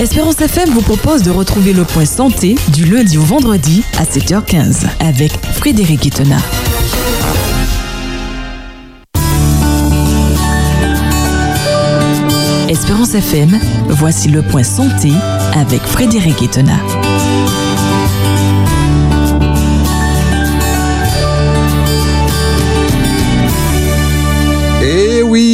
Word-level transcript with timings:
Espérance 0.00 0.40
FM 0.40 0.70
vous 0.70 0.80
propose 0.80 1.22
de 1.22 1.30
retrouver 1.30 1.74
le 1.74 1.84
point 1.84 2.06
santé 2.06 2.54
du 2.68 2.86
lundi 2.86 3.18
au 3.18 3.22
vendredi 3.22 3.84
à 3.98 4.04
7h15 4.04 4.86
avec 4.98 5.30
Frédéric 5.52 6.06
Itena. 6.06 6.38
Espérance 12.70 13.14
FM, 13.14 13.60
voici 13.90 14.30
le 14.30 14.40
point 14.40 14.62
santé 14.62 15.12
avec 15.54 15.82
Frédéric 15.82 16.44
Etena. 16.44 16.78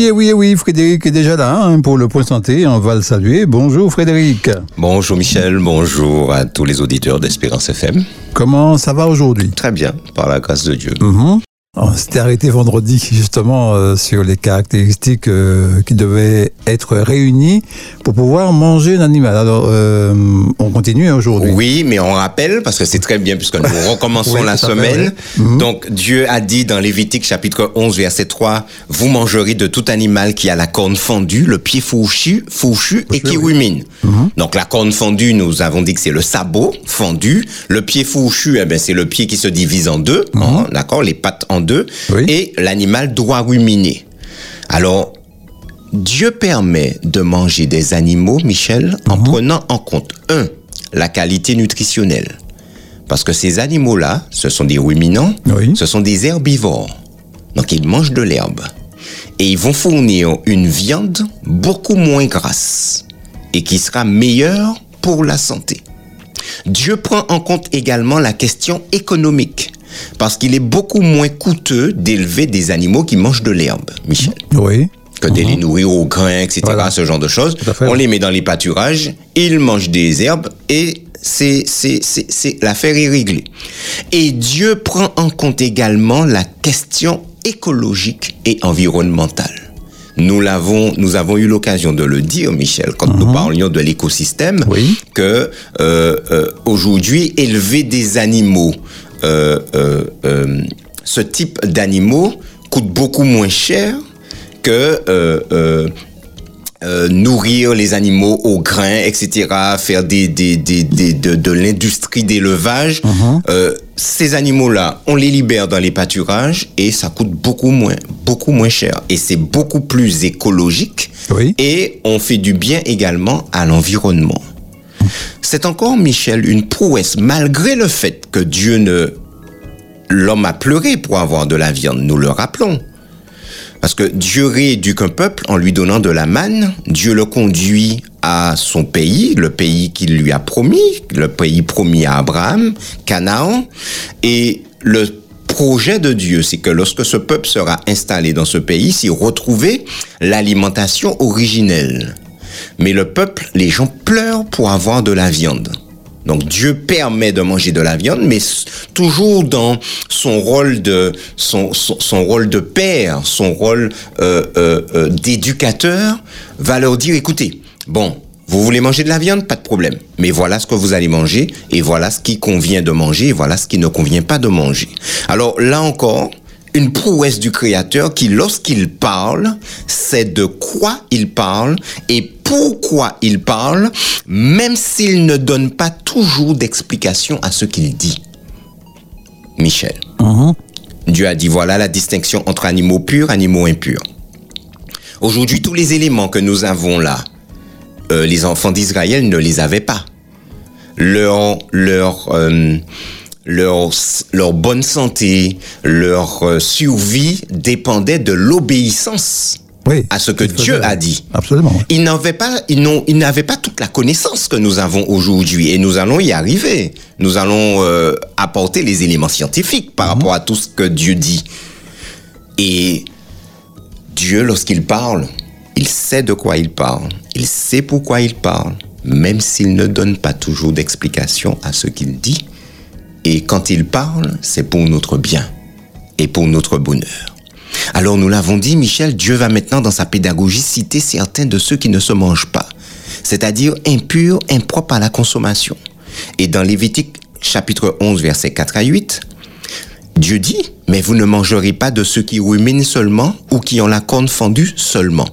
Eh 0.08 0.12
oui, 0.12 0.28
eh 0.28 0.32
oui, 0.32 0.54
Frédéric 0.54 1.04
est 1.06 1.10
déjà 1.10 1.36
là 1.36 1.64
hein, 1.64 1.80
pour 1.80 1.98
le 1.98 2.06
point 2.06 2.22
santé. 2.22 2.64
On 2.64 2.78
va 2.78 2.94
le 2.94 3.02
saluer. 3.02 3.44
Bonjour 3.44 3.90
Frédéric. 3.90 4.48
Bonjour 4.78 5.16
Michel, 5.16 5.58
bonjour 5.58 6.32
à 6.32 6.44
tous 6.44 6.64
les 6.64 6.80
auditeurs 6.80 7.18
d'Espérance 7.18 7.70
FM. 7.70 8.04
Comment 8.32 8.78
ça 8.78 8.92
va 8.92 9.08
aujourd'hui? 9.08 9.50
Très 9.50 9.72
bien, 9.72 9.92
par 10.14 10.28
la 10.28 10.38
grâce 10.38 10.62
de 10.62 10.76
Dieu. 10.76 10.94
Mhm. 11.00 11.40
On 11.78 11.92
s'était 11.94 12.20
arrêté 12.20 12.48
vendredi 12.48 12.98
justement 13.12 13.74
euh, 13.74 13.96
sur 13.96 14.24
les 14.24 14.38
caractéristiques 14.38 15.28
euh, 15.28 15.82
qui 15.82 15.92
devaient 15.94 16.52
être 16.66 16.96
réunies 16.96 17.62
pour 18.02 18.14
pouvoir 18.14 18.50
manger 18.54 18.96
un 18.96 19.02
animal. 19.02 19.36
Alors, 19.36 19.66
euh, 19.68 20.14
on 20.58 20.70
continue 20.70 21.08
hein, 21.08 21.16
aujourd'hui. 21.16 21.50
Oui, 21.52 21.84
mais 21.86 21.98
on 21.98 22.14
rappelle, 22.14 22.62
parce 22.62 22.78
que 22.78 22.86
c'est 22.86 22.98
très 22.98 23.18
bien, 23.18 23.36
puisque 23.36 23.56
nous 23.56 23.68
recommençons 23.90 24.36
Oui, 24.38 24.46
la 24.46 24.56
fait, 24.56 24.66
semaine. 24.68 25.12
oui. 25.38 25.44
Mhm. 25.44 25.58
Donc, 25.58 25.90
Dieu 25.92 26.24
a 26.30 26.40
dit 26.40 26.64
dans 26.64 26.78
Lévitique 26.78 27.26
chapitre 27.26 27.72
11, 27.74 27.98
verset 27.98 28.24
3, 28.24 28.66
Vous 28.88 29.08
mangerez 29.08 29.54
de 29.54 29.66
tout 29.66 29.84
animal 29.88 30.32
qui 30.34 30.48
a 30.48 30.56
la 30.56 30.66
corne 30.66 30.96
fendue, 30.96 31.44
le 31.44 31.58
pied 31.58 31.82
fourchu, 31.82 32.42
fourchu 32.48 33.04
et 33.12 33.20
qui 33.20 33.36
oui. 33.36 33.52
rumine. 33.52 33.84
Mhm. 34.02 34.30
Donc, 34.38 34.54
la 34.54 34.64
corne 34.64 34.92
fendue, 34.92 35.34
nous 35.34 35.60
avons 35.60 35.82
dit 35.82 35.92
que 35.92 36.00
c'est 36.00 36.10
le 36.10 36.22
sabot 36.22 36.72
fendu. 36.86 37.44
Le 37.68 37.82
pied 37.82 38.04
fourchu, 38.04 38.58
eh 38.62 38.64
ben, 38.64 38.78
c'est 38.78 38.94
le 38.94 39.04
pied 39.04 39.26
qui 39.26 39.36
se 39.36 39.48
divise 39.48 39.88
en 39.88 39.98
deux, 39.98 40.24
hein, 40.34 40.66
d'accord, 40.72 41.02
les 41.02 41.12
pattes 41.12 41.44
en 41.50 41.65
deux. 41.66 41.86
Mhm. 42.10 42.16
Oui. 42.16 42.24
Et 42.28 42.52
l'animal 42.56 43.12
doit 43.14 43.40
ruminer. 43.40 44.06
Alors, 44.68 45.12
Dieu 45.92 46.30
permet 46.32 46.98
de 47.04 47.20
manger 47.20 47.66
des 47.66 47.94
animaux, 47.94 48.40
Michel, 48.44 48.96
en 49.08 49.18
prenant 49.18 49.64
en 49.68 49.78
compte, 49.78 50.12
un, 50.28 50.46
la 50.92 51.08
qualité 51.08 51.54
nutritionnelle. 51.54 52.38
Parce 53.08 53.22
que 53.22 53.32
ces 53.32 53.58
animaux-là, 53.60 54.26
ce 54.30 54.48
sont 54.48 54.64
des 54.64 54.78
ruminants, 54.78 55.34
Oui. 55.46 55.72
ce 55.76 55.86
sont 55.86 56.00
des 56.00 56.26
herbivores. 56.26 56.88
Donc 57.54 57.70
ils 57.72 57.86
mangent 57.86 58.12
de 58.12 58.22
l'herbe. 58.22 58.60
Et 59.38 59.48
ils 59.48 59.58
vont 59.58 59.72
fournir 59.72 60.36
une 60.46 60.66
viande 60.66 61.18
beaucoup 61.44 61.94
moins 61.94 62.26
grasse 62.26 63.04
et 63.52 63.62
qui 63.62 63.78
sera 63.78 64.04
meilleure 64.04 64.74
pour 65.02 65.24
la 65.24 65.38
santé. 65.38 65.82
Dieu 66.66 66.96
prend 66.96 67.24
en 67.28 67.38
compte 67.40 67.68
également 67.72 68.18
la 68.18 68.32
question 68.32 68.82
économique. 68.92 69.72
Parce 70.18 70.36
qu'il 70.36 70.54
est 70.54 70.60
beaucoup 70.60 71.00
moins 71.00 71.28
coûteux 71.28 71.92
d'élever 71.92 72.46
des 72.46 72.70
animaux 72.70 73.04
qui 73.04 73.16
mangent 73.16 73.42
de 73.42 73.50
l'herbe, 73.50 73.90
Michel 74.08 74.34
Oui. 74.54 74.88
que 75.20 75.28
de 75.28 75.40
les 75.42 75.56
nourrir 75.56 75.90
au 75.90 76.04
grain, 76.06 76.40
etc., 76.40 76.60
Voilà. 76.64 76.90
ce 76.90 77.04
genre 77.04 77.18
de 77.18 77.28
choses. 77.28 77.56
On 77.80 77.94
les 77.94 78.06
met 78.06 78.18
dans 78.18 78.30
les 78.30 78.42
pâturages, 78.42 79.14
ils 79.34 79.58
mangent 79.58 79.90
des 79.90 80.22
herbes 80.22 80.48
et 80.68 81.02
c'est, 81.22 81.64
c'est, 81.66 82.00
c'est, 82.02 82.26
c'est, 82.28 82.58
l'affaire 82.62 82.96
est 82.96 83.08
réglée. 83.08 83.44
Et 84.12 84.30
Dieu 84.32 84.76
prend 84.76 85.12
en 85.16 85.30
compte 85.30 85.60
également 85.60 86.24
la 86.24 86.44
question 86.44 87.22
écologique 87.44 88.36
et 88.44 88.58
environnementale. 88.62 89.72
Nous 90.18 90.40
l'avons, 90.40 90.94
nous 90.96 91.14
avons 91.16 91.36
eu 91.36 91.46
l'occasion 91.46 91.92
de 91.92 92.02
le 92.04 92.22
dire, 92.22 92.50
Michel, 92.52 92.92
quand 92.96 93.12
nous 93.18 93.30
parlions 93.32 93.68
de 93.68 93.80
l'écosystème, 93.80 94.64
Oui. 94.68 94.96
que 95.14 95.50
euh, 95.80 96.16
euh, 96.30 96.50
aujourd'hui 96.64 97.34
élever 97.36 97.82
des 97.82 98.16
animaux, 98.16 98.74
ce 101.04 101.20
type 101.20 101.58
d'animaux 101.64 102.34
coûte 102.70 102.86
beaucoup 102.86 103.24
moins 103.24 103.48
cher 103.48 103.94
que 104.62 104.70
euh, 105.08 105.40
euh, 105.52 105.88
euh, 106.84 107.08
nourrir 107.08 107.72
les 107.74 107.94
animaux 107.94 108.38
au 108.44 108.58
grain, 108.60 108.98
etc., 109.04 109.48
faire 109.78 110.04
des, 110.04 110.28
des, 110.28 110.56
des, 110.56 110.82
des- 110.82 111.14
de, 111.14 111.34
de 111.34 111.50
l'industrie 111.52 112.22
d'élevage. 112.24 113.00
Euh, 113.48 113.74
ces 113.96 114.34
animaux-là, 114.34 115.00
on 115.06 115.14
les 115.16 115.30
libère 115.30 115.68
dans 115.68 115.78
les 115.78 115.90
pâturages 115.90 116.68
et 116.76 116.92
ça 116.92 117.08
coûte 117.08 117.30
beaucoup 117.30 117.70
moins, 117.70 117.96
beaucoup 118.26 118.52
moins 118.52 118.68
cher. 118.68 119.00
Et 119.08 119.16
c'est 119.16 119.36
beaucoup 119.36 119.80
plus 119.80 120.24
écologique. 120.24 121.10
Oui. 121.30 121.54
Et 121.58 122.00
on 122.04 122.18
fait 122.18 122.36
du 122.36 122.52
bien 122.52 122.80
également 122.84 123.46
à 123.52 123.64
l'environnement. 123.64 124.42
C'est 125.42 125.66
encore, 125.66 125.96
Michel, 125.96 126.48
une 126.48 126.68
prouesse, 126.68 127.16
malgré 127.16 127.74
le 127.74 127.88
fait 127.88 128.26
que 128.30 128.40
Dieu 128.40 128.78
ne... 128.78 129.14
L'homme 130.08 130.44
a 130.44 130.52
pleuré 130.52 130.96
pour 130.96 131.18
avoir 131.18 131.46
de 131.46 131.56
la 131.56 131.72
viande, 131.72 132.00
nous 132.00 132.16
le 132.16 132.30
rappelons. 132.30 132.80
Parce 133.80 133.94
que 133.94 134.04
Dieu 134.04 134.46
rééduque 134.46 135.02
un 135.02 135.08
peuple 135.08 135.44
en 135.48 135.56
lui 135.56 135.72
donnant 135.72 136.00
de 136.00 136.10
la 136.10 136.26
manne. 136.26 136.72
Dieu 136.86 137.12
le 137.12 137.24
conduit 137.24 138.02
à 138.22 138.54
son 138.56 138.84
pays, 138.84 139.34
le 139.36 139.50
pays 139.50 139.92
qu'il 139.92 140.16
lui 140.16 140.32
a 140.32 140.38
promis, 140.38 141.02
le 141.14 141.28
pays 141.28 141.62
promis 141.62 142.06
à 142.06 142.16
Abraham, 142.16 142.74
Canaan. 143.04 143.68
Et 144.22 144.62
le 144.82 145.06
projet 145.46 145.98
de 145.98 146.12
Dieu, 146.12 146.42
c'est 146.42 146.58
que 146.58 146.70
lorsque 146.70 147.04
ce 147.04 147.16
peuple 147.16 147.48
sera 147.48 147.80
installé 147.86 148.32
dans 148.32 148.44
ce 148.44 148.58
pays, 148.58 148.92
c'est 148.92 149.08
retrouver 149.08 149.84
l'alimentation 150.20 151.16
originelle. 151.22 152.14
Mais 152.78 152.92
le 152.92 153.12
peuple, 153.12 153.48
les 153.54 153.68
gens 153.68 153.86
pleurent 153.86 154.44
pour 154.46 154.70
avoir 154.70 155.02
de 155.02 155.12
la 155.12 155.30
viande. 155.30 155.72
Donc 156.26 156.44
Dieu 156.44 156.74
permet 156.74 157.32
de 157.32 157.40
manger 157.40 157.70
de 157.70 157.80
la 157.80 157.96
viande, 157.96 158.20
mais 158.22 158.38
toujours 158.94 159.44
dans 159.44 159.78
son 160.08 160.40
rôle 160.40 160.82
de 160.82 161.12
son, 161.36 161.72
son 161.72 162.24
rôle 162.24 162.48
de 162.48 162.58
père, 162.58 163.20
son 163.24 163.54
rôle 163.54 163.92
euh, 164.20 164.44
euh, 164.56 164.82
euh, 164.94 165.08
d'éducateur, 165.08 166.18
va 166.58 166.80
leur 166.80 166.98
dire 166.98 167.14
écoutez, 167.14 167.60
bon, 167.86 168.16
vous 168.48 168.62
voulez 168.62 168.80
manger 168.80 169.04
de 169.04 169.08
la 169.08 169.20
viande, 169.20 169.46
pas 169.46 169.54
de 169.54 169.62
problème, 169.62 169.94
mais 170.18 170.32
voilà 170.32 170.58
ce 170.58 170.66
que 170.66 170.74
vous 170.74 170.92
allez 170.92 171.08
manger 171.08 171.46
et 171.70 171.80
voilà 171.80 172.10
ce 172.10 172.20
qui 172.20 172.40
convient 172.40 172.82
de 172.82 172.90
manger 172.90 173.28
et 173.28 173.32
voilà 173.32 173.56
ce 173.56 173.68
qui 173.68 173.78
ne 173.78 173.86
convient 173.86 174.22
pas 174.22 174.38
de 174.38 174.48
manger. 174.48 174.88
Alors 175.28 175.60
là 175.60 175.80
encore, 175.80 176.30
une 176.76 176.92
prouesse 176.92 177.40
du 177.40 177.50
Créateur 177.50 178.12
qui, 178.12 178.28
lorsqu'il 178.28 178.90
parle, 178.90 179.56
sait 179.86 180.26
de 180.26 180.44
quoi 180.44 181.00
il 181.10 181.30
parle 181.30 181.76
et 182.10 182.20
pourquoi 182.22 183.16
il 183.22 183.40
parle, 183.40 183.90
même 184.26 184.76
s'il 184.76 185.24
ne 185.24 185.38
donne 185.38 185.70
pas 185.70 185.88
toujours 185.90 186.54
d'explication 186.54 187.38
à 187.42 187.50
ce 187.50 187.64
qu'il 187.64 187.96
dit. 187.96 188.22
Michel. 189.58 189.94
Mhm. 190.20 190.52
Dieu 191.08 191.26
a 191.26 191.34
dit 191.34 191.48
voilà 191.48 191.78
la 191.78 191.88
distinction 191.88 192.42
entre 192.46 192.66
animaux 192.66 192.98
purs, 193.00 193.30
animaux 193.30 193.66
impurs. 193.66 194.02
Aujourd'hui, 195.22 195.62
tous 195.62 195.72
les 195.72 195.94
éléments 195.94 196.28
que 196.28 196.38
nous 196.38 196.64
avons 196.64 196.98
là, 196.98 197.24
euh, 198.12 198.26
les 198.26 198.44
enfants 198.44 198.70
d'Israël 198.70 199.26
ne 199.28 199.38
les 199.38 199.60
avaient 199.60 199.80
pas. 199.80 200.04
Leur, 200.98 201.58
leur, 201.72 202.34
euh, 202.34 202.76
leur, 203.46 203.90
leur 204.32 204.52
bonne 204.52 204.82
santé, 204.82 205.58
leur 205.84 206.42
euh, 206.42 206.58
survie 206.60 207.40
dépendait 207.50 208.18
de 208.18 208.32
l'obéissance 208.32 209.58
Oui. 209.86 210.04
à 210.10 210.18
ce 210.18 210.32
que 210.32 210.42
Dieu 210.44 210.84
a 210.84 210.96
dit. 210.96 211.24
Absolument. 211.32 211.72
Ils 211.88 212.02
n'avaient 212.02 212.32
pas, 212.32 212.60
ils 212.68 212.82
n'ont, 212.82 213.04
ils 213.06 213.16
n'avaient 213.16 213.44
pas 213.44 213.56
toute 213.56 213.78
la 213.80 213.86
connaissance 213.86 214.48
que 214.48 214.56
nous 214.56 214.78
avons 214.80 215.08
aujourd'hui 215.08 215.70
et 215.70 215.78
nous 215.78 215.96
allons 215.96 216.18
y 216.18 216.32
arriver. 216.32 216.92
Nous 217.20 217.36
allons 217.36 217.82
euh, 217.84 218.14
apporter 218.36 218.82
les 218.82 219.04
éléments 219.04 219.28
scientifiques 219.28 219.94
par 219.94 220.08
rapport 220.08 220.34
à 220.34 220.40
tout 220.40 220.56
ce 220.56 220.66
que 220.68 220.82
Dieu 220.82 221.14
dit. 221.14 221.44
Et 222.58 223.04
Dieu, 224.16 224.42
lorsqu'il 224.42 224.82
parle, 224.84 225.28
il 225.76 225.86
sait 225.86 226.22
de 226.24 226.32
quoi 226.32 226.56
il 226.56 226.70
parle. 226.70 227.08
Il 227.36 227.46
sait 227.46 227.82
pourquoi 227.82 228.22
il 228.22 228.34
parle, 228.34 228.74
même 229.04 229.40
s'il 229.40 229.74
ne 229.74 229.86
donne 229.86 230.16
pas 230.16 230.32
toujours 230.32 230.72
d'explication 230.72 231.58
à 231.62 231.72
ce 231.72 231.86
qu'il 231.86 232.18
dit. 232.18 232.46
Et 233.28 233.40
quand 233.40 233.70
il 233.70 233.84
parle, 233.84 234.38
c'est 234.40 234.70
pour 234.70 234.88
notre 234.88 235.18
bien 235.18 235.44
et 236.16 236.28
pour 236.28 236.46
notre 236.46 236.78
bonheur. 236.78 237.34
Alors 237.92 238.16
nous 238.16 238.28
l'avons 238.28 238.56
dit, 238.56 238.76
Michel, 238.76 239.16
Dieu 239.16 239.34
va 239.34 239.48
maintenant 239.48 239.80
dans 239.80 239.90
sa 239.90 240.06
pédagogie 240.06 240.60
citer 240.60 241.00
certains 241.00 241.44
de 241.44 241.58
ceux 241.58 241.76
qui 241.76 241.88
ne 241.88 241.98
se 241.98 242.12
mangent 242.12 242.46
pas, 242.46 242.68
c'est-à-dire 243.24 243.74
impurs, 243.84 244.38
impropres 244.48 244.94
à 244.94 245.00
la 245.00 245.08
consommation. 245.08 245.76
Et 246.38 246.46
dans 246.46 246.62
Lévitique 246.62 247.16
chapitre 247.40 247.96
11, 248.00 248.22
versets 248.22 248.52
4 248.52 248.76
à 248.76 248.82
8, 248.82 249.20
Dieu 250.16 250.38
dit, 250.38 250.70
mais 250.86 251.00
vous 251.00 251.16
ne 251.16 251.24
mangerez 251.24 251.72
pas 251.72 251.90
de 251.90 252.04
ceux 252.04 252.22
qui 252.22 252.38
ruminent 252.38 252.84
seulement 252.84 253.34
ou 253.50 253.58
qui 253.58 253.80
ont 253.80 253.88
la 253.88 254.00
corne 254.00 254.28
fendue 254.28 254.72
seulement. 254.76 255.28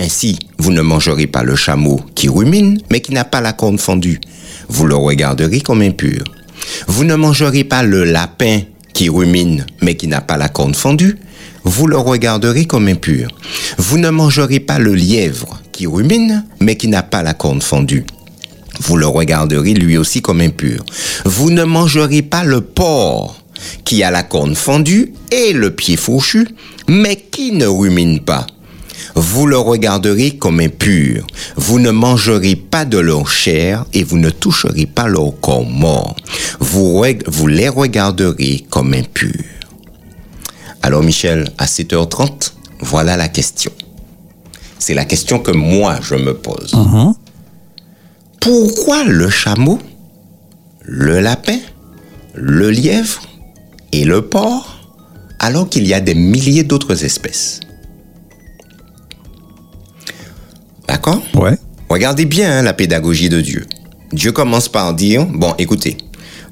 Ainsi, 0.00 0.40
vous 0.58 0.72
ne 0.72 0.82
mangerez 0.82 1.28
pas 1.28 1.44
le 1.44 1.54
chameau 1.54 2.00
qui 2.16 2.28
rumine, 2.28 2.80
mais 2.90 3.00
qui 3.00 3.12
n'a 3.12 3.24
pas 3.24 3.40
la 3.40 3.52
corne 3.52 3.78
fendue. 3.78 4.20
Vous 4.68 4.88
le 4.88 4.96
regarderez 4.96 5.60
comme 5.60 5.82
impur. 5.82 6.24
Vous 6.86 7.04
ne 7.04 7.14
mangerez 7.14 7.64
pas 7.64 7.82
le 7.82 8.04
lapin 8.04 8.60
qui 8.92 9.08
rumine, 9.08 9.66
mais 9.82 9.96
qui 9.96 10.08
n'a 10.08 10.20
pas 10.20 10.36
la 10.36 10.48
corne 10.48 10.74
fendue. 10.74 11.18
Vous 11.64 11.86
le 11.86 11.98
regarderez 11.98 12.64
comme 12.64 12.88
impur. 12.88 13.28
Vous 13.76 13.98
ne 13.98 14.10
mangerez 14.10 14.60
pas 14.60 14.78
le 14.78 14.94
lièvre 14.94 15.60
qui 15.72 15.86
rumine, 15.86 16.44
mais 16.60 16.76
qui 16.76 16.88
n'a 16.88 17.02
pas 17.02 17.22
la 17.22 17.34
corne 17.34 17.60
fendue. 17.60 18.04
Vous 18.80 18.96
le 18.96 19.06
regarderez 19.06 19.74
lui 19.74 19.96
aussi 19.96 20.22
comme 20.22 20.40
impur. 20.40 20.84
Vous 21.24 21.50
ne 21.50 21.64
mangerez 21.64 22.22
pas 22.22 22.44
le 22.44 22.60
porc 22.60 23.42
qui 23.84 24.02
a 24.02 24.10
la 24.10 24.22
corne 24.22 24.54
fendue 24.54 25.12
et 25.32 25.52
le 25.52 25.70
pied 25.74 25.96
fourchu, 25.96 26.48
mais 26.88 27.16
qui 27.16 27.52
ne 27.52 27.66
rumine 27.66 28.20
pas. 28.20 28.46
Vous 29.14 29.46
le 29.46 29.58
regarderez 29.58 30.36
comme 30.36 30.60
impur. 30.60 31.26
Vous 31.56 31.78
ne 31.78 31.90
mangerez 31.90 32.56
pas 32.56 32.84
de 32.84 32.98
leur 32.98 33.28
chair 33.28 33.84
et 33.92 34.04
vous 34.04 34.18
ne 34.18 34.30
toucherez 34.30 34.86
pas 34.86 35.06
leur 35.06 35.38
corps 35.40 35.64
mort. 35.64 36.16
Vous, 36.60 37.04
vous 37.26 37.46
les 37.46 37.68
regarderez 37.68 38.66
comme 38.70 38.94
impurs. 38.94 39.32
Alors 40.82 41.02
Michel, 41.02 41.50
à 41.58 41.66
7h30, 41.66 42.52
voilà 42.80 43.16
la 43.16 43.28
question. 43.28 43.72
C'est 44.78 44.94
la 44.94 45.04
question 45.04 45.40
que 45.40 45.50
moi 45.50 45.98
je 46.00 46.14
me 46.14 46.34
pose. 46.34 46.72
Mhm. 46.74 47.14
Pourquoi 48.40 49.04
le 49.04 49.28
chameau, 49.28 49.78
le 50.82 51.20
lapin, 51.20 51.58
le 52.34 52.70
lièvre 52.70 53.20
et 53.92 54.04
le 54.04 54.22
porc 54.22 54.76
alors 55.40 55.68
qu'il 55.68 55.86
y 55.86 55.94
a 55.94 56.00
des 56.00 56.14
milliers 56.14 56.62
d'autres 56.62 57.04
espèces? 57.04 57.60
D'accord 61.08 61.22
Ouais. 61.42 61.56
Regardez 61.88 62.26
bien 62.26 62.58
hein, 62.58 62.62
la 62.62 62.72
pédagogie 62.74 63.28
de 63.28 63.40
Dieu. 63.40 63.66
Dieu 64.12 64.32
commence 64.32 64.68
par 64.68 64.94
dire, 64.94 65.24
bon, 65.26 65.54
écoutez, 65.58 65.96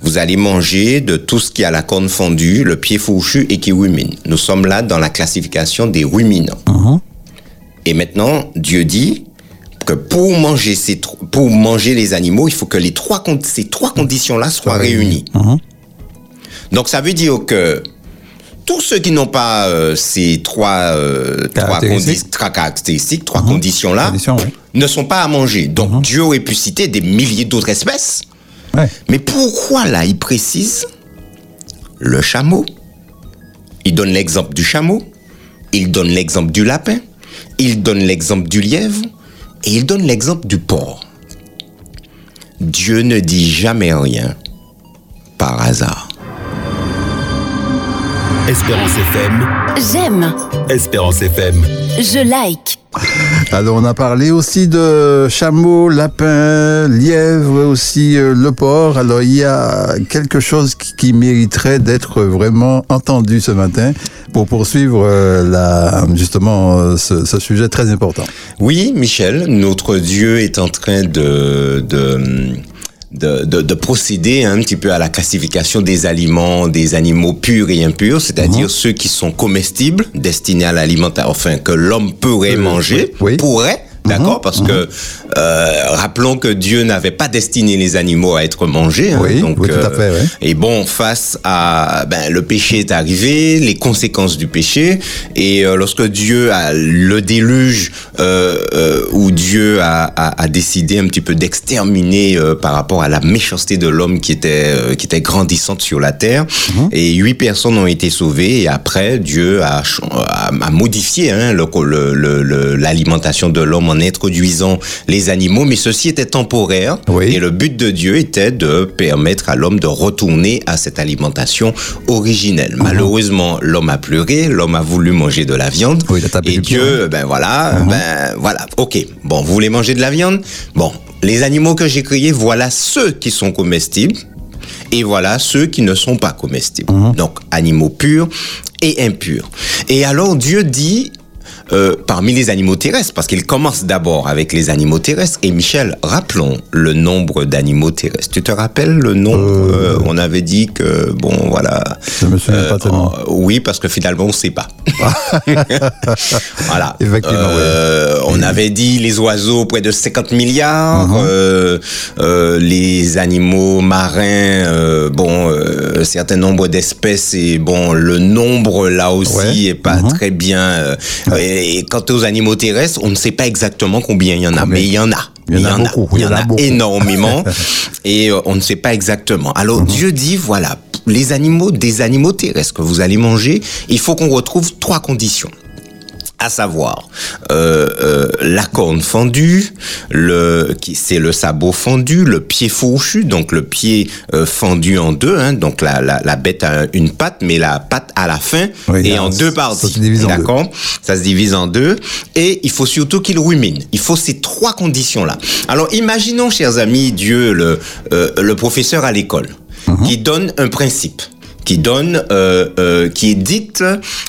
vous 0.03 0.19
allez 0.19 0.37
manger 0.37 1.01
de 1.01 1.17
tout 1.17 1.39
ce 1.39 1.51
qui 1.51 1.65
a 1.65 1.71
la 1.71 1.83
corne 1.83 2.09
fondue, 2.09 2.65
le 2.65 2.77
pied 2.77 2.99
fourchu 2.99 3.47
et 3.51 3.59
qui 3.59 3.73
rumine. 3.73 4.15
Nous 4.27 4.37
sommes 4.37 4.67
là 4.67 4.83
dans 4.83 4.99
la 4.99 5.09
classification 5.11 5.87
des 5.87 6.05
ruminants. 6.05 6.59
Mhm. 6.69 7.01
Et 7.87 7.95
maintenant, 7.95 8.51
Dieu 8.57 8.85
dit 8.85 9.25
que 9.85 9.93
pour 9.93 10.37
manger, 10.39 10.75
ces, 10.75 10.97
tro- 10.97 11.19
pour 11.31 11.51
manger 11.51 11.95
les 11.95 12.15
animaux, 12.15 12.49
il 12.49 12.55
faut 12.55 12.67
que 12.67 12.79
les 12.79 12.93
trois, 12.93 13.23
con- 13.23 13.39
ces 13.43 13.65
trois 13.69 13.93
conditions-là 13.93 14.51
soient 14.51 14.77
réunies. 14.79 15.25
Mhm. 15.35 15.59
Donc 16.73 16.89
ça 16.89 17.01
veut 17.01 17.13
dire 17.13 17.45
que 17.47 17.83
tous 18.67 18.81
ceux 18.81 18.99
qui 18.99 19.13
n'ont 19.13 19.27
pas 19.29 19.69
euh, 19.69 19.95
ces 19.97 20.43
trois, 20.43 20.93
euh, 20.97 21.47
trois, 21.55 21.67
Caractéristiques. 21.81 22.19
condi- 22.27 22.31
trois 22.31 22.51
caractéristiques, 22.51 23.25
trois 23.25 23.43
conditions-là, 23.43 24.13
ouais. 24.13 24.53
ne 24.75 24.87
sont 24.87 25.05
pas 25.05 25.23
à 25.23 25.29
manger. 25.29 25.69
Donc 25.69 26.03
Dieu 26.03 26.23
aurait 26.23 26.41
pu 26.41 26.55
citer 26.55 26.89
des 26.89 27.01
milliers 27.01 27.45
d'autres 27.45 27.69
espèces. 27.69 28.23
Ouais. 28.75 28.89
Mais 29.09 29.19
pourquoi 29.21 29.87
là, 29.87 30.05
il 30.05 30.19
précise 30.19 30.85
le 31.99 32.21
chameau? 32.21 32.67
Il 33.85 33.95
donne 33.95 34.11
l'exemple 34.11 34.53
du 34.53 34.65
chameau, 34.65 35.01
il 35.73 35.93
donne 35.93 36.09
l'exemple 36.09 36.51
du 36.51 36.65
lapin, 36.65 36.99
il 37.59 37.83
donne 37.83 38.01
l'exemple 38.01 38.49
du 38.49 38.61
lièvre 38.61 39.03
et 39.65 39.71
il 39.71 39.87
donne 39.87 40.03
l'exemple 40.03 40.47
du 40.49 40.59
porc. 40.59 41.01
Dieu 42.61 43.03
ne 43.03 43.21
dit 43.21 43.49
jamais 43.51 43.95
rien 43.95 44.35
par 45.39 45.61
hasard. 45.63 46.09
Espérance 48.49 48.93
FM, 48.93 49.47
J'aime, 49.93 50.35
Espérance 50.69 51.21
FM. 51.21 51.65
je 51.99 52.19
like. 52.29 52.79
Alors, 53.51 53.77
on 53.77 53.85
a 53.85 53.93
parlé 53.93 54.31
aussi 54.31 54.69
de 54.69 55.29
chameau, 55.29 55.89
lapin, 55.89 56.89
lièvre, 56.89 57.67
aussi 57.67 58.17
euh, 58.17 58.35
le 58.35 58.53
porc. 58.53 58.99
Alors, 58.99 59.23
il 59.23 59.35
y 59.35 59.45
a 59.45 59.95
quelque 60.09 60.39
chose 60.41 60.75
qui, 60.77 60.95
qui 60.95 61.13
mériterait 61.13 61.79
d'être 61.81 62.23
vraiment 62.23 62.85
entendu 62.89 63.41
ce 63.41 63.51
matin 63.51 63.93
pour 64.33 64.47
poursuivre 64.47 65.03
euh, 65.05 65.49
la, 65.49 66.07
justement 66.15 66.79
euh, 66.79 66.97
ce, 66.97 67.25
ce 67.25 67.41
sujet 67.41 67.69
très 67.69 67.91
important. 67.91 68.25
Oui, 68.61 68.93
Michel, 68.95 69.47
notre 69.49 69.97
Dieu 69.97 70.39
est 70.39 70.59
en 70.59 70.69
train 70.69 71.03
de, 71.03 71.85
de, 71.87 72.57
de, 73.17 73.45
de- 73.45 73.63
de 73.63 73.75
procéder 73.75 74.45
un 74.45 74.59
petit 74.61 74.77
peu 74.77 74.93
à 74.93 74.99
la 74.99 75.09
classification 75.09 75.81
des 75.81 76.07
aliments, 76.07 76.69
des 76.69 76.95
animaux 76.95 77.33
purs 77.33 77.71
et 77.71 77.83
impurs, 77.85 78.21
c'est-à-dire 78.21 78.71
ceux 78.71 78.93
qui 78.93 79.09
sont 79.09 79.33
comestibles, 79.33 80.07
destinés 80.15 80.65
à 80.67 80.73
l'alimentation, 80.73 81.31
enfin 81.31 81.57
que 81.59 81.73
l'homme 81.73 82.13
pourrait 82.15 82.57
manger, 82.57 83.13
oui. 83.21 83.37
pourrait. 83.37 83.83
D'accord, 84.07 84.41
parce 84.41 84.61
que 84.61 84.89
euh, 85.39 85.73
rappelons 85.91 86.37
que 86.37 86.49
Dieu 86.49 86.83
n'avait 86.85 87.11
pas 87.11 87.29
destiné 87.29 87.77
les 87.77 87.97
animaux 87.97 88.37
à 88.37 88.45
être 88.45 88.67
mangés. 88.67 89.13
hein. 89.13 89.21
Oui, 89.23 89.41
donc, 89.41 89.57
oui, 89.61 89.69
tout 89.69 89.75
à 89.87 89.91
fait, 89.91 90.11
ouais. 90.11 90.25
Et 90.41 90.55
bon, 90.55 90.85
face 90.87 91.39
à 91.45 92.05
ben, 92.09 92.33
le 92.33 92.43
péché 92.43 92.79
est 92.81 92.91
arrivé, 92.91 93.59
les 93.61 93.75
conséquences 93.75 94.37
du 94.39 94.47
péché, 94.47 94.99
et 95.35 95.65
euh, 95.67 95.77
lorsque 95.77 96.03
Dieu 96.07 96.53
a 96.53 96.73
le 96.73 97.21
déluge 97.21 97.93
euh, 98.21 98.59
euh, 98.75 99.03
où 99.13 99.31
Dieu 99.31 99.81
a, 99.83 100.05
a, 100.05 100.43
a 100.43 100.49
décidé 100.49 100.99
un 100.99 101.07
petit 101.09 101.21
peu 101.21 101.35
d'exterminer 101.35 102.37
euh, 102.37 102.55
par 102.55 102.73
rapport 102.75 103.03
à 103.03 103.09
la 103.09 103.21
méchanceté 103.21 103.77
de 103.77 103.89
l'homme 103.89 104.21
qui 104.21 104.33
était 104.33 104.65
euh, 104.67 104.95
qui 104.95 105.07
était 105.07 105.21
grandissante 105.21 105.83
sur 105.83 106.01
la 106.01 106.13
terre, 106.13 106.47
Mhm. 106.75 106.89
et 106.93 107.13
huit 107.15 107.35
personnes 107.35 107.77
ont 107.79 107.87
été 107.87 108.11
sauvées, 108.11 108.63
et 108.63 108.69
après 108.69 109.19
Dieu 109.19 109.63
a, 109.63 109.83
a, 110.29 110.71
modifié 110.71 111.31
hein, 111.33 111.53
le- 111.53 111.67
le- 111.85 112.15
le- 112.15 112.43
le- 112.43 112.77
l'alimentation 112.77 113.49
de 113.49 113.61
l'homme 113.61 113.89
en 113.97 114.01
introduisant 114.01 114.79
les 115.09 115.31
animaux, 115.31 115.65
mais 115.65 115.77
ceci 115.77 116.09
était 116.09 116.27
temporaire, 116.27 116.99
Oui. 117.09 117.35
et 117.35 117.39
le 117.39 117.51
but 117.51 117.77
de 117.77 117.91
Dieu 117.91 118.17
était 118.17 118.51
de 118.51 118.85
permettre 118.85 119.49
à 119.49 119.57
l'homme 119.57 119.81
de 119.81 119.87
retourner 119.87 120.63
à 120.67 120.77
cette 120.77 120.99
alimentation 120.99 121.73
originelle. 122.09 122.75
Mhm. 122.77 122.83
Malheureusement, 122.83 123.59
l'homme 123.63 123.89
a 123.91 123.99
pleuré, 123.99 124.49
l'homme 124.49 124.75
a 124.75 124.83
voulu 124.83 125.13
manger 125.13 125.45
de 125.45 125.55
la 125.55 125.71
viande. 125.71 126.03
Oui, 126.11 126.21
et 126.25 126.41
pied, 126.41 126.59
Dieu, 126.59 127.09
ben 127.09 127.25
voilà, 127.25 127.79
ben 127.89 128.35
voilà, 128.39 128.67
ok. 128.77 128.99
Bon, 129.25 129.43
vous 129.43 129.53
voulez 129.53 129.69
manger 129.71 129.95
de 129.95 130.01
la 130.01 130.11
viande? 130.11 130.41
Bon, 130.75 130.93
les 131.23 131.43
animaux 131.43 131.75
que 131.75 131.89
j'ai 131.89 132.03
créés, 132.03 132.33
voilà 132.33 132.71
ceux 132.71 133.11
qui 133.13 133.31
sont 133.31 133.53
comestibles. 133.53 134.17
Et 134.93 135.03
voilà 135.03 135.39
ceux 135.39 135.67
qui 135.67 135.83
ne 135.83 135.95
sont 135.95 136.17
pas 136.17 136.33
comestibles. 136.33 136.93
Donc, 137.17 137.39
animaux 137.51 137.89
purs 137.89 138.29
et 138.83 139.03
impurs. 139.05 139.49
Et 139.89 140.05
alors, 140.05 140.37
Dieu 140.37 140.63
dit, 140.65 141.13
euh, 141.73 141.97
parmi 142.07 142.33
les 142.33 142.49
animaux 142.51 142.77
terrestres, 142.77 143.13
parce 143.15 143.27
qu'il 143.27 143.45
commence 143.45 143.85
d'abord 143.85 144.29
avec 144.29 144.53
les 144.53 144.71
animaux 144.71 144.99
terrestres. 145.01 145.39
Et 145.43 145.51
Michel, 145.51 145.97
rappelons 146.03 146.59
le 146.71 146.93
nombre 146.93 147.45
d'animaux 147.45 147.91
terrestres. 147.91 148.31
Tu 148.31 148.43
te 148.43 148.53
rappelles 148.53 148.95
le 148.97 149.15
nombre 149.15 149.73
euh, 149.75 149.99
On 150.05 150.17
avait 150.19 150.43
dit 150.43 150.69
que, 150.69 151.11
bon, 151.13 151.35
voilà. 151.51 151.83
Je 152.21 152.27
me 152.27 152.39
souviens 152.39 152.65
pas 152.65 152.79
tellement. 152.79 153.13
euh, 153.19 153.23
oui, 153.29 153.61
parce 153.61 153.79
que 153.81 153.89
finalement, 153.89 154.25
on 154.25 154.29
ne 154.29 154.33
sait 154.33 154.51
pas. 154.51 154.69
voilà. 156.69 156.97
Effectivement, 157.01 157.49
Euh, 157.51 158.21
On 158.29 158.43
avait 158.43 158.71
dit 158.71 158.99
les 158.99 159.19
oiseaux, 159.19 159.65
près 159.67 159.81
de 159.81 159.91
50 159.91 160.33
milliards. 160.33 161.09
Uh-huh. 161.09 161.25
euh, 161.27 161.79
euh, 162.19 162.59
les 162.59 163.19
animaux 163.19 163.81
marins, 163.81 164.21
euh, 164.21 165.09
bon, 165.11 165.51
euh, 165.51 166.01
un 166.01 166.05
certain 166.05 166.37
nombre 166.37 166.69
d'espèces. 166.69 167.35
Et 167.35 167.59
bon, 167.59 167.93
le 167.93 168.19
nombre, 168.19 168.89
là 168.89 169.11
aussi, 169.13 169.37
Ouais. 169.37 169.71
est 169.71 169.75
pas 169.75 169.97
Mhm. 169.97 170.09
très 170.13 170.31
bien. 170.31 170.59
euh, 170.61 170.97
et, 171.57 171.85
quant 171.85 172.05
aux 172.11 172.25
animaux 172.25 172.57
terrestres, 172.57 173.01
on 173.03 173.09
ne 173.11 173.15
sait 173.15 173.33
pas 173.33 173.47
exactement 173.47 174.01
combien 174.01 174.35
il 174.35 174.43
y 174.43 174.47
en 174.49 174.53
a, 174.55 174.61
Combien 174.61 174.67
mais 174.75 174.83
il 174.85 174.93
y 174.93 174.99
en 174.99 175.11
a. 175.13 175.19
Il 175.49 175.61
y 175.61 175.67
en 175.67 175.85
a 175.85 175.91
beaucoup, 175.95 176.17
Il 176.17 176.23
y 176.23 176.27
en 176.27 176.33
a, 176.33 176.43
beaucoup. 176.43 176.61
énormément. 176.63 177.45
et 178.05 178.31
on 178.45 178.55
ne 178.57 178.61
sait 178.61 178.77
pas 178.77 178.93
exactement. 178.95 179.53
Alors, 179.53 179.81
Mhm. 179.83 179.87
Dieu 179.87 180.13
dit, 180.13 180.37
voilà, 180.37 180.79
les 181.07 181.33
animaux, 181.33 181.71
des 181.71 182.01
animaux 182.01 182.33
terrestres 182.33 182.75
que 182.75 182.83
vous 182.83 183.01
allez 183.01 183.17
manger, 183.17 183.61
il 183.89 183.99
faut 184.01 184.17
qu'on 184.17 184.29
retrouve 184.29 184.73
trois 184.81 184.99
conditions 185.01 185.51
à 186.39 186.51
savoir 186.51 187.09
euh, 187.51 187.89
euh, 188.03 188.29
la 188.43 188.65
corne 188.65 189.01
fendue, 189.01 189.73
le 190.11 190.77
c'est 190.95 191.19
le 191.19 191.33
sabot 191.33 191.73
fendu, 191.73 192.25
le 192.25 192.41
pied 192.41 192.69
fourchu, 192.69 193.25
donc 193.25 193.53
le 193.53 193.63
pied 193.63 194.11
euh, 194.35 194.45
fendu 194.45 194.99
en 194.99 195.13
deux, 195.13 195.39
hein, 195.39 195.55
donc 195.55 195.81
la, 195.81 196.03
la, 196.03 196.21
la 196.25 196.37
bête 196.37 196.63
a 196.63 196.87
une 196.93 197.11
patte, 197.11 197.39
mais 197.43 197.59
la 197.59 197.79
patte 197.81 198.11
à 198.17 198.27
la 198.27 198.39
fin 198.39 198.69
Oui, 198.89 199.09
est 199.09 199.15
là, 199.15 199.25
en 199.25 199.33
ça- 199.33 199.39
deux 199.39 199.49
ça 199.51 199.55
parties. 199.57 199.89
se 199.93 199.99
divise 199.99 200.25
en 200.25 200.29
deux. 200.29 200.37
D'accord 200.37 200.71
Ça 201.03 201.17
se 201.17 201.23
divise 201.23 201.55
en 201.55 201.67
deux, 201.67 201.97
et 202.35 202.61
il 202.63 202.71
faut 202.71 202.87
surtout 202.87 203.21
qu'il 203.23 203.39
rumine. 203.39 203.79
Il 203.93 203.99
faut 203.99 204.17
ces 204.17 204.39
trois 204.41 204.75
conditions-là. 204.75 205.39
Alors 205.69 205.89
imaginons, 205.95 206.51
chers 206.51 206.77
amis, 206.79 207.13
Dieu, 207.13 207.53
le 207.55 207.79
euh, 208.13 208.31
le 208.41 208.55
professeur 208.57 209.05
à 209.05 209.13
l'école, 209.13 209.49
Mhm. 209.89 210.07
qui 210.07 210.19
donne 210.19 210.53
un 210.59 210.67
principe 210.69 211.23
qui 211.67 211.79
donne, 211.79 212.23
euh, 212.31 212.71
euh, 212.79 213.11
qui 213.11 213.37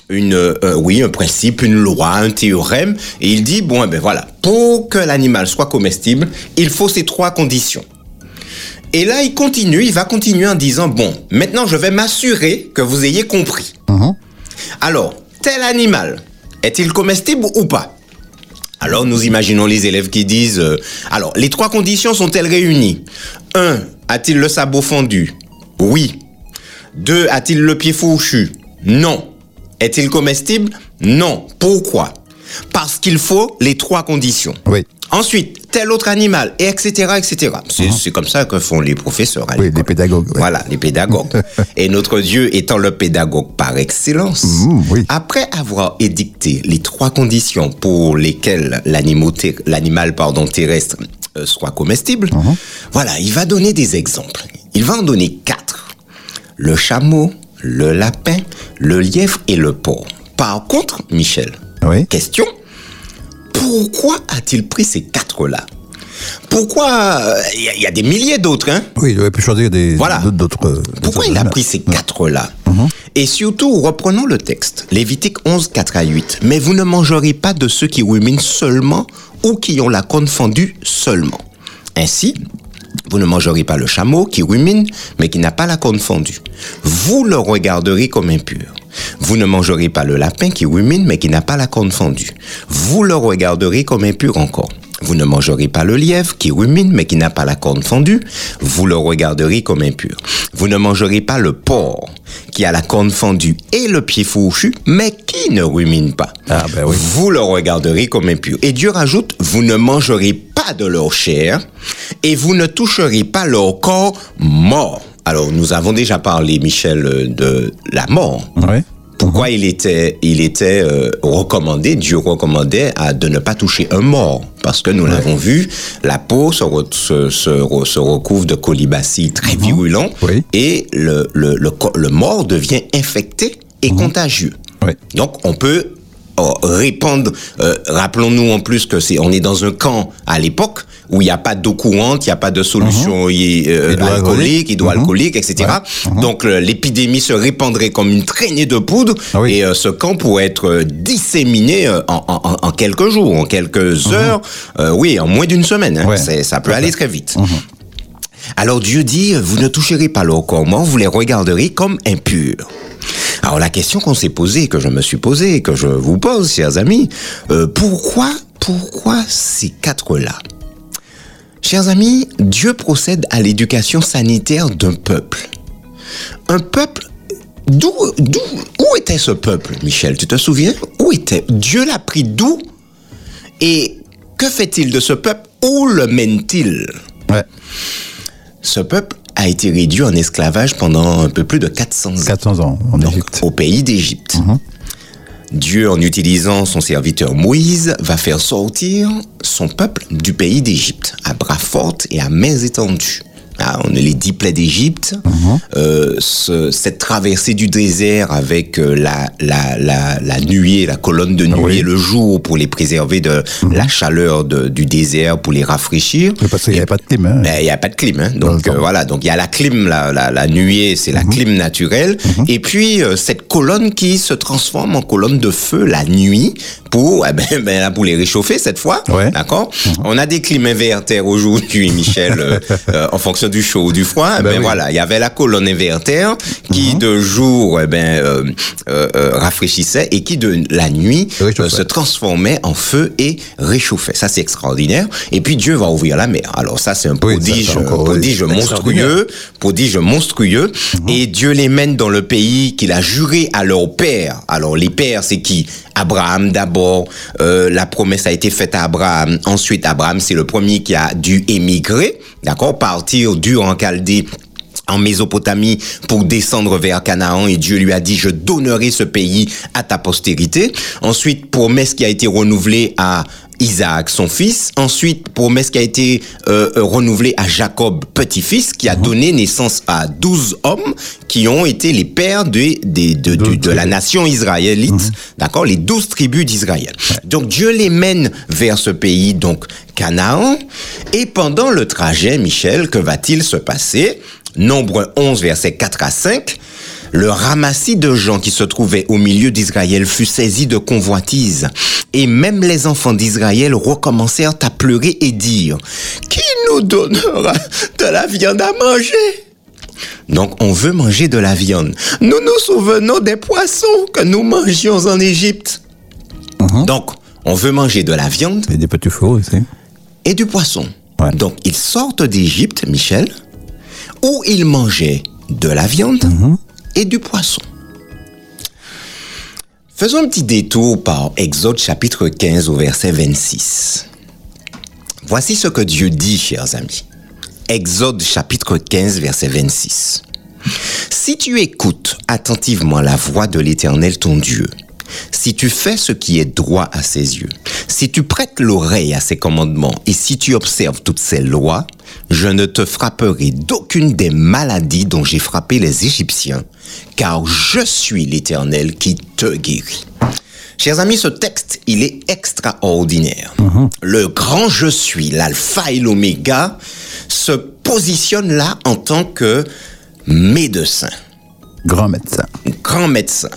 une, 0.10 0.34
euh, 0.34 0.76
oui, 0.76 1.02
un 1.02 1.10
principe, 1.10 1.62
une 1.62 1.76
loi, 1.76 2.10
un 2.10 2.32
théorème, 2.32 2.98
et 3.22 3.32
il 3.32 3.44
dit 3.44 3.62
bon, 3.62 3.84
eh 3.84 3.88
ben 3.88 4.02
voilà, 4.02 4.28
pour 4.42 4.90
que 4.90 4.98
l'animal 4.98 5.48
soit 5.48 5.68
comestible, 5.68 6.28
il 6.58 6.70
faut 6.70 6.90
ces 6.90 7.06
trois 7.06 7.32
conditions. 7.32 7.86
Et 8.92 9.06
là, 9.06 9.22
il 9.22 9.34
continue, 9.34 9.84
il 9.84 9.94
va 9.94 10.06
continuer 10.06 10.48
en 10.48 10.56
disant 10.56 10.88
bon, 10.88 11.14
maintenant, 11.30 11.68
je 11.68 11.78
vais 11.78 11.92
m'assurer 11.92 12.72
que 12.74 12.82
vous 12.82 13.06
ayez 13.06 13.24
compris. 13.24 13.74
Mhm. 13.88 14.16
Alors, 14.82 15.14
tel 15.42 15.62
animal 15.62 16.22
est-il 16.64 16.92
comestible 16.92 17.46
ou 17.56 17.66
pas? 17.66 17.94
Alors 18.80 19.06
nous 19.06 19.26
imaginons 19.26 19.66
les 19.66 19.88
élèves 19.88 20.12
qui 20.12 20.24
disent 20.24 20.60
euh, 20.60 20.78
alors 21.10 21.34
les 21.36 21.50
trois 21.50 21.70
conditions 21.70 22.14
sont-elles 22.14 22.46
réunies? 22.46 23.06
Un, 23.56 23.80
a-t-il 24.08 24.38
le 24.38 24.48
sabot 24.48 24.84
fendu? 24.84 25.34
Oui. 25.80 26.20
Deux, 26.98 27.28
a-t-il 27.30 27.60
le 27.60 27.78
pied 27.78 27.94
fourchu 27.94 28.52
Non. 28.86 29.30
Est-il 29.80 30.10
comestible? 30.10 30.72
Non. 31.02 31.46
Pourquoi? 31.60 32.14
Parce 32.74 32.98
qu'il 32.98 33.18
faut 33.20 33.56
les 33.60 33.78
trois 33.78 34.04
conditions. 34.04 34.54
Oui. 34.66 34.84
Ensuite, 35.12 35.70
tel 35.72 35.92
autre 35.92 36.10
animal, 36.10 36.54
et 36.60 36.66
etc., 36.68 37.14
etc. 37.18 37.56
C'est 37.70 37.92
c'est 37.92 38.12
comme 38.12 38.28
ça 38.28 38.44
que 38.46 38.60
font 38.60 38.82
les 38.82 38.96
professeurs. 38.96 39.46
à 39.50 39.56
Uh-huh. 39.56 39.60
Oui, 39.62 39.72
les 39.74 39.84
pédagogues. 39.84 40.28
ouais. 40.28 40.34
Voilà, 40.38 40.66
les 40.70 40.78
pédagogues. 40.78 41.42
Et 41.78 41.88
notre 41.88 42.20
Dieu 42.20 42.54
étant 42.54 42.78
le 42.78 42.92
pédagogue 42.98 43.56
par 43.56 43.78
excellence, 43.78 44.44
Mmh, 44.44 44.84
oui. 44.90 45.06
après 45.08 45.48
avoir 45.52 45.96
édicté 46.00 46.62
les 46.66 46.80
trois 46.80 47.10
conditions 47.12 47.70
pour 47.70 48.18
lesquelles 48.18 48.82
l'animal 48.86 50.14
pardon, 50.16 50.46
terrestre 50.46 50.98
euh, 51.38 51.46
soit 51.46 51.72
comestible, 51.72 52.30
Mmh. 52.34 52.56
voilà, 52.92 53.18
il 53.20 53.32
va 53.32 53.46
donner 53.46 53.72
des 53.72 53.96
exemples. 53.96 54.46
Il 54.74 54.84
va 54.84 54.96
en 54.96 55.04
donner 55.04 55.38
quatre. 55.46 55.87
Le 56.58 56.76
chameau, 56.76 57.32
le 57.62 57.94
lapin, 57.94 58.38
le 58.80 59.00
lièvre 59.00 59.40
et 59.48 59.56
le 59.56 59.74
porc. 59.74 60.06
Par 60.36 60.66
contre, 60.66 61.02
Michel, 61.12 61.52
Oui. 61.84 62.06
question, 62.08 62.46
pourquoi 63.54 64.18
a-t-il 64.36 64.68
pris 64.68 64.84
ces 64.84 65.04
quatre-là? 65.04 65.66
Pourquoi 66.50 66.90
euh, 67.22 67.42
Il 67.56 67.64
y, 67.64 67.70
a- 67.70 67.76
il 67.76 67.82
y 67.82 67.86
a 67.88 67.92
des 67.92 68.02
milliers 68.04 68.38
d'autres, 68.40 68.70
hein? 68.72 68.82
Oui, 68.98 69.12
il 69.12 69.20
aurait 69.20 69.30
pu 69.32 69.42
choisir 69.42 69.70
des, 69.70 69.96
Voilà. 69.96 70.18
d'autres. 70.20 70.66
euh, 70.68 70.82
pourquoi 71.04 71.26
il 71.28 71.38
a 71.38 71.46
pris 71.46 71.64
ces 71.64 71.80
quatre-là? 71.80 72.50
Et 73.16 73.26
surtout, 73.26 73.82
reprenons 73.82 74.26
le 74.28 74.38
texte. 74.38 74.86
Lévitique 74.92 75.38
11, 75.46 75.70
4 75.70 75.98
à 75.98 76.04
8. 76.04 76.40
Mais 76.44 76.60
vous 76.60 76.74
ne 76.76 76.84
mangerez 76.84 77.34
pas 77.34 77.54
de 77.54 77.68
ceux 77.68 77.88
qui 77.88 78.04
ruminent 78.04 78.40
seulement 78.40 79.08
ou 79.44 79.56
qui 79.56 79.82
ont 79.82 79.90
la 79.90 80.04
corne 80.04 80.28
fendue 80.28 80.76
seulement. 80.84 81.40
Ainsi, 81.96 82.36
vous 83.10 83.20
ne 83.20 83.26
mangerez 83.26 83.64
pas 83.64 83.78
le 83.78 83.86
chameau 83.86 84.26
qui 84.26 84.44
rumine, 84.44 84.88
mais 85.20 85.30
qui 85.30 85.40
n'a 85.40 85.52
pas 85.52 85.66
la 85.66 85.78
corne 85.78 86.00
fendue. 86.00 86.40
Vous 86.84 87.24
le 87.24 87.38
regarderez 87.38 88.10
comme 88.10 88.30
impur. 88.30 88.74
Vous 89.20 89.38
ne 89.38 89.46
mangerez 89.46 89.90
pas 89.90 90.04
le 90.04 90.16
lapin 90.16 90.50
qui 90.50 90.66
rumine, 90.66 91.06
mais 91.06 91.18
qui 91.18 91.30
n'a 91.30 91.42
pas 91.42 91.58
la 91.58 91.68
corne 91.68 91.92
fendue. 91.92 92.32
Vous 92.68 93.04
le 93.04 93.16
regarderez 93.16 93.84
comme 93.84 94.04
impur 94.04 94.38
encore. 94.38 94.70
Vous 95.02 95.16
ne 95.16 95.26
mangerez 95.26 95.68
pas 95.68 95.84
le 95.84 95.96
lièvre 95.96 96.38
qui 96.38 96.52
rumine, 96.52 96.92
mais 96.92 97.06
qui 97.06 97.16
n'a 97.16 97.30
pas 97.30 97.46
la 97.46 97.56
corne 97.56 97.84
fendue. 97.84 98.20
Vous 98.62 98.86
le 98.86 98.98
regarderez 98.98 99.62
comme 99.62 99.82
impur. 99.82 100.18
Vous 100.54 100.68
ne 100.68 100.78
mangerez 100.78 101.22
pas 101.22 101.38
le 101.38 101.54
porc 101.54 102.10
qui 102.52 102.66
a 102.66 102.72
la 102.72 102.82
corne 102.82 103.12
fendue 103.12 103.56
et 103.72 103.88
le 103.88 104.02
pied 104.02 104.24
fourchu, 104.24 104.74
mais 104.86 105.12
qui 105.12 105.52
ne 105.52 105.62
rumine 105.64 106.14
pas. 106.14 106.34
Ah, 106.50 106.66
ben 106.74 106.86
oui. 106.86 106.96
Vous 107.14 107.30
le 107.30 107.40
regarderez 107.40 108.08
comme 108.08 108.30
impur. 108.30 108.58
Et 108.62 108.72
Dieu 108.72 108.90
rajoute, 108.90 109.36
vous 109.40 109.62
ne 109.62 109.76
mangerez 109.76 110.34
pas 110.34 110.74
de 110.74 110.86
leur 110.86 111.14
chair 111.14 111.60
et 112.24 112.36
vous 112.36 112.56
ne 112.56 112.66
toucherez 112.66 113.24
pas 113.24 113.46
leur 113.46 113.80
corps 113.80 114.20
mort. 114.40 115.02
Alors, 115.26 115.52
nous 115.52 115.74
avons 115.74 115.94
déjà 115.94 116.20
parlé, 116.20 116.58
Michel, 116.60 117.36
de 117.36 117.74
la 117.92 118.08
mort. 118.08 118.50
Pourquoi 119.18 119.50
il 119.50 119.64
était, 119.66 120.18
il 120.22 120.42
était 120.42 120.82
euh, 120.82 121.10
recommandé, 121.24 121.96
Dieu 121.96 122.18
recommandait 122.18 122.92
à, 122.96 123.14
de 123.14 123.28
ne 123.28 123.40
pas 123.40 123.56
toucher 123.56 123.88
un 123.92 124.02
mort? 124.02 124.42
Parce 124.64 124.82
que 124.82 124.92
nous 124.92 125.06
l'avons 125.06 125.36
vu, 125.36 125.70
la 126.04 126.18
peau 126.20 126.52
se, 126.52 126.64
re- 126.64 126.94
se, 126.94 127.30
se 127.30 127.50
re- 127.50 127.86
se 127.86 128.00
recouvre 128.00 128.46
de 128.46 128.56
colibacilles 128.56 129.32
très 129.32 129.56
virulents 129.56 130.10
Oui. 130.22 130.44
et 130.54 130.88
le, 130.94 131.28
le, 131.34 131.56
le, 131.56 132.10
mort 132.10 132.46
devient 132.46 132.82
infecté 132.94 133.58
et 133.82 133.90
contagieux. 133.90 134.54
Oui. 134.86 134.94
Donc 135.16 135.36
on 135.46 135.54
peut 135.54 135.94
répandre, 136.64 137.32
euh, 137.62 137.76
rappelons-nous 137.88 138.52
en 138.52 138.60
plus 138.60 138.86
que 138.86 139.00
c'est, 139.00 139.20
on 139.20 139.32
est 139.32 139.40
dans 139.40 139.66
un 139.66 139.72
camp 139.72 140.12
à 140.26 140.40
l'époque 140.40 140.82
où 141.10 141.22
il 141.22 141.26
n'y 141.26 141.32
a 141.32 141.38
pas 141.38 141.56
d'eau 141.56 141.74
courante, 141.74 142.26
il 142.26 142.30
n'y 142.30 142.34
a 142.34 142.38
pas 142.38 142.52
de 142.52 142.64
solution 142.64 143.30
y- 143.30 143.66
euh, 143.68 143.94
Hydroalcoolique. 143.94 144.78
alcoolique, 144.90 145.36
etc. 145.38 145.56
Ouais. 145.70 146.12
Mhm. 146.12 146.22
Donc 146.22 146.44
l'épidémie 146.44 147.22
se 147.22 147.34
répandrait 147.34 147.90
comme 147.92 148.12
une 148.12 148.24
traînée 148.26 148.66
de 148.66 148.78
poudre 148.78 149.16
Ah 149.34 149.42
oui. 149.42 149.56
et 149.56 149.66
euh, 149.66 149.74
ce 149.74 149.90
camp 149.90 150.16
pourrait 150.16 150.46
être 150.46 150.68
euh, 150.68 150.84
disséminé 150.84 151.88
euh, 151.88 152.02
en, 152.08 152.24
en- 152.28 152.68
en- 152.68 152.72
quelques 152.72 153.10
jours, 153.10 153.34
en 153.36 153.46
quelques 153.46 154.08
heures, 154.12 154.42
euh, 154.80 154.92
oui, 154.92 155.20
en 155.20 155.28
moins 155.28 155.46
d'une 155.46 155.64
semaine. 155.64 155.98
hein. 155.98 156.04
Mhm. 156.04 156.10
Ouais. 156.10 156.44
Ça 156.44 156.60
peut 156.60 156.74
aller 156.74 156.92
très 156.92 157.08
vite. 157.08 157.36
Alors 158.56 158.80
Dieu 158.80 159.04
dit, 159.04 159.34
vous 159.34 159.58
ne 159.60 159.68
toucherez 159.68 160.10
pas 160.10 160.24
leur 160.24 160.46
corps 160.46 160.66
mort, 160.66 160.84
vous 160.84 160.98
les 160.98 161.08
regarderez 161.08 161.70
comme 161.70 161.98
impurs. 162.06 162.68
Alors 163.44 163.60
la 163.60 163.70
question 163.70 164.00
qu'on 164.00 164.14
s'est 164.14 164.30
posée, 164.30 164.68
que 164.68 164.80
je 164.80 164.88
me 164.88 165.02
suis 165.02 165.18
posée, 165.18 165.62
que 165.62 165.76
je 165.76 165.88
vous 165.88 166.18
pose, 166.18 166.52
chers 166.52 166.78
amis, 166.78 167.10
euh, 167.52 167.68
pourquoi, 167.68 168.32
pourquoi 168.60 169.24
ces 169.28 169.70
quatre-là? 169.70 170.38
Chers 171.62 171.90
amis, 171.90 172.28
Dieu 172.40 172.74
procède 172.74 173.26
à 173.30 173.42
l'éducation 173.42 174.02
sanitaire 174.02 174.70
d'un 174.70 174.94
peuple. 174.94 175.50
Un 176.48 176.60
peuple, 176.60 177.10
d'où, 177.68 177.94
d'où, 178.18 178.40
où 178.80 178.96
était 178.96 179.18
ce 179.18 179.32
peuple, 179.32 179.76
Michel? 179.84 180.18
Tu 180.18 180.28
te 180.28 180.38
souviens? 180.38 180.74
Où 181.00 181.12
était? 181.12 181.44
Dieu 181.50 181.86
l'a 181.86 182.00
pris 182.00 182.24
d'où? 182.24 182.60
Et 183.60 183.98
que 184.38 184.50
fait-il 184.50 184.92
de 184.92 185.00
ce 185.00 185.14
peuple? 185.14 185.50
Où 185.64 185.88
le 185.88 186.08
mène-t-il? 186.08 186.86
Ouais. 187.30 187.44
ce 188.62 188.80
peuple 188.80 189.18
a 189.38 189.48
été 189.48 189.70
réduit 189.72 190.04
en 190.04 190.14
esclavage 190.14 190.76
pendant 190.76 191.22
un 191.22 191.30
peu 191.30 191.44
plus 191.44 191.60
de 191.60 191.68
400 191.68 192.10
ans 192.10 192.24
400 192.26 192.60
ans 192.60 192.80
en 192.92 192.98
donc, 192.98 193.12
Égypte. 193.14 193.40
au 193.44 193.52
pays 193.52 193.84
d'Égypte. 193.84 194.36
Mhm. 194.36 194.58
Dieu, 195.54 195.90
en 195.90 196.02
utilisant 196.02 196.66
son 196.66 196.82
serviteur 196.82 197.34
Moïse, 197.34 197.96
va 198.00 198.18
faire 198.18 198.42
sortir 198.42 199.10
son 199.42 199.70
peuple 199.70 200.06
du 200.12 200.34
pays 200.34 200.62
d'Égypte 200.62 201.16
à 201.24 201.34
bras 201.34 201.58
forts 201.58 202.00
et 202.12 202.20
à 202.20 202.30
mains 202.30 202.58
étendues. 202.58 203.22
Ah, 203.60 203.80
on 203.86 203.90
a 203.90 204.00
les 204.00 204.14
dix 204.14 204.34
plaies 204.34 204.52
d'Égypte, 204.52 205.16
Mhm. 205.26 205.60
euh, 205.78 206.16
ce- 206.20 206.70
cette 206.72 207.00
traversée 207.00 207.54
du 207.56 207.68
désert 207.68 208.32
avec 208.32 208.78
euh, 208.80 208.94
la, 208.96 209.30
la, 209.40 209.78
la, 209.80 210.20
la 210.22 210.40
nuée, 210.40 210.86
la 210.86 210.96
colonne 210.96 211.36
de 211.36 211.46
nuée 211.46 211.56
Oui. 211.64 211.80
Mhm. 211.82 211.86
le 211.86 211.96
jour 211.98 212.42
pour 212.42 212.56
les 212.58 212.68
préserver 212.68 213.20
de 213.20 213.44
la 213.72 213.88
chaleur 213.88 214.44
de- 214.44 214.68
du 214.68 214.86
désert, 214.86 215.42
pour 215.42 215.54
les 215.54 215.64
rafraîchir. 215.64 216.34
Parce 216.52 216.64
qu'il 216.64 216.74
n'y 216.74 216.80
avait 216.80 216.86
pas 216.86 216.98
de 216.98 217.04
clim. 217.04 217.26
Hein. 217.26 217.42
Ben, 217.44 217.56
il 217.60 217.64
n'y 217.64 217.70
a 217.72 217.78
pas 217.78 217.90
de 217.90 217.96
clim, 217.96 218.20
hein. 218.20 218.32
Donc 218.36 218.68
euh, 218.68 218.76
voilà. 218.78 219.06
Donc 219.06 219.24
il 219.24 219.28
y 219.28 219.32
a 219.32 219.36
la 219.36 219.48
clim, 219.48 219.88
la, 219.88 220.12
la, 220.14 220.30
la 220.32 220.48
nuée, 220.48 220.96
c'est 220.96 221.12
Mhm. 221.12 221.18
la 221.18 221.24
clim 221.24 221.54
naturelle, 221.56 222.18
et 222.48 222.60
puis 222.60 223.02
euh, 223.02 223.16
cette 223.16 223.48
colonne 223.48 223.94
qui 223.94 224.18
se 224.20 224.34
transforme 224.36 224.96
en 224.96 225.02
colonne 225.02 225.40
de 225.40 225.52
feu 225.52 225.84
la 225.86 226.04
nuit 226.06 226.54
pour, 226.92 227.26
eh 227.30 227.34
ben, 227.34 227.64
ben, 227.64 227.80
là, 227.80 227.92
pour 227.92 228.06
les 228.06 228.16
réchauffer 228.16 228.60
cette 228.60 228.78
fois, 228.80 229.04
Ouais. 229.10 229.32
d'accord? 229.32 229.70
On 230.06 230.18
a 230.18 230.26
des 230.26 230.42
clims 230.42 230.66
invertères 230.68 231.26
aujourd'hui, 231.26 231.90
Michel, 231.92 232.36
euh, 232.40 232.60
euh, 232.94 233.08
en 233.12 233.18
fonction 233.18 233.47
du 233.50 233.62
chaud 233.64 233.86
ou 233.86 233.94
du 233.94 234.04
froid. 234.04 234.32
Eh 234.40 234.44
Ben 234.44 234.50
ben 234.52 234.58
oui. 234.58 234.64
voilà, 234.64 234.92
il 234.92 234.96
y 234.96 235.00
avait 235.00 235.20
la 235.20 235.30
colonne 235.30 235.68
invertère 235.68 236.36
qui 236.72 236.96
de 236.96 237.20
jour, 237.20 237.80
eh 237.82 237.88
ben 237.88 238.06
euh, 238.24 238.44
euh, 238.90 239.08
euh, 239.16 239.32
rafraîchissait 239.38 240.08
et 240.12 240.24
qui 240.24 240.38
de 240.38 240.64
la 240.70 240.90
nuit 240.90 241.28
euh, 241.42 241.70
se 241.70 241.82
transformait 241.82 242.60
en 242.64 242.74
feu 242.74 243.14
et 243.18 243.38
réchauffait. 243.58 244.16
Ça 244.16 244.28
c'est 244.28 244.42
extraordinaire. 244.42 245.08
Et 245.32 245.42
puis 245.42 245.56
Dieu 245.56 245.76
va 245.76 245.90
ouvrir 245.90 246.18
la 246.18 246.28
mer. 246.28 246.52
Alors 246.56 246.80
ça 246.80 246.96
c'est 246.96 247.10
un 247.10 247.16
prodige, 247.16 247.76
encore- 247.78 248.04
prodige 248.06 248.42
oui, 248.44 248.54
monstrueux, 248.56 249.28
prodige 249.60 249.98
monstrueux. 249.98 250.72
Et 251.08 251.28
Dieu 251.28 251.52
les 251.52 251.70
mène 251.70 251.96
dans 251.96 252.10
le 252.10 252.22
pays 252.22 252.76
qu'il 252.76 252.92
a 252.92 253.02
juré 253.02 253.50
à 253.54 253.64
leurs 253.64 253.96
pères. 253.96 254.42
Alors 254.48 254.76
les 254.78 254.90
pères, 254.90 255.24
c'est 255.24 255.42
qui? 255.42 255.68
Abraham 256.00 256.52
d'abord. 256.52 257.06
Euh, 257.42 257.70
la 257.70 257.86
promesse 257.86 258.28
a 258.28 258.32
été 258.32 258.50
faite 258.50 258.76
à 258.76 258.84
Abraham. 258.84 259.40
Ensuite, 259.46 259.86
Abraham, 259.86 260.20
c'est 260.20 260.34
le 260.34 260.46
premier 260.46 260.84
qui 260.84 260.96
a 260.96 261.14
dû 261.14 261.44
émigrer, 261.48 262.20
d'accord, 262.44 262.78
partir 262.78 263.36
dur 263.36 263.64
en 263.64 263.76
en 264.88 264.98
Mésopotamie 264.98 265.80
pour 266.08 266.24
descendre 266.24 266.78
vers 266.78 267.04
Canaan 267.04 267.48
et 267.48 267.58
Dieu 267.58 267.78
lui 267.78 267.92
a 267.92 268.00
dit 268.00 268.16
je 268.16 268.30
donnerai 268.30 268.90
ce 268.90 269.04
pays 269.04 269.50
à 269.74 269.84
ta 269.84 269.98
postérité. 269.98 270.72
Ensuite 271.02 271.52
promesse 271.52 271.94
qui 271.94 272.06
a 272.06 272.08
été 272.08 272.26
renouvelée 272.26 272.94
à 272.98 273.26
Isaac, 273.60 274.10
son 274.10 274.28
fils. 274.28 274.72
Ensuite, 274.76 275.30
promesse 275.30 275.70
qui 275.70 275.78
a 275.78 275.82
été 275.82 276.22
euh, 276.48 276.70
euh, 276.78 276.84
renouvelée 276.84 277.34
à 277.38 277.48
Jacob, 277.48 278.06
petit-fils, 278.14 278.74
qui 278.74 278.90
a 278.90 278.96
donné 278.96 279.32
naissance 279.32 279.84
à 279.88 280.08
douze 280.08 280.58
hommes 280.64 280.94
qui 281.28 281.48
ont 281.48 281.66
été 281.66 281.92
les 281.94 282.06
pères 282.06 282.46
de, 282.46 282.76
de, 282.84 283.14
de, 283.14 283.36
de, 283.36 283.56
de 283.56 283.72
la 283.72 283.86
nation 283.86 284.26
israélite, 284.26 285.12
d'accord, 285.38 285.66
les 285.66 285.76
douze 285.76 286.08
tribus 286.10 286.46
d'Israël. 286.46 286.94
Donc 287.24 287.48
Dieu 287.48 287.72
les 287.72 287.90
mène 287.90 288.32
vers 288.50 288.78
ce 288.78 288.90
pays, 288.90 289.34
donc 289.34 289.66
Canaan. 289.96 290.58
Et 291.14 291.26
pendant 291.26 291.70
le 291.70 291.88
trajet, 291.88 292.38
Michel, 292.38 292.90
que 292.90 292.98
va-t-il 292.98 293.44
se 293.44 293.58
passer? 293.58 294.22
Nombre 294.56 295.14
11, 295.18 295.42
versets 295.42 295.74
4 295.76 296.04
à 296.04 296.12
5. 296.12 296.58
Le 297.12 297.30
ramassis 297.30 297.96
de 297.96 298.14
gens 298.16 298.40
qui 298.40 298.52
se 298.52 298.64
trouvaient 298.64 299.06
au 299.10 299.18
milieu 299.18 299.52
d'Israël 299.52 300.06
fut 300.06 300.26
saisi 300.26 300.68
de 300.68 300.78
convoitise. 300.78 301.68
Et 302.14 302.28
même 302.28 302.62
les 302.62 302.88
enfants 302.88 303.14
d'Israël 303.14 303.74
recommencèrent 303.74 304.54
à 304.62 304.70
pleurer 304.70 305.18
et 305.22 305.32
dire, 305.32 305.78
Qui 306.30 306.42
nous 306.72 306.82
donnera 306.82 307.54
de 308.00 308.06
la 308.06 308.28
viande 308.28 308.62
à 308.62 308.72
manger? 308.80 309.46
Donc, 310.30 310.62
on 310.62 310.72
veut 310.74 310.92
manger 310.92 311.28
de 311.28 311.38
la 311.38 311.56
viande. 311.56 311.96
Nous 312.22 312.40
nous 312.42 312.60
souvenons 312.66 313.20
des 313.20 313.36
poissons 313.38 314.06
que 314.14 314.24
nous 314.24 314.44
mangions 314.44 314.98
en 315.08 315.20
Égypte. 315.20 315.82
Donc, 316.86 317.12
on 317.46 317.54
veut 317.56 317.72
manger 317.72 318.04
de 318.04 318.14
la 318.14 318.28
viande 318.28 318.66
Et 318.70 318.78
des 318.78 318.88
petits 318.88 319.10
fours 319.10 319.32
aussi. 319.32 319.58
et 320.26 320.34
du 320.34 320.46
poisson. 320.46 320.86
Ouais. 321.20 321.32
Donc, 321.32 321.56
ils 321.66 321.76
sortent 321.76 322.24
d'Égypte, 322.24 322.86
Michel, 322.88 323.28
où 324.22 324.44
ils 324.46 324.66
mangeaient 324.66 325.24
de 325.50 325.70
la 325.70 325.88
viande 325.88 326.20
du 327.06 327.20
poisson. 327.20 327.62
Faisons 329.96 330.20
un 330.20 330.28
petit 330.28 330.44
détour 330.44 331.04
par 331.04 331.32
Exode 331.38 331.80
chapitre 331.80 332.28
15 332.30 332.70
au 332.70 332.76
verset 332.76 333.12
26. 333.12 334.06
Voici 335.26 335.56
ce 335.56 335.68
que 335.68 335.82
Dieu 335.82 336.10
dit, 336.10 336.38
chers 336.38 336.76
amis. 336.76 337.06
Exode 337.68 338.22
chapitre 338.22 338.78
15, 338.78 339.20
verset 339.20 339.48
26. 339.48 340.22
Si 341.10 341.38
tu 341.38 341.60
écoutes 341.60 342.18
attentivement 342.28 343.02
la 343.02 343.16
voix 343.16 343.48
de 343.48 343.60
l'Éternel 343.60 344.18
ton 344.20 344.38
Dieu, 344.38 344.68
si 345.32 345.54
tu 345.56 345.70
fais 345.70 345.98
ce 345.98 346.12
qui 346.12 346.40
est 346.40 346.46
droit 346.56 346.90
à 346.92 347.02
ses 347.04 347.38
yeux, 347.40 347.50
si 347.88 348.10
tu 348.10 348.24
prêtes 348.24 348.60
l'oreille 348.60 349.14
à 349.14 349.20
ses 349.20 349.38
commandements 349.38 349.96
et 350.06 350.14
si 350.14 350.38
tu 350.38 350.54
observes 350.56 351.02
toutes 351.02 351.20
ses 351.20 351.42
lois, 351.42 351.86
je 352.30 352.48
ne 352.48 352.66
te 352.66 352.86
frapperai 352.86 353.52
d'aucune 353.52 354.14
des 354.14 354.30
maladies 354.30 355.06
dont 355.06 355.24
j'ai 355.24 355.40
frappé 355.40 355.80
les 355.80 356.06
Égyptiens, 356.06 356.64
car 357.16 357.46
je 357.46 357.80
suis 357.86 358.26
l'Éternel 358.26 358.96
qui 358.96 359.16
te 359.16 359.56
guérit. 359.56 360.06
Chers 360.78 361.00
amis, 361.00 361.18
ce 361.18 361.28
texte, 361.28 361.80
il 361.88 362.04
est 362.04 362.20
extraordinaire. 362.30 363.56
Le 364.04 364.28
grand 364.28 364.70
je 364.70 364.88
suis, 364.88 365.32
l'alpha 365.32 365.92
et 365.92 366.00
l'oméga, 366.00 366.78
se 367.28 367.52
positionne 367.54 368.52
là 368.52 368.78
en 368.86 368.96
tant 368.96 369.24
que 369.24 369.64
médecin, 370.28 371.10
Grand 371.86 372.10
médecin. 372.10 372.44
grand 372.84 373.08
médecin. 373.08 373.50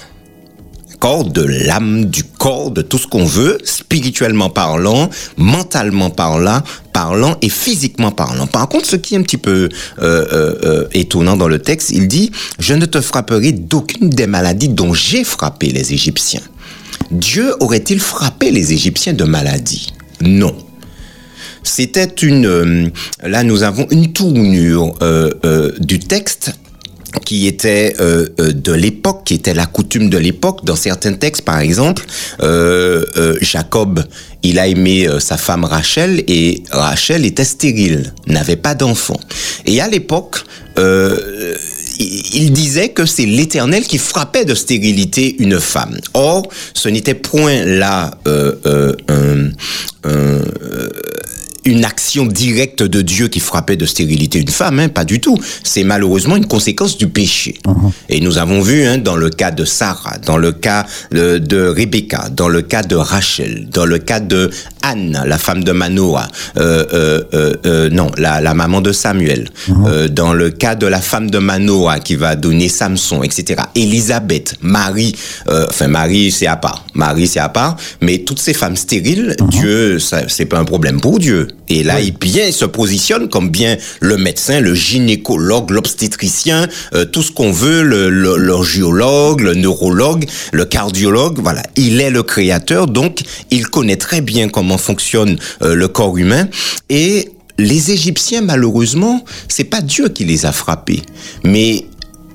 Corps 1.01 1.25
de 1.25 1.43
l'âme, 1.43 2.05
du 2.05 2.25
corps, 2.25 2.71
de 2.71 2.83
tout 2.83 2.99
ce 2.99 3.07
qu'on 3.07 3.25
veut, 3.25 3.57
spirituellement 3.65 4.51
parlant, 4.51 5.09
mentalement 5.39 6.11
parlant, 6.11 6.61
parlant 6.93 7.39
et 7.41 7.49
physiquement 7.49 8.13
parlant. 8.13 8.47
Par 8.47 8.69
contre, 8.69 8.87
ce 8.87 8.97
qui 8.97 9.15
est 9.15 9.19
un 9.19 9.23
petit 9.23 9.39
peu 9.39 9.71
euh, 10.01 10.27
euh, 10.33 10.55
euh, 10.63 10.89
étonnant 10.93 11.39
dans 11.39 11.49
le 11.49 11.59
texte, 11.59 11.91
il 11.91 12.07
dit 12.07 12.31
Je 12.59 12.75
ne 12.75 12.85
te 12.85 13.01
frapperai 13.01 13.53
d'aucune 13.53 14.11
des 14.11 14.27
maladies 14.27 14.69
dont 14.69 14.93
j'ai 14.93 15.25
frappé 15.25 15.69
les 15.69 15.95
Égyptiens. 15.95 16.43
Dieu 17.11 17.55
aurait-il 17.61 17.99
frappé 17.99 18.51
les 18.51 18.75
Égyptiens 18.75 19.15
de 19.15 19.25
maladies? 19.25 19.95
Non. 20.21 20.55
C'était 21.63 22.05
une... 22.05 22.93
là, 23.23 23.43
nous 23.43 23.63
avons 23.63 23.87
une 23.91 24.13
tournure 24.13 24.99
du 25.79 25.99
texte 25.99 26.53
qui 27.25 27.47
était 27.47 27.95
euh, 28.01 28.27
euh, 28.41 28.53
de 28.53 28.73
l'époque, 28.73 29.23
qui 29.25 29.35
était 29.35 29.55
la 29.55 29.67
coutume 29.67 30.11
de 30.11 30.19
l'époque. 30.19 30.65
Dans 30.65 30.77
certains 30.77 31.15
textes, 31.15 31.43
par 31.43 31.59
exemple, 31.61 32.05
euh, 32.43 33.05
euh, 33.17 33.37
Jacob, 33.41 34.05
il 34.43 34.59
a 34.59 34.67
aimé 34.69 35.07
euh, 35.09 35.19
sa 35.21 35.37
femme 35.37 35.65
Rachel 35.65 36.23
et 36.29 36.63
Rachel 36.71 37.25
était 37.25 37.45
stérile, 37.45 38.15
n'avait 38.27 38.57
pas 38.57 38.75
d'enfant. 38.75 39.19
Et 39.67 39.81
à 39.81 39.89
l'époque, 39.89 40.45
euh, 40.79 41.55
il 41.99 42.53
disait 42.53 42.91
que 42.91 43.05
c'est 43.05 43.27
l'Éternel 43.27 43.85
qui 43.85 43.99
frappait 43.99 44.47
de 44.47 44.55
stérilité 44.55 45.37
une 45.41 45.61
femme. 45.61 45.99
Or, 46.15 46.49
ce 46.73 46.89
n'était 46.89 47.15
point 47.15 47.65
là 47.67 48.13
un- 48.25 48.93
un, 49.09 49.51
une 51.65 51.85
action 51.85 52.27
directe 52.27 52.83
de 52.83 53.03
Dieu 53.03 53.29
qui 53.29 53.41
frappait 53.41 53.77
de 53.77 53.87
stérilité 53.87 54.39
une 54.41 54.49
femme, 54.49 54.79
hein, 54.79 54.89
pas 54.89 55.05
du 55.05 55.21
tout. 55.21 55.39
C'est 55.63 55.85
malheureusement 55.85 56.37
une 56.37 56.47
conséquence 56.47 56.97
du 56.97 57.09
péché. 57.09 57.59
Et 58.09 58.21
nous 58.21 58.39
avons 58.39 58.61
vu 58.61 58.85
hein, 58.85 58.99
dans 58.99 59.17
le 59.17 59.31
cas 59.31 59.51
de 59.51 59.65
Sarah, 59.65 60.19
dans 60.19 60.37
le 60.37 60.53
cas 60.53 60.87
de, 61.11 61.39
de 61.39 61.67
Rebecca, 61.67 62.29
dans 62.31 62.49
le 62.49 62.63
cas 62.63 62.83
de 62.83 62.97
Rachel, 62.97 63.69
dans 63.71 63.87
le 63.87 63.99
cas 63.99 64.21
de 64.21 64.51
Anne, 64.83 65.23
la 65.27 65.39
femme 65.39 65.63
de 65.65 65.73
Manoah, 65.73 66.29
euh, 66.57 66.85
euh, 66.93 67.23
euh, 67.35 67.55
euh, 67.67 67.91
non, 67.91 68.11
la, 68.17 68.41
la 68.41 68.55
maman 68.55 68.81
de 68.81 68.93
Samuel, 68.93 69.49
euh, 69.87 70.09
dans 70.09 70.33
le 70.33 70.51
cas 70.51 70.75
de 70.75 70.87
la 70.87 71.01
femme 71.01 71.31
de 71.31 71.39
Manoah 71.39 72.01
qui 72.01 72.17
va 72.17 72.37
donner 72.37 72.69
Samson, 72.69 73.23
etc. 73.23 73.63
Élisabeth, 73.75 74.55
Marie, 74.63 75.15
euh, 75.49 75.67
enfin 75.69 75.89
Marie 75.89 76.31
c'est 76.31 76.47
à 76.47 76.57
part, 76.57 76.87
Marie 76.95 77.27
c'est 77.27 77.41
à 77.41 77.49
part, 77.49 77.77
mais 78.01 78.19
toutes 78.19 78.41
ces 78.41 78.55
femmes 78.55 78.77
stériles, 78.77 79.37
Dieu, 79.49 79.99
ça, 79.99 80.23
c'est 80.29 80.47
pas 80.47 80.59
un 80.59 80.65
problème 80.65 81.01
pour 81.01 81.19
Dieu. 81.19 81.49
Et 81.69 81.83
là, 81.83 82.01
il 82.01 82.17
bien 82.17 82.47
il 82.47 82.53
se 82.53 82.65
positionne 82.65 83.29
comme 83.29 83.49
bien 83.51 83.77
le 84.01 84.17
médecin, 84.17 84.61
le 84.61 84.75
gynécologue, 84.75 85.71
l'obstétricien, 85.71 86.67
euh, 86.95 87.05
tout 87.05 87.23
ce 87.23 87.31
qu'on 87.33 87.53
veut, 87.53 87.83
le, 87.83 88.11
le, 88.11 88.37
le 88.37 88.63
géologue, 88.63 89.41
le 89.41 89.55
neurologue, 89.55 90.27
le 90.53 90.65
cardiologue, 90.65 91.39
voilà. 91.41 91.63
Il 91.77 92.01
est 92.01 92.11
le 92.11 92.23
créateur, 92.23 92.87
donc 92.87 93.21
il 93.51 93.67
connaît 93.69 93.97
très 93.97 94.21
bien 94.21 94.49
comment 94.49 94.79
fonctionne 94.79 95.39
euh, 95.63 95.75
le 95.75 95.89
corps 95.89 96.17
humain. 96.17 96.49
Et 96.89 97.31
les 97.59 97.91
Égyptiens, 97.91 98.41
malheureusement, 98.41 99.25
c'est 99.49 99.65
pas 99.65 99.83
Dieu 99.83 100.09
qui 100.09 100.25
les 100.25 100.47
a 100.47 100.53
frappés, 100.53 101.03
mais 101.45 101.85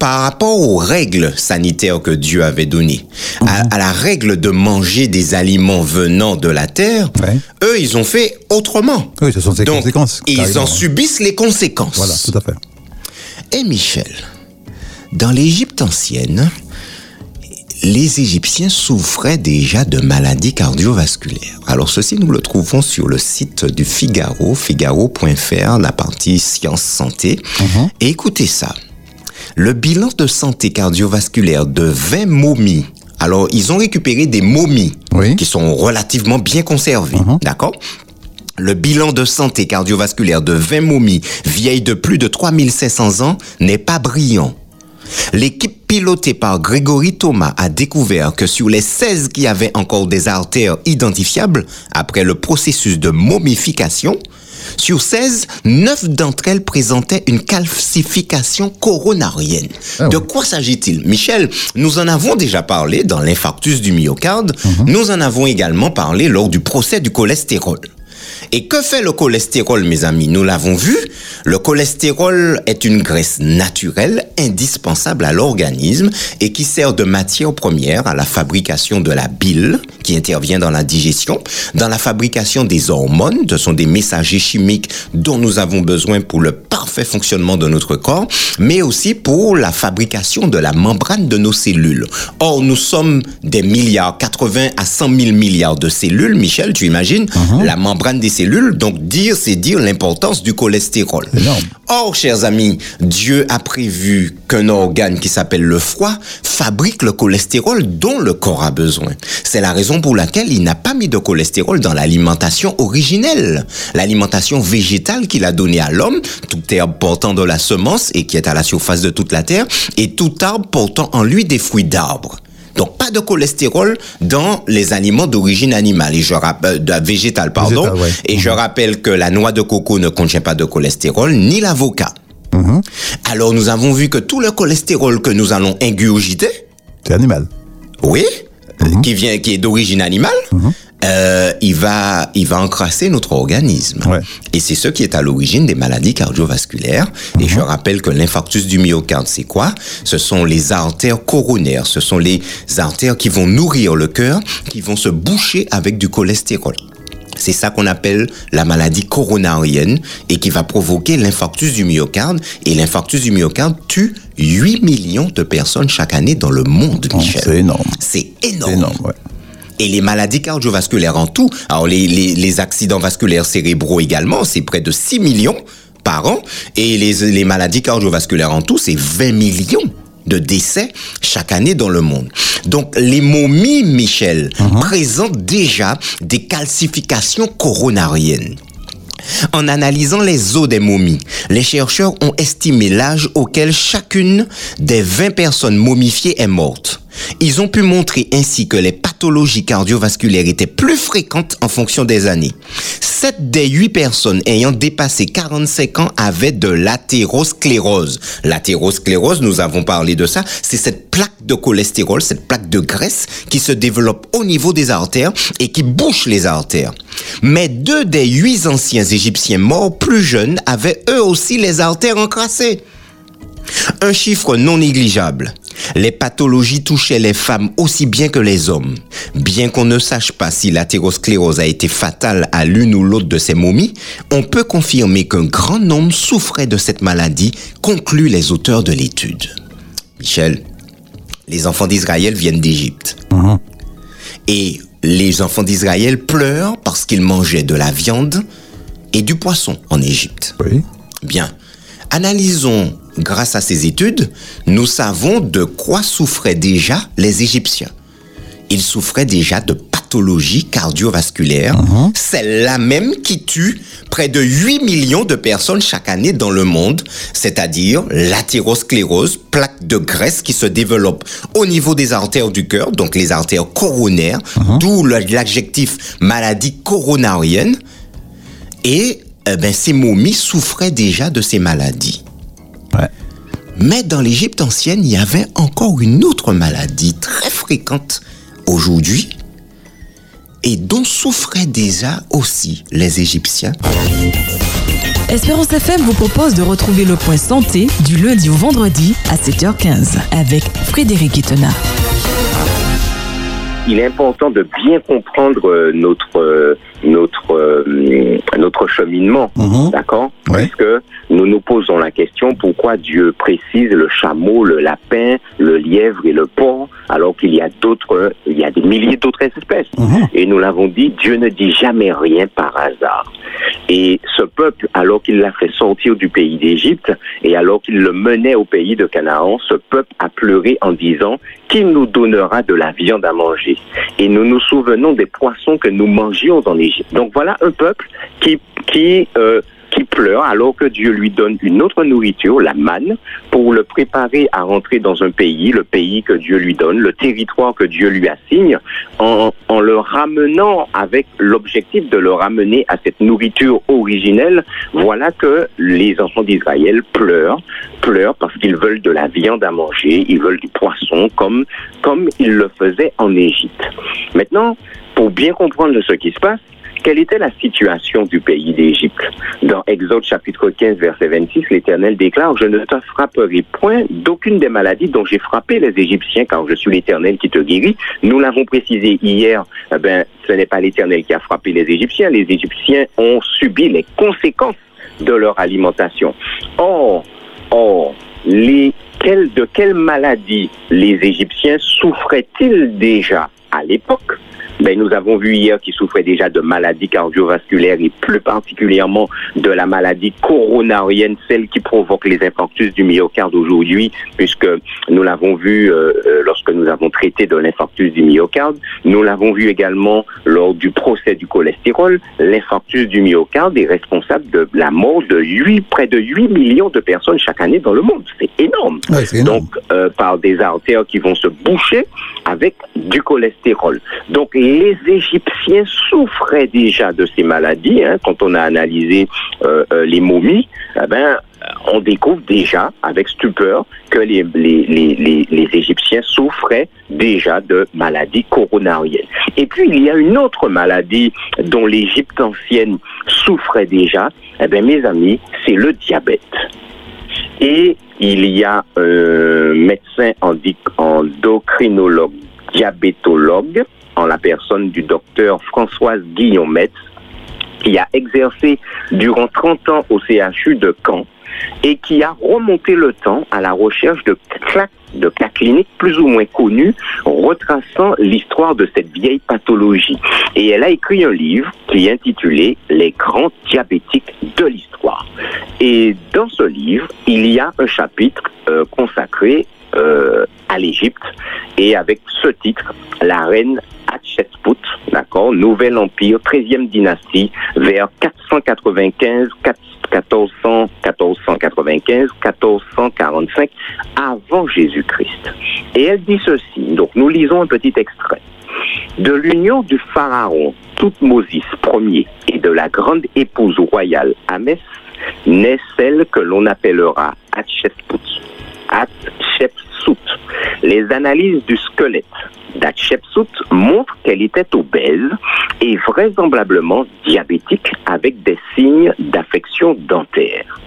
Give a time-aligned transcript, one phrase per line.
[0.05, 3.07] par rapport aux règles sanitaires que Dieu avait données,
[3.41, 7.39] à, à la règle de manger des aliments venant de la terre, Ouais.
[7.63, 9.11] eux, ils ont fait autrement.
[9.23, 10.21] Oui, ce sont ces Donc, conséquences.
[10.27, 11.95] Ils en subissent les conséquences.
[11.95, 12.53] Voilà, tout à fait.
[13.57, 14.11] Et Michel,
[15.11, 16.51] dans l'Égypte ancienne,
[17.81, 21.59] les Égyptiens souffraient déjà de maladies cardiovasculaires.
[21.65, 27.39] Alors ceci, nous le trouvons sur le site du Figaro, figaro.fr, la partie sciences santé.
[28.01, 28.71] Et écoutez ça.
[29.55, 32.85] Le bilan de santé cardiovasculaire de 20 momies.
[33.19, 35.35] Alors, ils ont récupéré des momies Oui.
[35.37, 37.17] qui sont relativement bien conservées.
[37.41, 37.71] D'accord?
[38.57, 43.77] Le bilan de santé cardiovasculaire de 20 momies vieilles de plus de 3500 ans n'est
[43.77, 44.53] pas brillant.
[45.33, 50.27] L'équipe pilotée par Grégory Thomas a découvert que sur les 16 qui avaient encore des
[50.27, 54.17] artères identifiables après le processus de momification,
[54.77, 59.67] sur 16, 9 d'entre elles présentaient une calcification coronarienne.
[59.99, 61.05] Ah de quoi s'agit-il?
[61.05, 66.27] Michel, nous en avons déjà parlé dans l'infarctus du myocarde, nous en avons également parlé
[66.27, 67.79] lors du procès du cholestérol.
[68.51, 70.27] Et que fait le cholestérol, mes amis?
[70.27, 70.97] Nous l'avons vu,
[71.45, 76.09] le cholestérol est une graisse naturelle indispensable à l'organisme
[76.41, 80.71] et qui sert de matière première à la fabrication de la bile qui intervient dans
[80.71, 81.41] la digestion,
[81.73, 86.41] dans la fabrication des hormones, ce sont des messagers chimiques dont nous avons besoin pour
[86.41, 88.27] le parfait fonctionnement de notre corps,
[88.59, 92.05] mais aussi pour la fabrication de la membrane de nos cellules.
[92.39, 97.25] Or, nous sommes des milliards, 80 à 100 000 milliards de cellules, Michel, tu imagines?
[97.63, 101.25] La membrane des cellules, donc dire, c'est dire l'importance du cholestérol.
[101.37, 101.63] Énorme.
[101.87, 107.83] Or, chers amis, Dieu a prévu qu'un organe qui s'appelle le foie fabrique le cholestérol
[107.83, 109.13] dont le corps a besoin.
[109.43, 114.59] C'est la raison pour laquelle il n'a pas mis de cholestérol dans l'alimentation originelle, l'alimentation
[114.59, 118.47] végétale qu'il a donnée à l'homme, tout herbe portant de la semence et qui est
[118.47, 119.65] à la surface de toute la terre,
[119.97, 122.37] et tout arbre portant en lui des fruits d'arbres.
[122.75, 127.87] Donc pas de cholestérol dans les aliments d'origine animale et je rappelle de végétale pardon
[127.97, 128.09] ouais.
[128.25, 132.13] et je rappelle que la noix de coco ne contient pas de cholestérol ni l'avocat.
[133.31, 136.49] Alors nous avons vu que tout le cholestérol que nous allons ingurgiter,
[137.05, 137.47] C'est animal.
[138.03, 138.25] oui,
[139.03, 140.31] qui vient qui est d'origine animale,
[141.03, 144.01] euh, il va il va encrasser notre organisme.
[144.07, 144.21] Ouais.
[144.53, 147.11] Et c'est ce qui est à l'origine des maladies cardiovasculaires.
[147.39, 149.73] Et je rappelle que l'infarctus du myocarde, c'est quoi?
[150.03, 151.85] Ce sont les artères coronaires.
[151.85, 152.41] Ce sont les
[152.77, 156.75] artères qui vont nourrir le cœur, qui vont se boucher avec du cholestérol.
[157.37, 162.39] C'est ça qu'on appelle la maladie coronarienne et qui va provoquer l'infarctus du myocarde.
[162.65, 167.17] Et l'infarctus du myocarde tue 8 millions de personnes chaque année dans le monde, Oh,
[167.17, 167.41] Michel.
[167.43, 167.83] c'est énorme.
[167.99, 168.71] C'est C'est énorme.
[168.73, 169.13] énorme, ouais.
[169.79, 174.61] Et les maladies cardiovasculaires en tout, alors les, les, les accidents vasculaires cérébraux également, c'est
[174.61, 175.57] près de 6 millions
[176.03, 176.41] par an.
[176.77, 179.91] Et les, les maladies cardiovasculaires en tout, c'est 20 millions
[180.25, 182.29] de décès chaque année dans le monde.
[182.65, 188.55] Donc les momies, Michel, présentent déjà des calcifications coronariennes.
[189.53, 194.47] En analysant les os des momies, les chercheurs ont estimé l'âge auquel chacune
[194.79, 197.01] des 20 personnes momifiées est morte.
[197.39, 202.27] Ils ont pu montrer ainsi que les pathologies cardiovasculaires étaient plus fréquentes en fonction des
[202.27, 202.51] années.
[203.01, 208.19] 7 des 8 personnes ayant dépassé 45 ans avaient de l'athérosclérose.
[208.43, 213.25] L'athérosclérose, nous avons parlé de ça, c'est cette plaque de cholestérol, cette plaque de graisse
[213.49, 216.93] qui se développe au niveau des artères et qui bouche les artères.
[217.41, 222.81] Mais deux des huit anciens Égyptiens morts plus jeunes avaient eux aussi les artères encrassées.
[224.01, 225.53] Un chiffre non négligeable.
[225.95, 228.95] Les pathologies touchaient les femmes aussi bien que les hommes.
[229.35, 233.37] Bien qu'on ne sache pas si l'athérosclérose a été fatale à l'une ou l'autre de
[233.37, 233.93] ces momies,
[234.31, 237.51] on peut confirmer qu'un grand nombre souffrait de cette maladie,
[237.81, 239.43] concluent les auteurs de l'étude.
[240.19, 240.63] Michel,
[241.47, 243.17] les enfants d'Israël viennent d'Égypte.
[244.47, 248.43] Et les enfants d'Israël pleurent parce qu'ils mangeaient de la viande
[249.13, 250.55] et du poisson en Égypte.
[250.63, 250.81] Oui.
[251.23, 251.51] Bien.
[252.09, 254.29] Analysons, grâce à ces études,
[254.67, 257.89] nous savons de quoi souffraient déjà les Égyptiens.
[258.69, 261.75] Ils souffraient déjà de pathologies cardiovasculaires,
[262.15, 267.03] celle-là même qui tue près de 8 millions de personnes chaque année dans le monde,
[267.33, 271.23] c'est-à-dire l'athérosclérose, plaque de graisse qui se développe
[271.53, 274.39] au niveau des artères du cœur, donc les artères coronaires,
[274.79, 277.77] d'où le- l'adjectif maladie coronarienne.
[278.83, 282.23] Et eh ben, ces momies souffraient déjà de ces maladies.
[282.97, 283.09] Ouais.
[283.77, 288.21] Mais dans l'Égypte ancienne, il y avait encore une autre maladie très fréquente
[288.67, 289.29] aujourd'hui
[290.63, 293.73] et dont souffraient déjà aussi les Égyptiens.
[295.29, 300.17] Espérance FM vous propose de retrouver le point santé du lundi au vendredi à 7h15
[300.31, 301.69] avec Frédéric Itena.
[303.87, 309.91] Il est important de bien comprendre euh, notre euh, notre euh, notre cheminement, Mhm.
[309.91, 310.31] d'accord?
[310.49, 310.63] Ouais.
[310.63, 310.85] Puisque
[311.29, 316.31] nous nous posons la question pourquoi Dieu précise le chameau, le lapin, le lièvre et
[316.33, 319.87] le porc, alors qu'il y a d'autres, il y a des milliers d'autres espèces.
[319.97, 320.27] Mhm.
[320.33, 323.31] Et nous l'avons dit, Dieu ne dit jamais rien par hasard.
[323.89, 327.11] Et ce peuple, alors qu'il l'a fait sortir du pays d'Égypte
[327.43, 331.37] et alors qu'il le menait au pays de Canaan, ce peuple a pleuré en disant
[331.67, 333.77] qu'il nous donnera de la viande à manger.
[334.17, 337.13] Et nous nous souvenons des poissons que nous mangions en Égypte.
[337.13, 338.07] Donc voilà un peuple
[338.39, 339.61] qui, qui, euh,
[339.95, 343.17] qui pleure alors que Dieu lui donne une autre nourriture, la manne,
[343.49, 347.13] pour le préparer à rentrer dans un pays, le pays que Dieu lui donne, le
[347.13, 348.77] territoire que Dieu lui assigne,
[349.19, 354.63] en, en le ramenant avec l'objectif de le ramener à cette nourriture originelle.
[354.93, 357.59] Voilà que les enfants d'Israël pleurent,
[358.01, 361.65] pleurent parce qu'ils veulent de la viande à manger, ils veulent du poisson comme,
[362.01, 363.83] comme ils le faisaient en Égypte.
[364.33, 364.77] Maintenant,
[365.15, 366.59] pour bien comprendre ce qui se passe,
[367.05, 369.21] quelle était la situation du pays d'Égypte?
[369.61, 374.69] Dans Exode chapitre 15, verset 26, l'Éternel déclare, Je ne te frapperai point d'aucune des
[374.69, 377.95] maladies dont j'ai frappé les Égyptiens, car je suis l'Éternel qui te guérit.
[378.23, 379.63] Nous l'avons précisé hier,
[379.93, 383.87] eh ben, ce n'est pas l'Éternel qui a frappé les Égyptiens, les Égyptiens ont subi
[383.87, 384.75] les conséquences
[385.21, 386.33] de leur alimentation.
[386.79, 387.23] Or,
[387.69, 388.15] or,
[388.47, 394.39] les, de quelle maladie les Égyptiens souffraient-ils déjà à l'époque?
[394.79, 399.69] Ben, nous avons vu hier qu'ils souffraient déjà de maladies cardiovasculaires et plus particulièrement de
[399.69, 404.67] la maladie coronarienne, celle qui provoque les infarctus du myocarde aujourd'hui, puisque
[405.09, 408.77] nous l'avons vu euh, euh, lorsque nous avons traité de l'infarctus du myocarde.
[409.05, 412.19] Nous l'avons vu également lors du procès du cholestérol.
[412.39, 416.99] L'infarctus du myocarde est responsable de la mort de 8, près de 8 millions de
[416.99, 418.23] personnes chaque année dans le monde.
[418.39, 418.99] C'est énorme.
[419.09, 419.59] Ouais, énorme.
[419.59, 422.05] Donc, euh, par des artères qui vont se boucher
[422.45, 424.01] avec du cholestérol.
[424.29, 428.03] Donc, les Égyptiens souffraient déjà de ces maladies.
[428.03, 428.17] hein.
[428.23, 429.27] Quand on a analysé
[429.63, 431.37] euh, euh, les momies, eh ben,
[431.91, 434.45] on découvre déjà, avec stupeur, que les,
[435.73, 439.27] Égyptiens souffraient déjà de maladies coronariennes.
[439.57, 441.31] Et puis, il y a une autre maladie
[441.63, 442.97] dont l'Égypte ancienne
[443.27, 444.29] souffrait déjà.
[444.59, 446.41] Eh bien, mes amis, c'est le diabète.
[447.61, 452.33] Et il y a un médecin endi- endocrinologue,
[452.73, 453.83] diabétologue,
[454.15, 456.91] en la personne du docteur Françoise Guillaumet,
[457.83, 458.79] qui a exercé
[459.11, 461.25] durant 30 ans au CHU de Caen
[461.83, 464.37] et qui a remonté le temps à la recherche de
[464.73, 470.17] cas, cliniques plus ou moins connus retraçant l'histoire de cette vieille pathologie.
[470.55, 475.25] Et elle a écrit un livre qui est intitulé Les grands diabétiques de l'histoire.
[475.79, 481.23] Et dans ce livre, il y a un chapitre euh, consacré euh, à l'Égypte
[481.77, 483.79] et avec ce titre, La reine
[485.11, 489.49] D'accord, Nouvel Empire, 13e dynastie, vers 495,
[490.11, 493.69] 1400, 1495, 1445
[494.15, 495.53] avant Jésus-Christ.
[495.95, 498.41] Et elle dit ceci, donc nous lisons un petit extrait.
[499.17, 504.79] De l'union du pharaon Toutmosis Ier et de la grande épouse royale Amès
[505.45, 508.41] naît celle que l'on appellera Hatshepsut.
[508.89, 510.17] Hatshepsut.
[510.83, 512.25] Les analyses du squelette
[512.75, 515.31] d'Hatshepsut montrent qu'elle était obèse
[515.81, 520.79] et vraisemblablement diabétique avec des signes d'affection dentaire.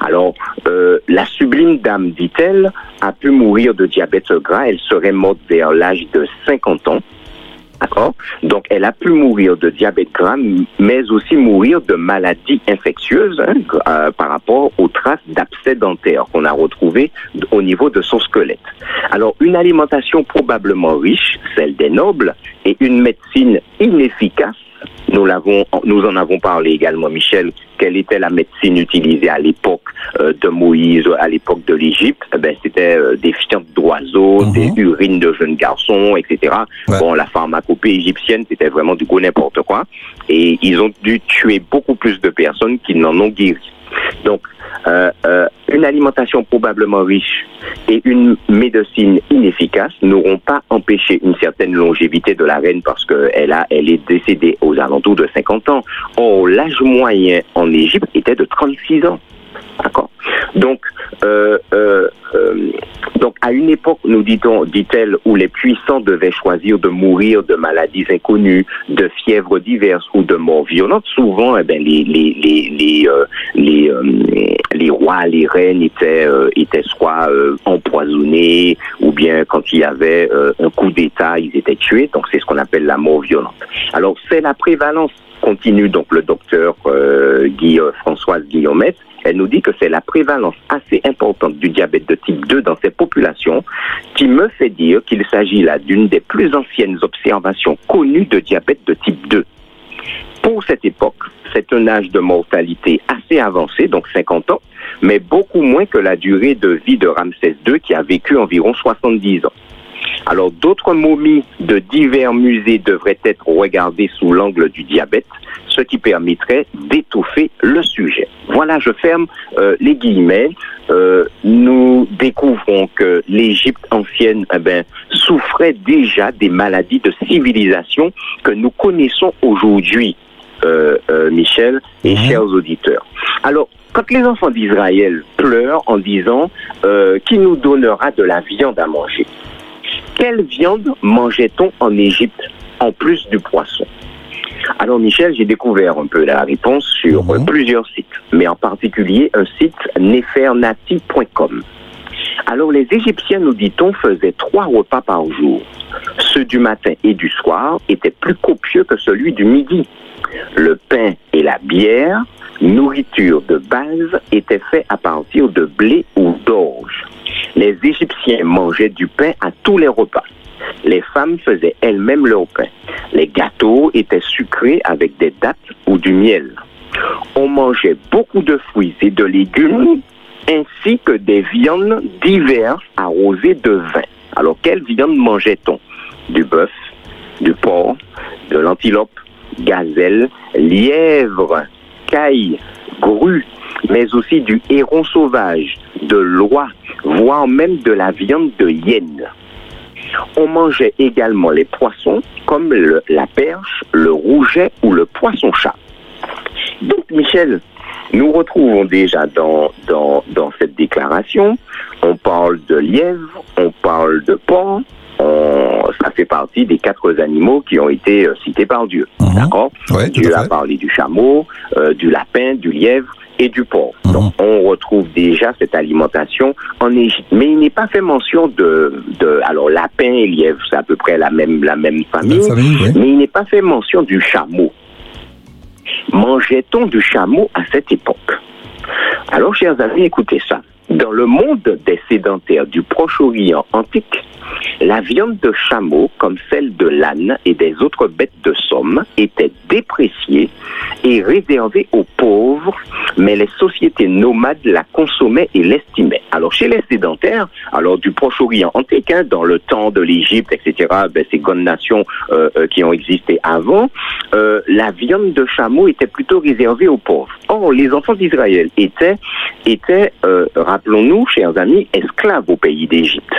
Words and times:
Alors, 0.00 0.34
euh, 0.66 0.98
la 1.08 1.24
sublime 1.24 1.78
dame, 1.78 2.10
dit-elle, 2.10 2.72
a 3.00 3.12
pu 3.12 3.30
mourir 3.30 3.74
de 3.74 3.86
diabète 3.86 4.32
gras. 4.32 4.68
Elle 4.68 4.80
serait 4.80 5.12
morte 5.12 5.38
vers 5.48 5.72
l'âge 5.72 6.06
de 6.12 6.26
50 6.46 6.88
ans. 6.88 7.00
Donc, 8.42 8.66
elle 8.70 8.84
a 8.84 8.92
pu 8.92 9.10
mourir 9.10 9.56
de 9.56 9.70
diabète 9.70 10.12
gras, 10.12 10.36
mais 10.78 11.10
aussi 11.10 11.36
mourir 11.36 11.80
de 11.80 11.94
maladies 11.94 12.60
infectieuses 12.68 13.40
hein, 13.40 13.54
euh, 13.88 14.10
par 14.10 14.28
rapport 14.28 14.70
aux 14.78 14.88
traces 14.88 15.20
d'abcès 15.28 15.74
dentaire 15.74 16.24
qu'on 16.32 16.44
a 16.44 16.52
retrouvées 16.52 17.10
au 17.50 17.62
niveau 17.62 17.90
de 17.90 18.02
son 18.02 18.18
squelette. 18.18 18.58
Alors, 19.10 19.34
une 19.40 19.56
alimentation 19.56 20.24
probablement 20.24 20.96
riche, 20.98 21.38
celle 21.56 21.76
des 21.76 21.90
nobles, 21.90 22.34
et 22.64 22.76
une 22.80 23.00
médecine 23.02 23.60
inefficace, 23.80 24.56
nous 25.12 25.24
l'avons, 25.26 25.64
nous 25.84 26.02
en 26.04 26.16
avons 26.16 26.38
parlé 26.38 26.70
également, 26.72 27.08
Michel. 27.08 27.52
Quelle 27.78 27.96
était 27.96 28.18
la 28.18 28.30
médecine 28.30 28.76
utilisée 28.78 29.28
à 29.28 29.38
l'époque 29.38 29.82
euh, 30.20 30.32
de 30.40 30.48
Moïse, 30.48 31.04
à 31.18 31.28
l'époque 31.28 31.64
de 31.66 31.74
l'Égypte? 31.74 32.22
Eh 32.34 32.38
Ben, 32.38 32.56
c'était 32.62 32.96
euh, 32.96 33.16
des 33.16 33.32
fientes 33.32 33.66
d'oiseaux, 33.74 34.44
Mhm. 34.44 34.52
des 34.52 34.72
urines 34.82 35.18
de 35.18 35.32
jeunes 35.32 35.56
garçons, 35.56 36.16
etc. 36.16 36.54
Ouais. 36.88 36.98
Bon, 36.98 37.14
la 37.14 37.26
pharmacopée 37.26 37.94
égyptienne, 37.94 38.44
c'était 38.48 38.68
vraiment 38.68 38.94
du 38.94 39.04
gros 39.04 39.20
n'importe 39.20 39.60
quoi. 39.62 39.84
Et 40.28 40.58
ils 40.62 40.80
ont 40.80 40.90
dû 41.02 41.20
tuer 41.26 41.60
beaucoup 41.70 41.94
plus 41.94 42.20
de 42.20 42.30
personnes 42.30 42.78
qu'ils 42.80 42.98
n'en 43.00 43.18
ont 43.20 43.28
guéri. 43.28 43.58
Donc, 44.24 44.40
euh, 44.86 45.10
euh, 45.26 45.46
une 45.72 45.84
alimentation 45.84 46.44
probablement 46.44 47.02
riche 47.02 47.46
et 47.88 48.00
une 48.04 48.36
médecine 48.48 49.20
inefficace 49.30 49.92
n'auront 50.02 50.38
pas 50.38 50.62
empêché 50.70 51.20
une 51.22 51.34
certaine 51.36 51.72
longévité 51.72 52.34
de 52.34 52.44
la 52.44 52.58
reine 52.58 52.82
parce 52.82 53.04
qu'elle 53.04 53.52
a, 53.52 53.66
elle 53.70 53.90
est 53.90 54.06
décédée 54.06 54.58
aux 54.60 54.78
alentours 54.78 55.16
de 55.16 55.28
50 55.34 55.68
ans. 55.70 55.84
Or, 56.16 56.46
l'âge 56.48 56.80
moyen 56.80 57.40
en 57.54 57.72
Égypte 57.72 58.08
était 58.14 58.36
de 58.36 58.44
36 58.44 59.06
ans. 59.06 59.18
D'accord 59.82 60.10
Donc, 60.54 60.80
euh, 61.24 61.58
euh, 61.72 62.08
euh, 62.34 62.72
donc, 63.20 63.36
à 63.40 63.52
une 63.52 63.70
époque, 63.70 63.98
nous 64.04 64.22
dit-on, 64.22 64.64
dit-elle, 64.64 65.16
où 65.24 65.36
les 65.36 65.48
puissants 65.48 66.00
devaient 66.00 66.32
choisir 66.32 66.78
de 66.78 66.88
mourir 66.88 67.42
de 67.42 67.54
maladies 67.54 68.04
inconnues, 68.10 68.66
de 68.88 69.08
fièvres 69.24 69.58
diverses 69.58 70.04
ou 70.14 70.22
de 70.22 70.36
morts 70.36 70.64
violentes, 70.64 71.06
souvent, 71.06 71.56
eh 71.56 71.62
ben, 71.62 71.82
les, 71.82 72.04
les, 72.04 72.34
les, 72.34 72.70
les, 72.70 73.08
les, 73.54 74.58
les 74.72 74.90
rois, 74.90 75.26
les 75.26 75.46
reines 75.46 75.82
étaient, 75.82 76.26
étaient 76.56 76.82
soit 76.82 77.28
empoisonnés, 77.64 78.76
ou 79.00 79.12
bien 79.12 79.44
quand 79.44 79.62
il 79.72 79.80
y 79.80 79.84
avait 79.84 80.28
un 80.58 80.70
coup 80.70 80.90
d'État, 80.90 81.38
ils 81.38 81.56
étaient 81.56 81.76
tués. 81.76 82.10
Donc, 82.12 82.26
c'est 82.30 82.40
ce 82.40 82.44
qu'on 82.44 82.58
appelle 82.58 82.84
la 82.84 82.98
mort 82.98 83.20
violente. 83.20 83.54
Alors, 83.92 84.16
c'est 84.28 84.40
la 84.40 84.54
prévalence 84.54 85.12
continue 85.44 85.88
donc 85.90 86.06
le 86.10 86.22
docteur 86.22 86.74
euh, 86.86 87.48
Guy, 87.48 87.78
Françoise 88.00 88.44
Guillaumette, 88.48 88.96
elle 89.24 89.36
nous 89.36 89.46
dit 89.46 89.62
que 89.62 89.70
c'est 89.80 89.88
la 89.88 90.00
prévalence 90.00 90.54
assez 90.68 91.00
importante 91.04 91.56
du 91.58 91.70
diabète 91.70 92.08
de 92.08 92.14
type 92.14 92.46
2 92.46 92.62
dans 92.62 92.76
ces 92.82 92.90
populations 92.90 93.64
qui 94.14 94.28
me 94.28 94.48
fait 94.48 94.68
dire 94.68 95.02
qu'il 95.04 95.24
s'agit 95.30 95.62
là 95.62 95.78
d'une 95.78 96.08
des 96.08 96.20
plus 96.20 96.54
anciennes 96.54 96.98
observations 97.02 97.78
connues 97.88 98.26
de 98.26 98.40
diabète 98.40 98.80
de 98.86 98.94
type 98.94 99.26
2. 99.28 99.44
Pour 100.42 100.62
cette 100.64 100.84
époque, 100.84 101.24
c'est 101.54 101.72
un 101.72 101.88
âge 101.88 102.10
de 102.10 102.20
mortalité 102.20 103.00
assez 103.08 103.40
avancé, 103.40 103.88
donc 103.88 104.06
50 104.12 104.50
ans, 104.50 104.60
mais 105.00 105.18
beaucoup 105.18 105.62
moins 105.62 105.86
que 105.86 105.98
la 105.98 106.16
durée 106.16 106.54
de 106.54 106.80
vie 106.86 106.98
de 106.98 107.08
Ramsès 107.08 107.56
II 107.66 107.80
qui 107.80 107.94
a 107.94 108.02
vécu 108.02 108.36
environ 108.36 108.74
70 108.74 109.46
ans. 109.46 109.52
Alors, 110.26 110.50
d'autres 110.50 110.94
momies 110.94 111.44
de 111.60 111.78
divers 111.78 112.34
musées 112.34 112.78
devraient 112.78 113.18
être 113.24 113.46
regardées 113.48 114.10
sous 114.18 114.32
l'angle 114.32 114.68
du 114.70 114.84
diabète, 114.84 115.26
ce 115.74 115.80
qui 115.82 115.98
permettrait 115.98 116.66
d'étoffer 116.74 117.50
le 117.60 117.82
sujet. 117.82 118.28
Voilà, 118.48 118.78
je 118.78 118.92
ferme 118.92 119.26
euh, 119.58 119.76
les 119.80 119.94
guillemets. 119.94 120.50
Euh, 120.90 121.24
nous 121.44 122.06
découvrons 122.18 122.88
que 122.94 123.22
l'Égypte 123.28 123.84
ancienne 123.90 124.44
eh 124.54 124.58
ben, 124.58 124.84
souffrait 125.10 125.72
déjà 125.72 126.30
des 126.30 126.50
maladies 126.50 127.00
de 127.00 127.12
civilisation 127.26 128.12
que 128.42 128.50
nous 128.50 128.70
connaissons 128.70 129.32
aujourd'hui, 129.42 130.16
euh, 130.64 130.98
Michel 131.30 131.80
et 132.04 132.16
chers 132.16 132.44
auditeurs. 132.44 133.06
Alors, 133.42 133.68
quand 133.92 134.10
les 134.10 134.24
enfants 134.24 134.50
d'Israël 134.50 135.22
pleurent 135.36 135.82
en 135.86 135.98
disant 135.98 136.50
qui 137.26 137.38
nous 137.38 137.56
donnera 137.56 138.10
de 138.10 138.24
la 138.24 138.40
viande 138.40 138.78
à 138.78 138.86
manger, 138.86 139.26
quelle 140.16 140.42
viande 140.42 140.92
mangeait-on 141.02 141.72
en 141.80 141.96
Égypte 141.96 142.42
en 142.80 142.92
plus 142.92 143.28
du 143.30 143.38
poisson? 143.38 143.86
Alors 144.78 144.98
Michel, 144.98 145.34
j'ai 145.34 145.44
découvert 145.44 145.98
un 145.98 146.06
peu 146.06 146.24
la 146.24 146.42
réponse 146.44 146.84
sur 147.00 147.24
Mhm. 147.24 147.44
plusieurs 147.46 147.86
sites, 147.88 148.06
mais 148.32 148.46
en 148.46 148.56
particulier 148.56 149.30
un 149.34 149.44
site 149.58 149.74
nefernati.com. 149.98 151.62
Alors 152.46 152.72
les 152.72 152.86
Égyptiens, 152.90 153.38
nous 153.40 153.54
dit-on, 153.54 153.92
faisaient 153.94 154.34
trois 154.36 154.64
repas 154.64 155.00
par 155.00 155.24
jour. 155.32 155.62
Ceux 156.18 156.44
du 156.44 156.58
matin 156.58 156.92
et 157.02 157.14
du 157.14 157.28
soir 157.30 157.78
étaient 157.88 158.10
plus 158.10 158.34
copieux 158.34 158.84
que 158.84 158.96
celui 158.96 159.32
du 159.32 159.44
midi. 159.44 159.86
Le 160.56 160.76
pain 160.88 161.12
et 161.32 161.42
la 161.42 161.58
bière, 161.62 162.24
nourriture 162.60 163.42
de 163.42 163.58
base, 163.58 164.20
étaient 164.32 164.60
faits 164.70 164.86
à 164.88 164.96
partir 164.96 165.48
de 165.48 165.64
blé 165.66 166.04
ou 166.16 166.34
d'orge. 166.44 167.04
Les 167.56 167.78
Égyptiens 167.82 168.44
mangeaient 168.44 168.88
du 168.88 169.06
pain 169.06 169.32
à 169.40 169.50
tous 169.62 169.78
les 169.78 169.88
repas. 169.88 170.24
Les 170.84 171.02
femmes 171.12 171.38
faisaient 171.38 171.76
elles-mêmes 171.80 172.26
leur 172.26 172.46
pain. 172.46 172.68
Les 173.12 173.26
gâteaux 173.26 173.90
étaient 173.94 174.20
sucrés 174.20 174.80
avec 174.84 175.16
des 175.18 175.32
dattes 175.40 175.56
ou 175.86 175.98
du 175.98 176.12
miel. 176.12 176.54
On 177.34 177.48
mangeait 177.48 177.96
beaucoup 178.10 178.42
de 178.42 178.56
fruits 178.56 178.94
et 179.00 179.10
de 179.10 179.24
légumes, 179.24 180.00
ainsi 180.48 180.98
que 181.04 181.12
des 181.12 181.42
viandes 181.42 182.02
diverses 182.22 182.82
arrosées 182.96 183.54
de 183.54 183.72
vin. 183.72 184.02
Alors, 184.36 184.56
quelle 184.62 184.82
viande 184.84 185.16
mangeait-on? 185.16 185.80
Du 186.28 186.44
bœuf, 186.44 186.70
du 187.40 187.52
porc, 187.54 187.96
de 188.50 188.58
l'antilope, 188.58 189.18
gazelle, 189.60 190.28
lièvre, 190.54 191.64
caille, 192.06 192.58
grue, 193.00 193.46
mais 193.90 194.12
aussi 194.14 194.40
du 194.40 194.60
héron 194.70 195.04
sauvage, 195.04 195.74
de 196.02 196.16
l'oie, 196.16 196.68
voire 197.04 197.46
même 197.46 197.78
de 197.78 197.92
la 197.92 198.10
viande 198.10 198.50
de 198.58 198.68
hyène. 198.68 199.24
On 200.36 200.46
mangeait 200.48 200.94
également 200.98 201.50
les 201.50 201.64
poissons 201.64 202.22
comme 202.46 202.72
le- 202.72 203.02
la 203.08 203.26
perche, 203.26 203.82
le 203.92 204.12
rouget 204.12 204.70
ou 204.82 204.92
le 204.92 205.06
poisson-chat. 205.06 205.74
Donc, 206.82 207.10
Michel, 207.10 207.60
nous 208.12 208.32
retrouvons 208.32 208.84
déjà 208.84 209.26
dans, 209.26 209.70
dans, 209.88 210.24
dans 210.28 210.50
cette 210.58 210.74
déclaration, 210.74 211.56
on 212.02 212.16
parle 212.16 212.60
de 212.68 212.76
lièvre, 212.76 213.42
on 213.58 213.70
parle 213.82 214.22
de 214.24 214.34
porc, 214.34 214.80
on- 215.18 215.82
ça 216.02 216.10
fait 216.10 216.24
partie 216.24 216.66
des 216.66 216.78
quatre 216.78 217.18
animaux 217.20 217.60
qui 217.62 217.78
ont 217.78 217.88
été 217.88 218.26
euh, 218.26 218.34
cités 218.44 218.66
par 218.66 218.86
Dieu. 218.86 219.06
Mhm. 219.20 219.34
D'accord? 219.36 219.70
Ouais, 219.90 220.10
tout 220.10 220.20
Dieu 220.20 220.34
à 220.34 220.40
a 220.40 220.42
fait. 220.42 220.48
parlé 220.48 220.76
du 220.76 220.88
chameau, 220.90 221.46
euh, 221.76 221.94
du 221.94 222.10
lapin, 222.10 222.54
du 222.56 222.72
lièvre 222.72 223.14
et 223.38 223.48
du 223.48 223.64
porc. 223.64 223.94
Mhm. 224.04 224.12
Donc, 224.12 224.32
on 224.38 224.62
retrouve 224.62 225.06
déjà 225.14 225.52
cette 225.58 225.74
alimentation 225.74 226.54
en 226.80 226.90
Égypte. 226.90 227.26
Mais 227.32 227.46
il 227.46 227.58
n'est 227.58 227.70
pas 227.70 227.86
fait 227.86 228.00
mention 228.00 228.48
de, 228.48 229.02
de 229.20 229.40
alors 229.44 229.70
lapin 229.70 230.12
et 230.12 230.26
lièvre, 230.26 230.60
c'est 230.68 230.76
à 230.76 230.82
peu 230.82 230.96
près 230.96 231.18
la 231.18 231.30
même, 231.30 231.64
la 231.64 231.76
même 231.76 232.04
famille. 232.12 232.38
La 232.38 232.54
famille, 232.54 232.76
oui. 232.82 232.92
Mais 232.94 233.08
il 233.08 233.18
n'est 233.18 233.26
pas 233.26 233.44
fait 233.44 233.60
mention 233.60 234.02
du 234.02 234.20
chameau. 234.20 234.72
Mangeait-on 236.12 236.86
du 236.86 237.00
chameau 237.00 237.50
à 237.54 237.60
cette 237.72 237.90
époque? 237.90 238.16
Alors, 239.32 239.54
chers 239.54 239.80
amis, 239.80 240.04
écoutez 240.04 240.40
ça. 240.48 240.60
Dans 240.90 241.10
le 241.10 241.26
monde 241.26 241.78
des 241.86 241.98
sédentaires 242.08 242.66
du 242.66 242.82
Proche-Orient 242.82 243.64
antique, 243.72 244.22
la 244.84 245.00
viande 245.00 245.38
de 245.40 245.52
chameau, 245.52 246.10
comme 246.18 246.36
celle 246.50 246.76
de 246.76 246.86
l'âne 246.86 247.38
et 247.44 247.54
des 247.54 247.74
autres 247.80 248.06
bêtes 248.06 248.38
de 248.44 248.52
somme, 248.68 249.04
était 249.16 249.50
dépréciée 249.68 250.50
et 251.02 251.22
réservée 251.22 251.88
aux 251.92 252.04
pauvres, 252.16 252.76
mais 253.16 253.34
les 253.34 253.48
sociétés 253.58 254.08
nomades 254.08 254.58
la 254.64 254.84
consommaient 254.92 255.48
et 255.54 255.62
l'estimaient. 255.62 256.22
Alors 256.32 256.52
chez 256.52 256.68
les 256.68 256.82
sédentaires, 256.90 257.48
alors 257.72 257.98
du 257.98 258.12
Proche-Orient 258.12 258.70
antique, 258.74 259.10
hein, 259.10 259.22
dans 259.24 259.44
le 259.44 259.58
temps 259.58 259.90
de 259.90 260.02
l'Égypte, 260.02 260.52
etc., 260.52 260.88
ben, 261.10 261.24
ces 261.30 261.38
grandes 261.38 261.62
nations 261.62 262.04
euh, 262.30 262.50
euh, 262.56 262.66
qui 262.66 262.84
ont 262.84 262.92
existé 262.92 263.38
avant, 263.42 263.90
euh, 264.34 264.60
la 264.68 264.90
viande 264.90 265.32
de 265.32 265.46
chameau 265.46 265.88
était 265.88 266.06
plutôt 266.06 266.40
réservée 266.40 266.88
aux 266.88 266.98
pauvres. 266.98 267.32
Or, 267.48 267.72
les 267.72 267.90
enfants 267.92 268.14
d'Israël 268.14 268.68
étaient, 268.76 269.16
étaient 269.64 270.12
rappelons-nous, 270.54 271.26
chers 271.26 271.56
amis, 271.56 271.88
esclaves 271.92 272.48
au 272.48 272.56
pays 272.56 272.86
d'Égypte. 272.86 273.34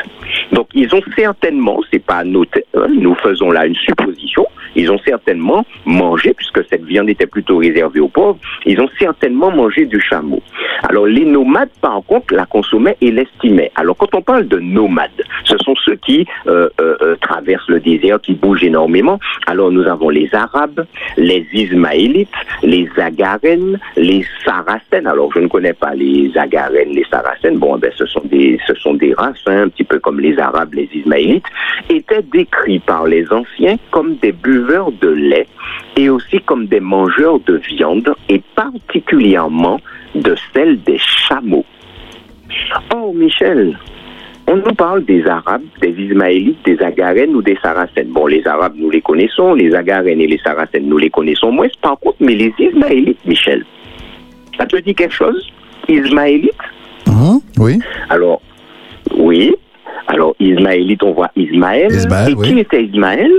Donc, 0.52 0.68
ils 0.74 0.94
ont 0.96 1.02
certainement, 1.36 1.80
c'est 1.92 2.04
pas 2.04 2.24
noté, 2.24 2.66
hein, 2.76 2.88
nous 2.90 3.16
faisons 3.16 3.52
là 3.52 3.66
une 3.66 3.76
supposition, 3.76 4.46
ils 4.76 4.92
ont 4.92 5.00
certainement 5.06 5.66
mangé, 5.86 6.34
puisque 6.34 6.66
cette 6.70 6.84
viande 6.84 7.10
était 7.10 7.26
plutôt 7.26 7.58
réservée 7.58 8.00
aux 8.00 8.08
pauvres, 8.08 8.38
ils 8.66 8.80
ont 8.80 8.90
certainement 9.00 9.52
mangé 9.52 9.86
du 9.86 10.00
chameau. 10.00 10.42
Alors, 10.84 11.06
les 11.06 11.26
nomades, 11.26 11.70
par 11.82 12.02
contre, 12.08 12.34
la 12.34 12.46
consommaient 12.46 12.98
et 13.02 13.12
l'estimaient. 13.12 13.72
Alors, 13.76 13.96
quand 13.98 14.14
on 14.14 14.22
parle 14.22 14.48
de 14.48 14.60
nomades, 14.60 15.24
ce 15.46 15.58
sont 15.58 15.76
ceux 15.84 15.96
qui 15.96 16.26
euh, 16.48 16.70
euh, 16.82 16.96
euh, 17.02 17.16
traversent 17.22 17.70
le 17.70 17.80
désert, 17.80 18.20
qui 18.22 18.34
bougent 18.34 18.64
énormément. 18.64 19.20
Alors, 19.48 19.72
nous 19.72 19.86
avons 19.88 20.10
les 20.10 20.30
Arabes, 20.34 20.86
les 21.18 21.48
Ismaélites, 21.54 22.30
les 22.64 22.90
Agarènes, 22.98 23.80
les 23.96 24.26
Saracènes. 24.44 25.08
Alors, 25.08 25.32
je 25.34 25.40
ne 25.40 25.48
connais 25.48 25.74
pas 25.74 25.94
les 25.96 26.32
Agarènes, 26.36 26.90
les 26.90 27.06
Saracènes. 27.10 27.58
Bon, 27.58 27.78
ben, 27.78 27.92
ce 27.96 28.06
sont 28.06 28.24
des, 28.26 28.60
ce 28.68 28.74
sont 28.76 28.94
des 28.94 29.14
races, 29.14 29.42
hein, 29.48 29.64
un 29.64 29.70
petit 29.70 29.84
peu 29.84 30.00
comme 30.00 30.20
les 30.20 30.38
Arabes, 30.38 30.74
les 30.74 30.90
Ismaélites, 30.94 31.15
étaient 31.90 32.24
décrits 32.32 32.80
par 32.80 33.06
les 33.06 33.32
anciens 33.32 33.78
comme 33.92 34.16
des 34.18 34.32
buveurs 34.32 34.92
de 34.92 35.10
lait 35.10 35.48
et 35.98 36.10
aussi 36.10 36.40
comme 36.42 36.68
des 36.68 36.80
mangeurs 36.80 37.40
de 37.42 37.58
viande 37.58 38.14
et 38.30 38.42
particulièrement 38.56 39.80
de 40.14 40.36
celle 40.54 40.82
des 40.84 40.98
chameaux. 40.98 41.66
Oh, 42.96 43.14
Michel, 43.14 43.78
on 44.48 44.58
nous 44.58 44.76
parle 44.76 45.04
des 45.06 45.26
Arabes, 45.28 45.64
des 45.82 45.90
Ismaélites, 45.90 46.64
des 46.66 46.80
Agarènes 46.82 47.36
ou 47.36 47.42
des 47.42 47.58
Saracènes. 47.62 48.10
Bon, 48.10 48.28
les 48.28 48.46
Arabes, 48.48 48.76
nous 48.78 48.90
les 48.90 49.02
connaissons, 49.02 49.54
les 49.54 49.74
Agarènes 49.74 50.22
et 50.22 50.28
les 50.28 50.38
Saracènes, 50.38 50.88
nous 50.88 50.98
les 50.98 51.10
connaissons 51.10 51.52
moins. 51.52 51.68
Par 51.82 51.98
contre, 52.00 52.18
mais 52.20 52.36
les 52.36 52.54
Ismaélites, 52.60 53.26
Michel, 53.26 53.66
ça 54.58 54.66
te 54.66 54.78
dit 54.78 54.94
quelque 54.94 55.14
chose 55.14 55.52
Ismaélites? 55.88 56.54
Mhm, 57.08 57.40
Oui. 57.58 57.80
Alors, 58.10 58.42
oui. 59.16 59.54
Alors, 60.08 60.36
Ismaélite, 60.40 61.04
on 61.04 61.12
voit 61.14 61.32
Ismaël. 61.36 61.92
Ismaël, 61.92 62.32
Et 62.32 62.36
oui. 62.36 62.48
qui 62.54 62.60
était 62.60 62.84
Ismaël? 62.84 63.32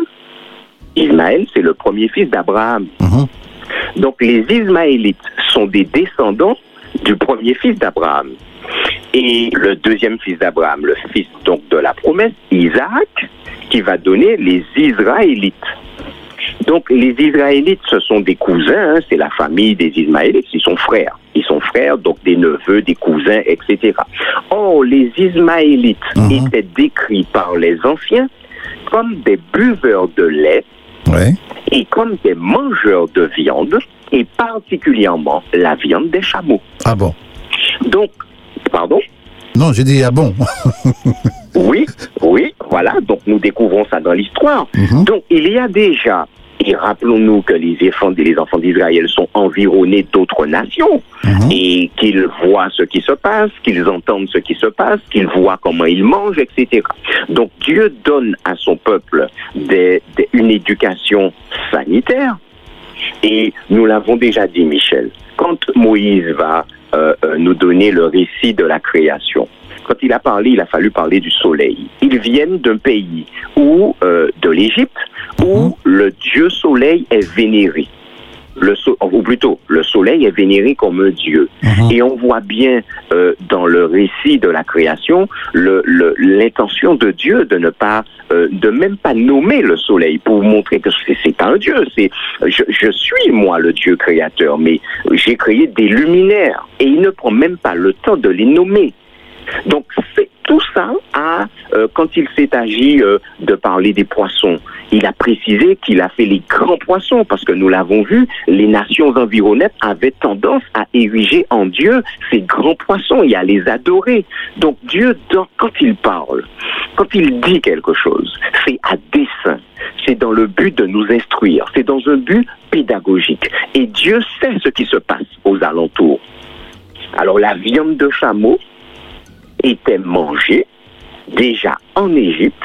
Ismaël, 0.97 1.47
c'est 1.53 1.63
le 1.63 1.75
premier 1.75 2.09
fils 2.09 2.29
d'Abraham. 2.31 2.87
Mhm. 3.01 3.27
Donc, 3.97 4.17
les 4.21 4.45
Ismaélites 4.49 5.19
sont 5.53 5.67
des 5.67 5.85
descendants 5.85 6.57
du 7.05 7.17
premier 7.17 7.55
fils 7.55 7.79
d'Abraham. 7.79 8.31
Et 9.15 9.51
le 9.53 9.77
deuxième 9.77 10.19
fils 10.19 10.39
d'Abraham, 10.39 10.85
le 10.85 10.95
fils 11.13 11.27
donc 11.45 11.61
de 11.71 11.77
la 11.79 11.95
promesse, 11.95 12.33
Isaac, 12.51 13.29
qui 13.71 13.81
va 13.81 13.97
donner 13.97 14.37
les 14.37 14.65
Israélites. 14.77 15.55
Donc 16.67 16.91
les 16.91 17.15
Israélites, 17.19 17.81
ce 17.89 17.99
sont 18.01 18.21
des 18.21 18.35
cousins, 18.37 18.97
hein, 18.97 19.01
c'est 19.09 19.17
la 19.17 19.31
famille 19.31 19.75
des 19.75 19.93
Ismaélites, 19.97 20.47
ils 20.53 20.61
sont 20.61 20.77
frères. 20.77 21.19
Ils 21.35 21.45
sont 21.45 21.61
frères, 21.61 21.99
donc 21.99 22.17
des 22.25 22.37
neveux, 22.37 22.83
des 22.83 22.95
cousins, 22.95 23.41
etc. 23.47 23.93
Or, 24.51 24.85
les 24.85 25.13
Ismaélites 25.17 25.99
Mhm. 26.17 26.33
étaient 26.47 26.67
décrits 26.77 27.27
par 27.33 27.57
les 27.57 27.77
anciens 27.85 28.29
comme 28.91 29.17
des 29.25 29.39
buveurs 29.53 30.09
de 30.17 30.25
lait 30.25 30.65
Ouais. 31.09 31.35
et 31.73 31.85
comme 31.87 32.17
des 32.25 32.35
mangeurs 32.35 33.07
de 33.15 33.31
viande, 33.37 33.79
et 34.13 34.25
particulièrement 34.37 35.43
la 35.53 35.75
viande 35.77 36.11
des 36.11 36.23
chameaux. 36.23 36.61
Ah 36.85 36.95
bon? 36.95 37.15
Donc, 37.89 38.11
pardon? 38.73 39.01
Non, 39.57 39.73
j'ai 39.73 39.85
dit 39.85 40.03
ah 40.03 40.11
bon? 40.11 40.35
Oui, 41.55 41.87
voilà. 42.71 42.95
Donc 43.03 43.21
nous 43.27 43.39
découvrons 43.39 43.85
ça 43.91 44.01
dans 44.01 44.13
l'histoire. 44.13 44.67
Mhm. 44.77 45.05
Donc 45.05 45.23
il 45.31 45.49
y 45.53 45.59
a 45.59 45.69
déjà, 45.69 46.27
et 46.65 46.75
rappelons-nous 46.75 47.43
que 47.43 47.53
les 47.53 47.77
enfants, 47.89 48.13
les 48.17 48.39
enfants 48.39 48.59
d'Israël 48.59 49.07
sont 49.09 49.29
environnés 49.35 50.07
d'autres 50.13 50.47
nations 50.47 51.03
Mhm. 51.25 51.51
et 51.51 51.91
qu'ils 51.97 52.27
voient 52.45 52.69
ce 52.73 52.83
qui 52.85 53.01
se 53.01 53.13
passe, 53.13 53.51
qu'ils 53.63 53.87
entendent 53.89 54.29
ce 54.33 54.39
qui 54.39 54.55
se 54.55 54.67
passe, 54.67 55.01
qu'ils 55.11 55.27
voient 55.29 55.59
comment 55.61 55.85
ils 55.85 56.03
mangent, 56.05 56.39
etc. 56.39 56.83
Donc 57.29 57.51
Dieu 57.61 57.95
donne 58.05 58.37
à 58.45 58.55
son 58.57 58.77
peuple 58.77 59.27
des- 59.55 60.03
des- 60.17 60.29
une 60.33 60.51
éducation 60.51 61.33
sanitaire 61.71 62.37
et 63.23 63.53
nous 63.71 63.85
l'avons 63.87 64.17
déjà 64.17 64.47
dit, 64.47 64.65
Michel, 64.65 65.11
quand 65.37 65.59
Moïse 65.75 66.25
va 66.39 66.65
euh, 66.95 67.15
euh, 67.25 67.37
nous 67.37 67.53
donner 67.53 67.91
le 67.91 68.07
récit 68.07 68.55
de 68.55 68.65
la 68.65 68.79
création, 68.79 69.49
quand 69.87 69.95
il 70.03 70.13
a 70.13 70.19
parlé, 70.19 70.51
il 70.51 70.61
a 70.61 70.67
fallu 70.67 70.91
parler 70.91 71.21
du 71.21 71.31
soleil. 71.31 71.87
Ils 72.03 72.19
viennent 72.19 72.59
d'un 72.59 72.77
pays 72.77 73.25
où, 73.57 73.95
euh, 74.03 74.29
de 74.43 74.51
l'Égypte, 74.51 74.97
où 75.45 75.77
le 75.85 76.11
dieu 76.11 76.49
soleil 76.51 77.07
est 77.11 77.27
vénéré. 77.35 77.87
Le 78.59 78.75
so- 78.75 78.97
ou 79.03 79.21
plutôt, 79.23 79.61
le 79.69 79.83
soleil 79.83 80.25
est 80.25 80.31
vénéré 80.35 80.75
comme 80.75 80.99
un 81.05 81.11
dieu. 81.11 81.47
Mhm. 81.63 81.91
Et 81.93 82.01
on 82.03 82.17
voit 82.17 82.41
bien 82.41 82.81
euh, 83.13 83.35
dans 83.51 83.67
le 83.67 83.85
récit 83.85 84.39
de 84.39 84.49
la 84.49 84.65
création 84.65 85.29
le- 85.53 85.83
le- 85.85 86.15
l'intention 86.19 86.95
de 86.95 87.11
Dieu 87.11 87.45
de 87.45 87.59
ne 87.59 87.69
pas, 87.69 88.03
euh, 88.33 88.49
de 88.51 88.71
même 88.71 88.97
pas 88.97 89.13
nommer 89.13 89.61
le 89.61 89.77
soleil 89.77 90.17
pour 90.19 90.43
montrer 90.43 90.81
que 90.81 90.89
c'est 91.07 91.17
c'est 91.23 91.41
un 91.43 91.57
dieu. 91.59 91.77
C'est, 91.95 92.11
je, 92.47 92.63
je 92.69 92.91
suis 92.91 93.31
moi 93.31 93.59
le 93.59 93.73
Dieu 93.75 93.95
créateur, 93.97 94.57
mais 94.59 94.81
j'ai 95.13 95.37
créé 95.37 95.67
des 95.67 95.89
luminaires 95.89 96.67
et 96.81 96.85
il 96.87 97.01
ne 97.03 97.11
prend 97.11 97.31
même 97.31 97.59
pas 97.59 97.75
le 97.75 97.93
temps 97.93 98.17
de 98.17 98.31
les 98.31 98.47
nommer. 98.47 98.95
Donc 99.67 99.87
c'est 100.15 100.29
tout 100.45 100.61
ça 100.75 100.93
euh, 101.75 101.89
quand 101.95 102.17
il 102.17 102.29
s'est 102.37 102.55
agi 102.55 103.03
euh, 103.03 103.19
de 103.41 103.55
parler 103.55 103.93
des 103.93 104.05
poissons, 104.05 104.59
il 104.93 105.05
a 105.05 105.13
précisé 105.13 105.77
qu'il 105.85 106.01
a 106.01 106.09
fait 106.09 106.25
les 106.25 106.43
grands 106.49 106.79
poissons 106.79 107.25
parce 107.25 107.45
que 107.45 107.53
nous 107.53 107.69
l'avons 107.69 108.03
vu, 108.03 108.27
les 108.47 108.67
nations 108.67 109.09
environnantes 109.09 109.73
avaient 109.81 110.13
tendance 110.13 110.63
à 110.75 110.87
ériger 110.95 111.47
en 111.51 111.67
Dieu 111.67 112.03
ces 112.31 112.41
grands 112.43 112.77
poissons 112.77 113.23
et 113.23 113.35
à 113.35 113.43
les 113.43 113.67
adorer. 113.69 114.25
Donc 114.59 114.79
Dieu, 114.85 115.19
quand 115.57 115.73
il 115.81 115.97
parle, 115.97 116.45
quand 116.97 117.13
il 117.15 117.41
dit 117.41 117.61
quelque 117.61 117.95
chose, 117.95 118.33
c'est 118.65 118.79
à 118.83 118.97
dessein, 119.13 119.59
c'est 120.07 120.15
dans 120.17 120.33
le 120.33 120.47
but 120.47 120.77
de 120.77 120.87
nous 120.87 121.05
instruire, 121.11 121.65
c'est 121.75 121.85
dans 121.85 122.01
un 122.07 122.17
but 122.17 122.47
pédagogique. 122.71 123.51
Et 123.75 123.87
Dieu 123.87 124.21
sait 124.41 124.57
ce 124.63 124.69
qui 124.69 124.87
se 124.87 124.97
passe 124.97 125.27
aux 125.45 125.63
alentours. 125.63 126.21
Alors 127.19 127.39
la 127.39 127.55
viande 127.55 127.97
de 127.97 128.11
chameau, 128.11 128.59
étaient 129.63 129.99
mangés 129.99 130.67
déjà 131.29 131.79
en 131.95 132.15
Égypte. 132.15 132.65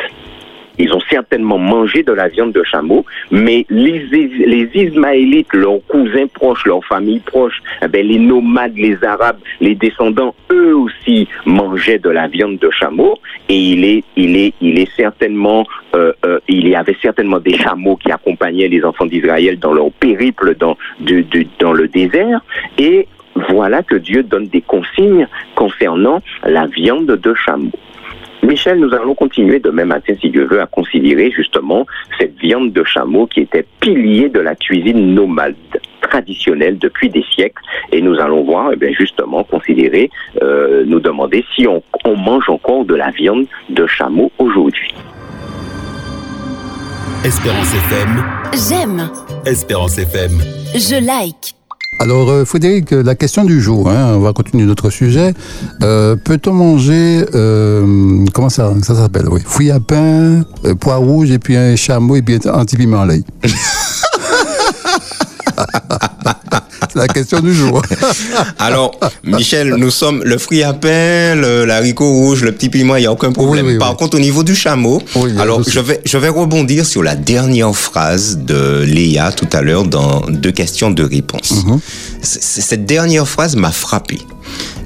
Ils 0.77 0.93
ont 0.93 1.01
certainement 1.09 1.59
mangé 1.59 2.01
de 2.01 2.13
la 2.13 2.27
viande 2.27 2.53
de 2.53 2.63
chameau, 2.63 3.05
mais 3.29 3.65
les, 3.69 3.99
les 4.09 4.69
Ismaélites, 4.73 5.53
leurs 5.53 5.85
cousins 5.87 6.27
proches, 6.33 6.65
leurs 6.65 6.83
familles 6.85 7.19
proches, 7.19 7.61
eh 7.83 7.87
ben, 7.87 8.07
les 8.07 8.17
nomades, 8.17 8.75
les 8.77 8.97
Arabes, 9.03 9.37
les 9.59 9.75
descendants, 9.75 10.33
eux 10.51 10.75
aussi 10.75 11.27
mangeaient 11.45 11.99
de 11.99 12.09
la 12.09 12.27
viande 12.27 12.57
de 12.57 12.69
chameau. 12.71 13.19
Et 13.49 13.57
il 13.57 13.83
est, 13.83 14.03
il 14.15 14.35
est, 14.37 14.53
il 14.61 14.79
est 14.79 14.91
certainement, 14.95 15.67
euh, 15.93 16.13
euh, 16.25 16.39
il 16.47 16.67
y 16.67 16.75
avait 16.75 16.97
certainement 17.01 17.39
des 17.39 17.57
chameaux 17.57 17.97
qui 17.97 18.11
accompagnaient 18.11 18.69
les 18.69 18.83
enfants 18.83 19.05
d'Israël 19.05 19.59
dans 19.59 19.73
leur 19.73 19.91
périple 19.91 20.55
dans, 20.55 20.77
dans 21.59 21.73
le 21.73 21.87
désert. 21.89 22.39
Et 22.79 23.07
voilà 23.49 23.83
que 23.83 23.95
Dieu 23.95 24.23
donne 24.23 24.47
des 24.47 24.61
consignes 24.61 25.27
concernant 25.55 26.21
la 26.43 26.67
viande 26.67 27.07
de 27.07 27.33
chameau. 27.33 27.71
Michel, 28.43 28.79
nous 28.79 28.93
allons 28.93 29.13
continuer 29.13 29.59
demain 29.59 29.85
matin, 29.85 30.13
si 30.19 30.29
Dieu 30.29 30.45
veut, 30.45 30.61
à 30.61 30.65
considérer 30.65 31.31
justement 31.31 31.85
cette 32.19 32.35
viande 32.39 32.73
de 32.73 32.83
chameau 32.83 33.27
qui 33.27 33.41
était 33.41 33.65
pilier 33.79 34.29
de 34.29 34.39
la 34.39 34.55
cuisine 34.55 35.13
nomade 35.13 35.55
traditionnelle 36.01 36.77
depuis 36.79 37.09
des 37.09 37.23
siècles. 37.35 37.61
Et 37.91 38.01
nous 38.01 38.19
allons 38.19 38.43
voir, 38.43 38.71
eh 38.73 38.75
bien, 38.75 38.91
justement, 38.97 39.43
considérer, 39.43 40.09
euh, 40.41 40.83
nous 40.85 40.99
demander 40.99 41.45
si 41.55 41.67
on, 41.67 41.83
on 42.03 42.15
mange 42.15 42.49
encore 42.49 42.83
de 42.85 42.95
la 42.95 43.11
viande 43.11 43.45
de 43.69 43.85
chameau 43.85 44.31
aujourd'hui. 44.39 44.93
Espérance 47.23 47.73
FM, 47.75 48.23
J'aime. 48.53 49.09
Espérance 49.45 49.99
FM. 49.99 50.31
Je 50.73 50.95
like. 51.05 51.60
Alors, 52.01 52.31
euh, 52.31 52.45
Frédéric, 52.45 52.93
euh, 52.93 53.03
la 53.03 53.13
question 53.13 53.43
du 53.43 53.61
jour, 53.61 53.87
hein, 53.87 54.13
on 54.15 54.21
va 54.21 54.33
continuer 54.33 54.65
notre 54.65 54.89
sujet. 54.89 55.35
Euh, 55.83 56.15
Peut-on 56.15 56.51
manger, 56.51 57.23
euh, 57.35 58.25
comment 58.33 58.49
ça, 58.49 58.73
s'appelle, 58.81 59.29
oui, 59.29 59.39
fouille 59.45 59.69
à 59.69 59.79
pain, 59.79 60.41
euh, 60.65 60.73
pois 60.73 60.95
rouge 60.95 61.29
et 61.29 61.37
puis 61.37 61.55
un 61.55 61.75
chameau 61.75 62.15
et 62.15 62.23
puis 62.23 62.39
un 62.43 62.65
petit 62.65 62.75
piment 62.75 63.01
à 63.01 63.05
l'œil 63.05 63.23
C'est 63.43 63.53
la 66.95 67.07
question 67.07 67.39
du 67.39 67.53
jour. 67.53 67.81
Alors, 68.59 68.91
Michel, 69.23 69.75
nous 69.75 69.91
sommes 69.91 70.23
le 70.23 70.37
fruit 70.37 70.63
à 70.63 70.73
pain, 70.73 71.35
le 71.35 71.65
l'haricot 71.65 72.09
rouge, 72.09 72.43
le 72.43 72.51
petit 72.51 72.69
piment, 72.69 72.95
il 72.95 73.01
n'y 73.01 73.05
a 73.05 73.11
aucun 73.11 73.31
problème. 73.31 73.65
Oui, 73.65 73.73
oui, 73.73 73.79
Par 73.79 73.91
oui. 73.91 73.97
contre, 73.97 74.17
au 74.17 74.19
niveau 74.19 74.43
du 74.43 74.55
chameau, 74.55 75.01
alors 75.39 75.63
je 75.67 75.79
vais, 75.79 76.01
je 76.05 76.17
vais 76.17 76.29
rebondir 76.29 76.85
sur 76.85 77.03
la 77.03 77.15
dernière 77.15 77.73
phrase 77.75 78.37
de 78.37 78.83
Léa 78.85 79.31
tout 79.31 79.47
à 79.53 79.61
l'heure 79.61 79.85
dans 79.85 80.21
deux 80.29 80.51
questions 80.51 80.91
de 80.91 81.03
réponse. 81.03 81.63
Mhm. 81.65 81.79
Cette 82.21 82.85
dernière 82.85 83.27
phrase 83.27 83.55
m'a 83.55 83.71
frappé. 83.71 84.19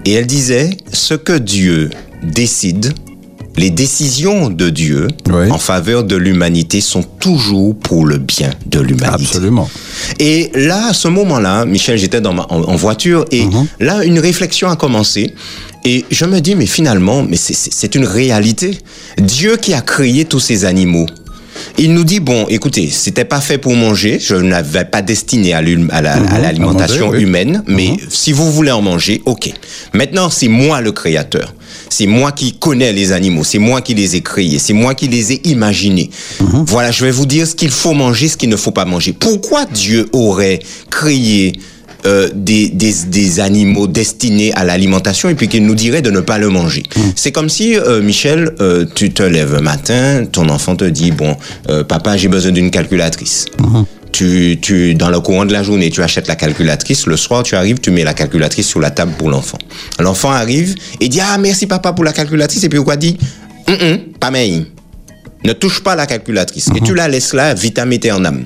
Et 0.06 0.14
elle 0.14 0.28
disait, 0.28 0.70
ce 0.94 1.16
que 1.16 1.34
Dieu 1.34 1.90
décide, 2.24 2.94
les 3.58 3.70
décisions 3.70 4.50
de 4.50 4.70
Dieu 4.70 5.08
Oui. 5.32 5.50
en 5.52 5.58
faveur 5.58 6.04
de 6.04 6.16
l'humanité 6.16 6.82
sont 6.82 7.04
toujours 7.04 7.76
pour 7.78 8.06
le 8.06 8.18
bien 8.18 8.52
de 8.66 8.80
l'humanité. 8.80 9.24
Absolument. 9.26 9.70
Et 10.20 10.52
là, 10.56 10.88
à 10.90 10.94
ce 10.94 11.08
moment-là, 11.08 11.66
Michel, 11.66 11.98
j'étais 11.98 12.22
dans 12.22 12.34
ma, 12.34 12.44
en, 12.50 12.64
en 12.64 12.76
voiture 12.76 13.26
et 13.32 13.46
là, 13.80 14.04
une 14.04 14.20
réflexion 14.20 14.70
a 14.70 14.76
commencé. 14.76 15.34
Et 15.88 16.04
je 16.10 16.26
me 16.26 16.40
dis, 16.42 16.56
mais 16.56 16.66
finalement, 16.66 17.24
mais 17.24 17.38
c'est 17.38 17.94
une 17.96 18.06
réalité. 18.06 18.78
Dieu 19.20 19.56
qui 19.58 19.74
a 19.74 19.82
créé 19.82 20.26
tous 20.26 20.40
ces 20.40 20.66
animaux. 20.66 21.06
Il 21.78 21.94
nous 21.94 22.04
dit, 22.04 22.20
bon, 22.20 22.46
écoutez, 22.48 22.90
c'était 22.90 23.26
pas 23.26 23.42
fait 23.42 23.58
pour 23.58 23.76
manger, 23.76 24.18
je 24.20 24.36
n'avais 24.36 24.86
pas 24.86 25.02
destiné 25.02 25.54
à 25.54 25.62
la- 25.62 26.14
à 26.14 26.40
l'alimentation 26.40 27.10
oui. 27.10 27.22
humaine, 27.24 27.64
mais 27.68 27.92
si 28.10 28.32
vous 28.32 28.52
voulez 28.52 28.72
en 28.72 28.82
manger, 28.82 29.22
ok. 29.26 29.52
Maintenant, 29.94 30.30
c'est 30.30 30.48
moi 30.48 30.82
le 30.82 30.92
créateur. 30.92 31.54
C'est 31.90 32.08
moi 32.08 32.32
qui 32.32 32.54
connais 32.54 32.94
les 32.94 33.12
animaux, 33.12 33.44
c'est 33.44 33.60
moi 33.60 33.82
qui 33.82 33.94
les 33.94 34.16
ai 34.16 34.22
créés, 34.22 34.60
c'est 34.60 34.74
moi 34.74 34.96
qui 34.96 35.08
les 35.08 35.34
ai 35.34 35.48
imaginés. 35.50 36.10
Voilà, 36.40 36.92
je 36.92 37.06
vais 37.06 37.12
vous 37.12 37.26
dire 37.26 37.46
ce 37.48 37.56
qu'il 37.56 37.70
faut 37.72 37.94
manger, 37.94 38.28
ce 38.28 38.38
qu'il 38.38 38.50
ne 38.50 38.56
faut 38.56 38.72
pas 38.72 38.86
manger. 38.86 39.14
Pourquoi 39.14 39.66
Dieu 39.66 40.08
aurait 40.12 40.60
créé 40.90 41.54
euh, 42.06 42.30
des, 42.34 42.70
des, 42.70 42.94
des 43.08 43.40
animaux 43.40 43.88
destinés 43.88 44.54
à 44.54 44.64
l'alimentation 44.64 45.30
et 45.30 45.36
puis 45.36 45.48
qu'il 45.48 45.66
nous 45.66 45.76
dirait 45.76 46.02
de 46.02 46.12
ne 46.12 46.20
pas 46.20 46.38
le 46.38 46.50
manger. 46.50 46.84
C'est 47.16 47.32
comme 47.32 47.50
si, 47.50 47.78
euh, 47.78 48.02
Michel, 48.02 48.54
euh, 48.60 48.86
tu 48.94 49.12
te 49.12 49.24
lèves 49.24 49.56
un 49.56 49.62
matin, 49.62 50.26
ton 50.32 50.50
enfant 50.50 50.76
te 50.76 50.86
dit, 50.86 51.12
bon, 51.12 51.36
papa, 51.88 52.18
j'ai 52.18 52.28
besoin 52.28 52.52
d'une 52.52 52.72
calculatrice. 52.72 53.46
Tu, 54.12 54.60
tu, 54.62 54.96
dans 54.96 55.10
le 55.10 55.20
courant 55.20 55.46
de 55.46 55.52
la 55.52 55.62
journée, 55.62 55.90
tu 55.90 56.02
achètes 56.02 56.28
la 56.28 56.36
calculatrice. 56.36 57.06
Le 57.06 57.18
soir, 57.18 57.44
tu 57.44 57.56
arrives, 57.56 57.80
tu 57.80 57.92
mets 57.92 58.04
la 58.04 58.14
calculatrice 58.14 58.68
sur 58.68 58.80
la 58.80 58.90
table 58.90 59.12
pour 59.18 59.30
l'enfant. 59.30 59.58
L'enfant 60.00 60.32
arrive 60.32 60.76
et 61.02 61.10
dit, 61.10 61.20
ah, 61.22 61.38
merci 61.38 61.68
papa 61.68 61.92
pour 61.92 62.06
la 62.06 62.14
calculatrice. 62.14 62.64
Et 62.64 62.70
puis, 62.70 62.82
quoi 62.82 62.96
dit, 62.96 63.18
pas 64.20 64.32
meille. 64.32 64.68
Ne 65.44 65.54
touche 65.54 65.82
pas 65.82 65.96
la 65.96 66.06
calculatrice. 66.06 66.70
Et 66.76 66.82
tu 66.82 66.96
la 66.96 67.08
laisses 67.08 67.34
là, 67.34 67.54
vitam 67.54 67.92
aeternam. 67.92 68.46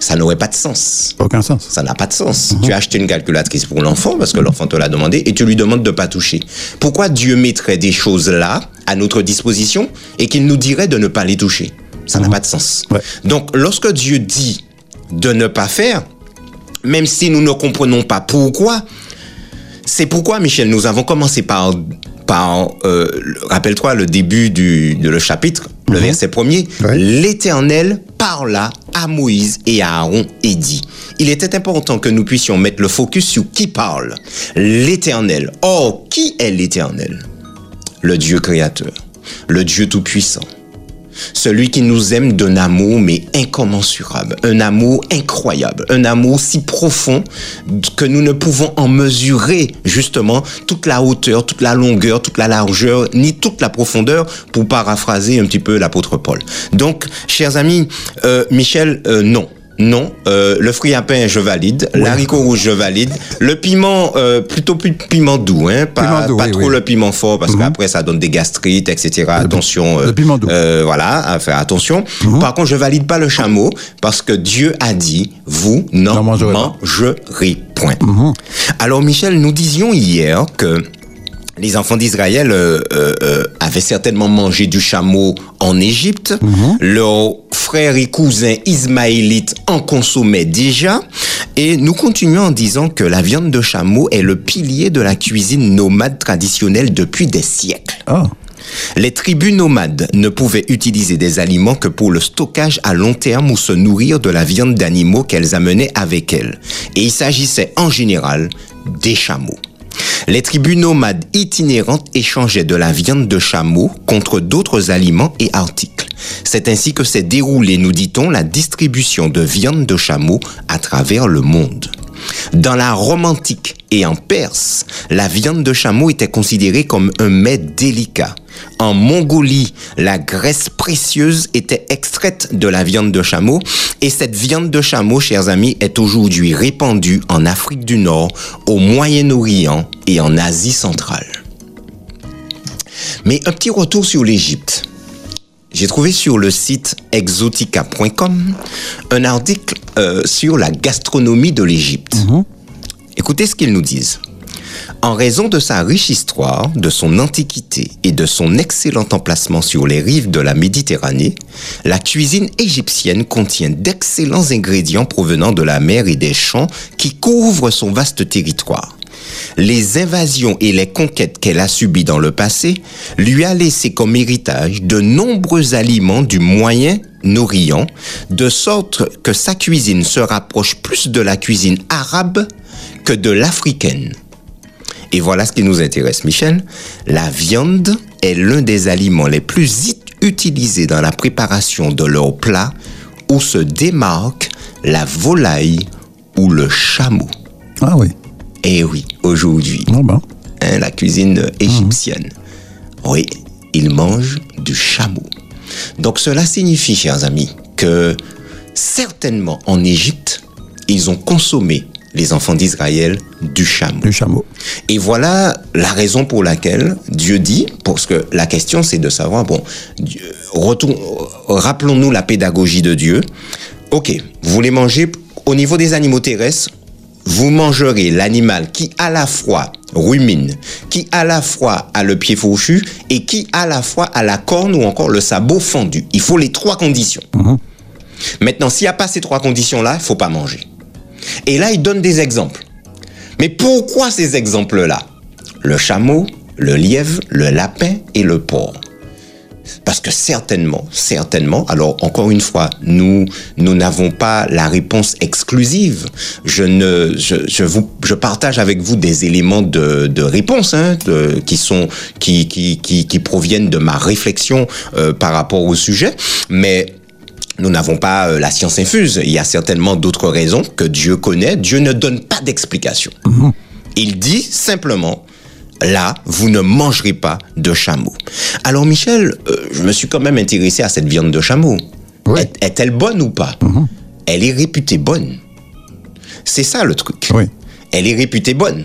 Ça 0.00 0.16
n'aurait 0.16 0.36
pas 0.36 0.48
de 0.48 0.54
sens. 0.54 1.14
Aucun 1.18 1.42
sens. 1.42 1.66
Ça 1.68 1.82
n'a 1.82 1.94
pas 1.94 2.06
de 2.06 2.12
sens. 2.12 2.54
Tu 2.62 2.72
as 2.72 2.76
acheté 2.76 2.98
une 2.98 3.06
calculatrice 3.06 3.66
pour 3.66 3.82
l'enfant 3.82 4.16
parce 4.18 4.32
que 4.32 4.40
l'enfant 4.40 4.66
te 4.66 4.76
l'a 4.76 4.88
demandé 4.88 5.22
et 5.26 5.34
tu 5.34 5.44
lui 5.44 5.56
demandes 5.56 5.82
de 5.82 5.90
pas 5.90 6.08
toucher. 6.08 6.40
Pourquoi 6.80 7.08
Dieu 7.08 7.36
mettrait 7.36 7.78
des 7.78 7.92
choses 7.92 8.28
là 8.28 8.60
à 8.86 8.96
notre 8.96 9.22
disposition 9.22 9.88
et 10.18 10.28
qu'il 10.28 10.46
nous 10.46 10.56
dirait 10.56 10.88
de 10.88 10.98
ne 10.98 11.08
pas 11.08 11.24
les 11.24 11.36
toucher? 11.36 11.72
Ça 12.06 12.20
n'a 12.20 12.28
pas 12.28 12.40
de 12.40 12.46
sens. 12.46 12.84
Ouais. 12.90 13.00
Donc, 13.24 13.54
lorsque 13.54 13.92
Dieu 13.92 14.18
dit 14.18 14.64
de 15.12 15.32
ne 15.32 15.46
pas 15.46 15.68
faire, 15.68 16.04
même 16.84 17.06
si 17.06 17.28
nous 17.28 17.42
ne 17.42 17.50
comprenons 17.50 18.02
pas 18.02 18.20
pourquoi, 18.20 18.82
c'est 19.84 20.06
pourquoi, 20.06 20.38
Michel, 20.40 20.68
nous 20.70 20.86
avons 20.86 21.02
commencé 21.02 21.42
par, 21.42 21.72
par 22.28 22.68
euh, 22.84 23.08
le- 23.20 23.40
rappelle-toi 23.48 23.94
le 23.94 24.06
début 24.06 24.50
du, 24.50 24.94
de 24.94 25.08
le 25.08 25.18
chapitre, 25.18 25.68
le 25.90 25.98
verset 25.98 26.28
premier. 26.28 26.68
Ouais. 26.84 26.96
L'Éternel 26.96 28.00
parla 28.18 28.70
à 28.94 29.06
Moïse 29.08 29.58
et 29.66 29.82
à 29.82 29.94
Aaron 29.94 30.24
et 30.44 30.54
dit. 30.54 30.82
Il 31.18 31.30
était 31.30 31.56
important 31.56 31.98
que 31.98 32.08
nous 32.08 32.24
puissions 32.24 32.56
mettre 32.58 32.82
le 32.82 32.88
focus 32.88 33.26
sur 33.26 33.44
qui 33.50 33.66
parle. 33.66 34.14
L'Éternel. 34.54 35.50
Or, 35.62 36.04
qui 36.10 36.34
est 36.38 36.50
l'Éternel? 36.50 37.20
Le 38.02 38.16
Dieu 38.18 38.38
créateur, 38.38 38.92
le 39.48 39.64
Dieu 39.64 39.88
tout-puissant. 39.88 40.42
Celui 41.32 41.70
qui 41.70 41.82
nous 41.82 42.14
aime 42.14 42.32
d'un 42.32 42.56
amour 42.56 43.00
mais 43.00 43.24
incommensurable, 43.34 44.36
un 44.42 44.60
amour 44.60 45.04
incroyable, 45.12 45.84
un 45.88 46.04
amour 46.04 46.40
si 46.40 46.60
profond 46.60 47.24
que 47.96 48.04
nous 48.04 48.22
ne 48.22 48.32
pouvons 48.32 48.72
en 48.76 48.88
mesurer 48.88 49.74
justement 49.84 50.42
toute 50.66 50.86
la 50.86 51.02
hauteur, 51.02 51.44
toute 51.46 51.60
la 51.60 51.74
longueur, 51.74 52.22
toute 52.22 52.38
la 52.38 52.48
largeur, 52.48 53.08
ni 53.14 53.34
toute 53.34 53.60
la 53.60 53.68
profondeur, 53.68 54.26
pour 54.52 54.66
paraphraser 54.66 55.38
un 55.38 55.46
petit 55.46 55.58
peu 55.58 55.78
l'apôtre 55.78 56.16
Paul. 56.16 56.40
Donc, 56.72 57.06
chers 57.26 57.56
amis, 57.56 57.88
euh, 58.24 58.44
Michel, 58.50 59.02
euh, 59.06 59.22
non. 59.22 59.48
Non, 59.78 60.12
euh, 60.26 60.56
le 60.58 60.72
fruit 60.72 60.92
à 60.94 61.02
pain, 61.02 61.28
je 61.28 61.38
valide. 61.38 61.88
L'haricot 61.94 62.38
rouge, 62.38 62.62
je 62.64 62.70
valide. 62.70 63.10
Le 63.38 63.54
piment, 63.54 64.12
euh, 64.16 64.40
plutôt 64.40 64.74
plus 64.74 64.92
piment 64.92 65.38
doux, 65.38 65.68
hein, 65.68 65.86
pas, 65.86 66.02
Piment 66.02 66.26
doux, 66.26 66.36
pas 66.36 66.46
oui, 66.46 66.50
trop 66.50 66.60
oui. 66.62 66.66
Mhm. 66.66 66.72
le 66.72 66.80
piment 66.80 67.12
fort, 67.12 67.38
parce 67.38 67.54
qu'après 67.54 67.86
ça 67.86 68.02
donne 68.02 68.18
des 68.18 68.28
gastrites, 68.28 68.88
etc. 68.88 69.26
Attention. 69.28 70.00
le 70.00 70.12
piment 70.12 70.36
doux. 70.36 70.48
Mhm. 70.48 70.52
euh, 70.52 70.82
voilà, 70.84 71.28
à 71.30 71.38
faire 71.38 71.58
attention. 71.58 72.04
Par 72.40 72.54
contre, 72.54 72.68
je 72.68 72.76
valide 72.76 73.06
pas 73.06 73.18
le 73.18 73.28
chameau 73.28 73.70
parce 74.02 74.20
que 74.20 74.32
Dieu 74.32 74.74
a 74.80 74.94
dit, 74.94 75.30
vous 75.46 75.86
n'en 75.92 76.22
mangerez 76.24 76.52
pas. 76.52 76.76
Mhm. 76.82 77.14
point. 77.74 77.94
Alors, 78.80 79.02
Michel, 79.02 79.40
nous 79.40 79.52
disions 79.52 79.92
hier 79.92 80.44
que 80.56 80.82
les 81.60 81.76
enfants 81.76 81.96
d'Israël 81.96 82.50
euh, 82.50 82.80
euh, 82.92 83.14
euh, 83.22 83.44
avaient 83.60 83.80
certainement 83.80 84.28
mangé 84.28 84.66
du 84.66 84.80
chameau 84.80 85.34
en 85.60 85.78
Égypte. 85.80 86.34
Leurs 86.80 87.34
frères 87.52 87.96
et 87.96 88.06
cousins 88.06 88.54
ismaélites 88.66 89.54
en 89.66 89.80
consommaient 89.80 90.44
déjà. 90.44 91.00
Et 91.56 91.76
nous 91.76 91.94
continuons 91.94 92.42
en 92.42 92.50
disant 92.50 92.88
que 92.88 93.04
la 93.04 93.22
viande 93.22 93.50
de 93.50 93.60
chameau 93.60 94.08
est 94.10 94.22
le 94.22 94.36
pilier 94.36 94.90
de 94.90 95.00
la 95.00 95.16
cuisine 95.16 95.74
nomade 95.74 96.18
traditionnelle 96.18 96.94
depuis 96.94 97.26
des 97.26 97.42
siècles. 97.42 97.98
Ah, 98.06 98.24
Les 98.96 99.10
tribus 99.10 99.52
nomades 99.52 100.08
ne 100.14 100.28
pouvaient 100.28 100.64
utiliser 100.68 101.16
des 101.16 101.40
aliments 101.40 101.74
que 101.74 101.88
pour 101.88 102.12
le 102.12 102.20
stockage 102.20 102.80
à 102.84 102.94
long 102.94 103.14
terme 103.14 103.50
ou 103.50 103.56
se 103.56 103.72
nourrir 103.72 104.20
de 104.20 104.30
la 104.30 104.44
viande 104.44 104.74
d'animaux 104.74 105.24
qu'elles 105.24 105.54
amenaient 105.54 105.90
avec 105.94 106.32
elles. 106.32 106.60
Et 106.94 107.02
il 107.02 107.10
s'agissait 107.10 107.72
en 107.76 107.90
général 107.90 108.48
des 109.02 109.14
chameaux. 109.14 109.58
Les 110.26 110.42
tribus 110.42 110.76
nomades 110.76 111.24
itinérantes 111.32 112.06
échangeaient 112.14 112.64
de 112.64 112.74
la 112.74 112.92
viande 112.92 113.28
de 113.28 113.38
chameau 113.38 113.90
contre 114.06 114.40
d'autres 114.40 114.90
aliments 114.90 115.34
et 115.38 115.50
articles. 115.52 116.06
C'est 116.44 116.68
ainsi 116.68 116.92
que 116.94 117.04
s'est 117.04 117.22
déroulée, 117.22 117.78
nous 117.78 117.92
dit-on, 117.92 118.30
la 118.30 118.42
distribution 118.42 119.28
de 119.28 119.40
viande 119.40 119.86
de 119.86 119.96
chameau 119.96 120.40
à 120.68 120.78
travers 120.78 121.28
le 121.28 121.40
monde. 121.40 121.90
Dans 122.52 122.74
la 122.74 122.92
Rome 122.92 123.24
antique 123.24 123.76
et 123.90 124.04
en 124.04 124.16
Perse, 124.16 124.84
la 125.10 125.28
viande 125.28 125.62
de 125.62 125.72
chameau 125.72 126.10
était 126.10 126.28
considérée 126.28 126.84
comme 126.84 127.10
un 127.20 127.28
mets 127.28 127.58
délicat. 127.58 128.34
En 128.78 128.94
Mongolie, 128.94 129.74
la 129.96 130.18
graisse 130.18 130.68
précieuse 130.68 131.48
était 131.54 131.86
extraite 131.90 132.48
de 132.52 132.68
la 132.68 132.84
viande 132.84 133.12
de 133.12 133.22
chameau 133.22 133.60
et 134.00 134.10
cette 134.10 134.36
viande 134.36 134.70
de 134.70 134.80
chameau, 134.80 135.20
chers 135.20 135.48
amis, 135.48 135.76
est 135.80 135.98
aujourd'hui 135.98 136.54
répandue 136.54 137.20
en 137.28 137.46
Afrique 137.46 137.84
du 137.84 137.98
Nord, 137.98 138.28
au 138.66 138.78
Moyen-Orient 138.78 139.88
et 140.06 140.20
en 140.20 140.36
Asie 140.36 140.72
centrale. 140.72 141.26
Mais 143.24 143.40
un 143.46 143.52
petit 143.52 143.70
retour 143.70 144.04
sur 144.04 144.24
l'Égypte. 144.24 144.84
J'ai 145.72 145.86
trouvé 145.86 146.12
sur 146.12 146.38
le 146.38 146.50
site 146.50 146.96
exotica.com 147.12 148.54
un 149.10 149.24
article 149.24 149.74
euh, 149.98 150.22
sur 150.24 150.56
la 150.56 150.70
gastronomie 150.70 151.52
de 151.52 151.62
l'Égypte. 151.62 152.16
Écoutez 153.16 153.46
ce 153.46 153.54
qu'ils 153.54 153.72
nous 153.72 153.82
disent. 153.82 154.20
En 155.02 155.14
raison 155.14 155.48
de 155.48 155.58
sa 155.58 155.82
riche 155.82 156.10
histoire, 156.10 156.70
de 156.74 156.90
son 156.90 157.18
antiquité 157.18 157.90
et 158.04 158.12
de 158.12 158.26
son 158.26 158.58
excellent 158.58 159.06
emplacement 159.12 159.62
sur 159.62 159.86
les 159.86 160.00
rives 160.00 160.30
de 160.30 160.40
la 160.40 160.54
Méditerranée, 160.54 161.34
la 161.84 161.98
cuisine 161.98 162.48
égyptienne 162.58 163.24
contient 163.24 163.70
d'excellents 163.70 164.50
ingrédients 164.50 165.04
provenant 165.04 165.52
de 165.52 165.62
la 165.62 165.80
mer 165.80 166.08
et 166.08 166.16
des 166.16 166.34
champs 166.34 166.66
qui 166.96 167.14
couvrent 167.14 167.70
son 167.70 167.92
vaste 167.92 168.28
territoire. 168.28 168.98
Les 169.56 169.98
invasions 169.98 170.56
et 170.60 170.72
les 170.72 170.86
conquêtes 170.86 171.38
qu'elle 171.38 171.60
a 171.60 171.68
subies 171.68 172.04
dans 172.04 172.18
le 172.18 172.32
passé 172.32 172.74
lui 173.16 173.44
a 173.44 173.54
laissé 173.54 173.92
comme 173.92 174.16
héritage 174.16 174.82
de 174.82 175.00
nombreux 175.00 175.74
aliments 175.74 176.22
du 176.22 176.38
Moyen-Orient, 176.38 177.86
de 178.30 178.48
sorte 178.48 179.02
que 179.22 179.32
sa 179.32 179.54
cuisine 179.54 180.04
se 180.04 180.20
rapproche 180.20 180.76
plus 180.76 181.08
de 181.08 181.20
la 181.20 181.36
cuisine 181.36 181.78
arabe 181.88 182.46
que 183.04 183.12
de 183.12 183.30
l'africaine. 183.30 184.12
Et 185.12 185.20
voilà 185.20 185.46
ce 185.46 185.52
qui 185.52 185.62
nous 185.62 185.80
intéresse, 185.80 186.24
Michel. 186.24 186.64
La 187.06 187.30
viande 187.30 187.96
est 188.22 188.34
l'un 188.34 188.62
des 188.62 188.88
aliments 188.88 189.26
les 189.26 189.40
plus 189.40 189.94
utilisés 190.20 190.86
dans 190.86 191.00
la 191.00 191.12
préparation 191.12 191.90
de 191.92 192.04
leurs 192.04 192.36
plats 192.36 192.72
où 193.30 193.40
se 193.40 193.58
démarque 193.58 194.50
la 194.84 195.04
volaille 195.04 195.80
ou 196.36 196.50
le 196.50 196.68
chameau. 196.68 197.28
ah 197.80 197.96
oui. 197.96 198.08
Eh 198.64 198.84
oui, 198.84 199.04
aujourd'hui, 199.22 199.84
Ah 199.88 200.00
ben. 200.02 200.20
hein, 200.62 200.78
la 200.78 200.90
cuisine 200.90 201.50
égyptienne, 201.60 202.28
oui, 203.04 203.24
ils 203.72 203.88
mangent 203.90 204.40
du 204.58 204.74
chameau. 204.74 205.22
Donc 205.98 206.18
cela 206.18 206.44
signifie, 206.44 206.96
chers 206.96 207.22
amis, 207.24 207.50
que 207.76 208.16
certainement 208.74 209.58
en 209.66 209.82
Égypte, 209.84 210.42
ils 210.88 211.08
ont 211.08 211.16
consommé 211.16 211.86
les 212.14 212.32
enfants 212.32 212.54
d'Israël 212.54 213.18
du 213.42 213.64
chameau. 213.64 214.00
Du 214.00 214.12
chameau. 214.12 214.44
Et 214.88 214.98
voilà 214.98 215.54
la 215.74 215.88
raison 215.92 216.24
pour 216.24 216.42
laquelle 216.42 216.96
Dieu 217.08 217.38
dit, 217.38 217.66
parce 217.84 218.06
que 218.06 218.26
la 218.32 218.46
question 218.46 218.82
c'est 218.82 218.98
de 218.98 219.08
savoir, 219.10 219.44
bon, 219.44 219.62
rappelons-nous 221.48 222.10
la 222.10 222.22
pédagogie 222.22 222.82
de 222.82 222.94
Dieu. 222.94 223.20
Ok, 223.90 224.12
vous 224.42 224.50
voulez 224.50 224.70
manger 224.70 225.10
au 225.46 225.54
niveau 225.54 225.76
des 225.76 225.94
animaux 225.94 226.20
terrestres, 226.20 226.70
vous 227.24 227.50
mangerez 227.50 228.10
l'animal 228.10 228.70
qui 228.72 228.90
à 228.98 229.10
la 229.10 229.26
fois 229.26 229.72
rumine, 229.94 230.54
qui 230.90 231.08
à 231.12 231.24
la 231.24 231.42
fois 231.42 231.90
a 231.94 232.02
le 232.02 232.18
pied 232.18 232.36
fourchu 232.36 232.84
et 233.10 233.24
qui 233.24 233.46
à 233.52 233.66
la 233.66 233.82
fois 233.82 234.04
a 234.06 234.22
la 234.22 234.38
corne 234.38 234.74
ou 234.74 234.84
encore 234.84 235.08
le 235.08 235.20
sabot 235.20 235.60
fendu. 235.60 236.06
Il 236.12 236.20
faut 236.20 236.38
les 236.38 236.52
trois 236.52 236.76
conditions. 236.76 237.22
Maintenant, 238.40 238.68
s'il 238.70 238.84
n'y 238.84 238.88
a 238.88 238.94
pas 238.94 239.08
ces 239.08 239.20
trois 239.20 239.40
conditions-là, 239.40 239.96
il 240.00 240.04
faut 240.04 240.16
pas 240.16 240.28
manger. 240.28 240.60
Et 241.46 241.58
là, 241.58 241.70
il 241.70 241.82
donne 241.82 242.00
des 242.00 242.20
exemples. 242.20 242.64
Mais 243.38 243.48
pourquoi 243.48 244.10
ces 244.10 244.36
exemples-là? 244.36 245.00
Le 245.62 245.76
chameau, 245.76 246.26
le 246.56 246.76
lièvre, 246.76 247.20
le 247.28 247.50
lapin 247.50 247.94
et 248.14 248.22
le 248.22 248.40
porc. 248.40 248.74
Parce 249.84 250.00
que 250.00 250.10
certainement, 250.10 250.86
certainement, 250.90 251.64
alors 251.66 251.96
encore 252.02 252.30
une 252.30 252.40
fois, 252.40 252.70
nous 252.82 253.26
nous 253.56 253.74
n'avons 253.74 254.10
pas 254.10 254.46
la 254.48 254.68
réponse 254.68 255.14
exclusive. 255.20 256.06
Je 256.44 256.64
ne, 256.64 257.14
je, 257.16 257.36
je 257.46 258.14
partage 258.14 258.58
avec 258.58 258.80
vous 258.80 258.96
des 258.96 259.24
éléments 259.26 259.62
de, 259.62 260.22
réponse 260.22 260.74
hein, 260.74 260.96
qui 261.44 261.56
sont 261.56 261.88
qui 262.18 262.48
qui 262.48 262.78
qui 262.78 263.18
proviennent 263.18 263.70
de 263.70 263.78
ma 263.78 263.96
réflexion 263.96 264.66
euh, 264.96 265.12
par 265.12 265.32
rapport 265.32 265.64
au 265.64 265.74
sujet, 265.74 266.14
mais 266.48 266.97
nous 267.58 267.70
n'avons 267.70 267.96
pas 267.96 268.28
euh, 268.28 268.38
la 268.38 268.50
science 268.50 268.78
infuse. 268.78 269.20
Il 269.22 269.30
y 269.30 269.38
a 269.38 269.44
certainement 269.44 269.96
d'autres 269.96 270.28
raisons 270.28 270.62
que 270.62 270.84
Dieu 270.84 271.16
connaît. 271.16 271.56
Dieu 271.56 271.78
ne 271.78 271.92
donne 271.92 272.20
pas 272.20 272.40
d'explication. 272.40 273.10
Il 273.96 274.18
dit 274.18 274.42
simplement, 274.42 275.24
là, 275.82 276.14
vous 276.24 276.50
ne 276.50 276.60
mangerez 276.60 277.14
pas 277.14 277.38
de 277.56 277.74
chameau. 277.74 278.12
Alors 278.64 278.86
Michel, 278.86 279.34
euh, 279.48 279.56
je 279.72 279.82
me 279.82 279.92
suis 279.92 280.08
quand 280.08 280.20
même 280.20 280.38
intéressé 280.38 280.82
à 280.82 280.88
cette 280.88 281.06
viande 281.08 281.30
de 281.30 281.40
chameau. 281.40 281.76
Oui. 282.26 282.40
Est- 282.40 282.64
Est-elle 282.64 282.90
bonne 282.90 283.20
ou 283.22 283.30
pas? 283.30 283.56
Elle 284.26 284.44
est 284.44 284.52
réputée 284.52 284.98
bonne. 284.98 285.38
C'est 286.44 286.62
ça 286.64 286.84
le 286.84 286.94
truc. 286.94 287.28
Oui. 287.34 287.44
Elle 287.92 288.06
est 288.06 288.14
réputée 288.14 288.54
bonne. 288.54 288.84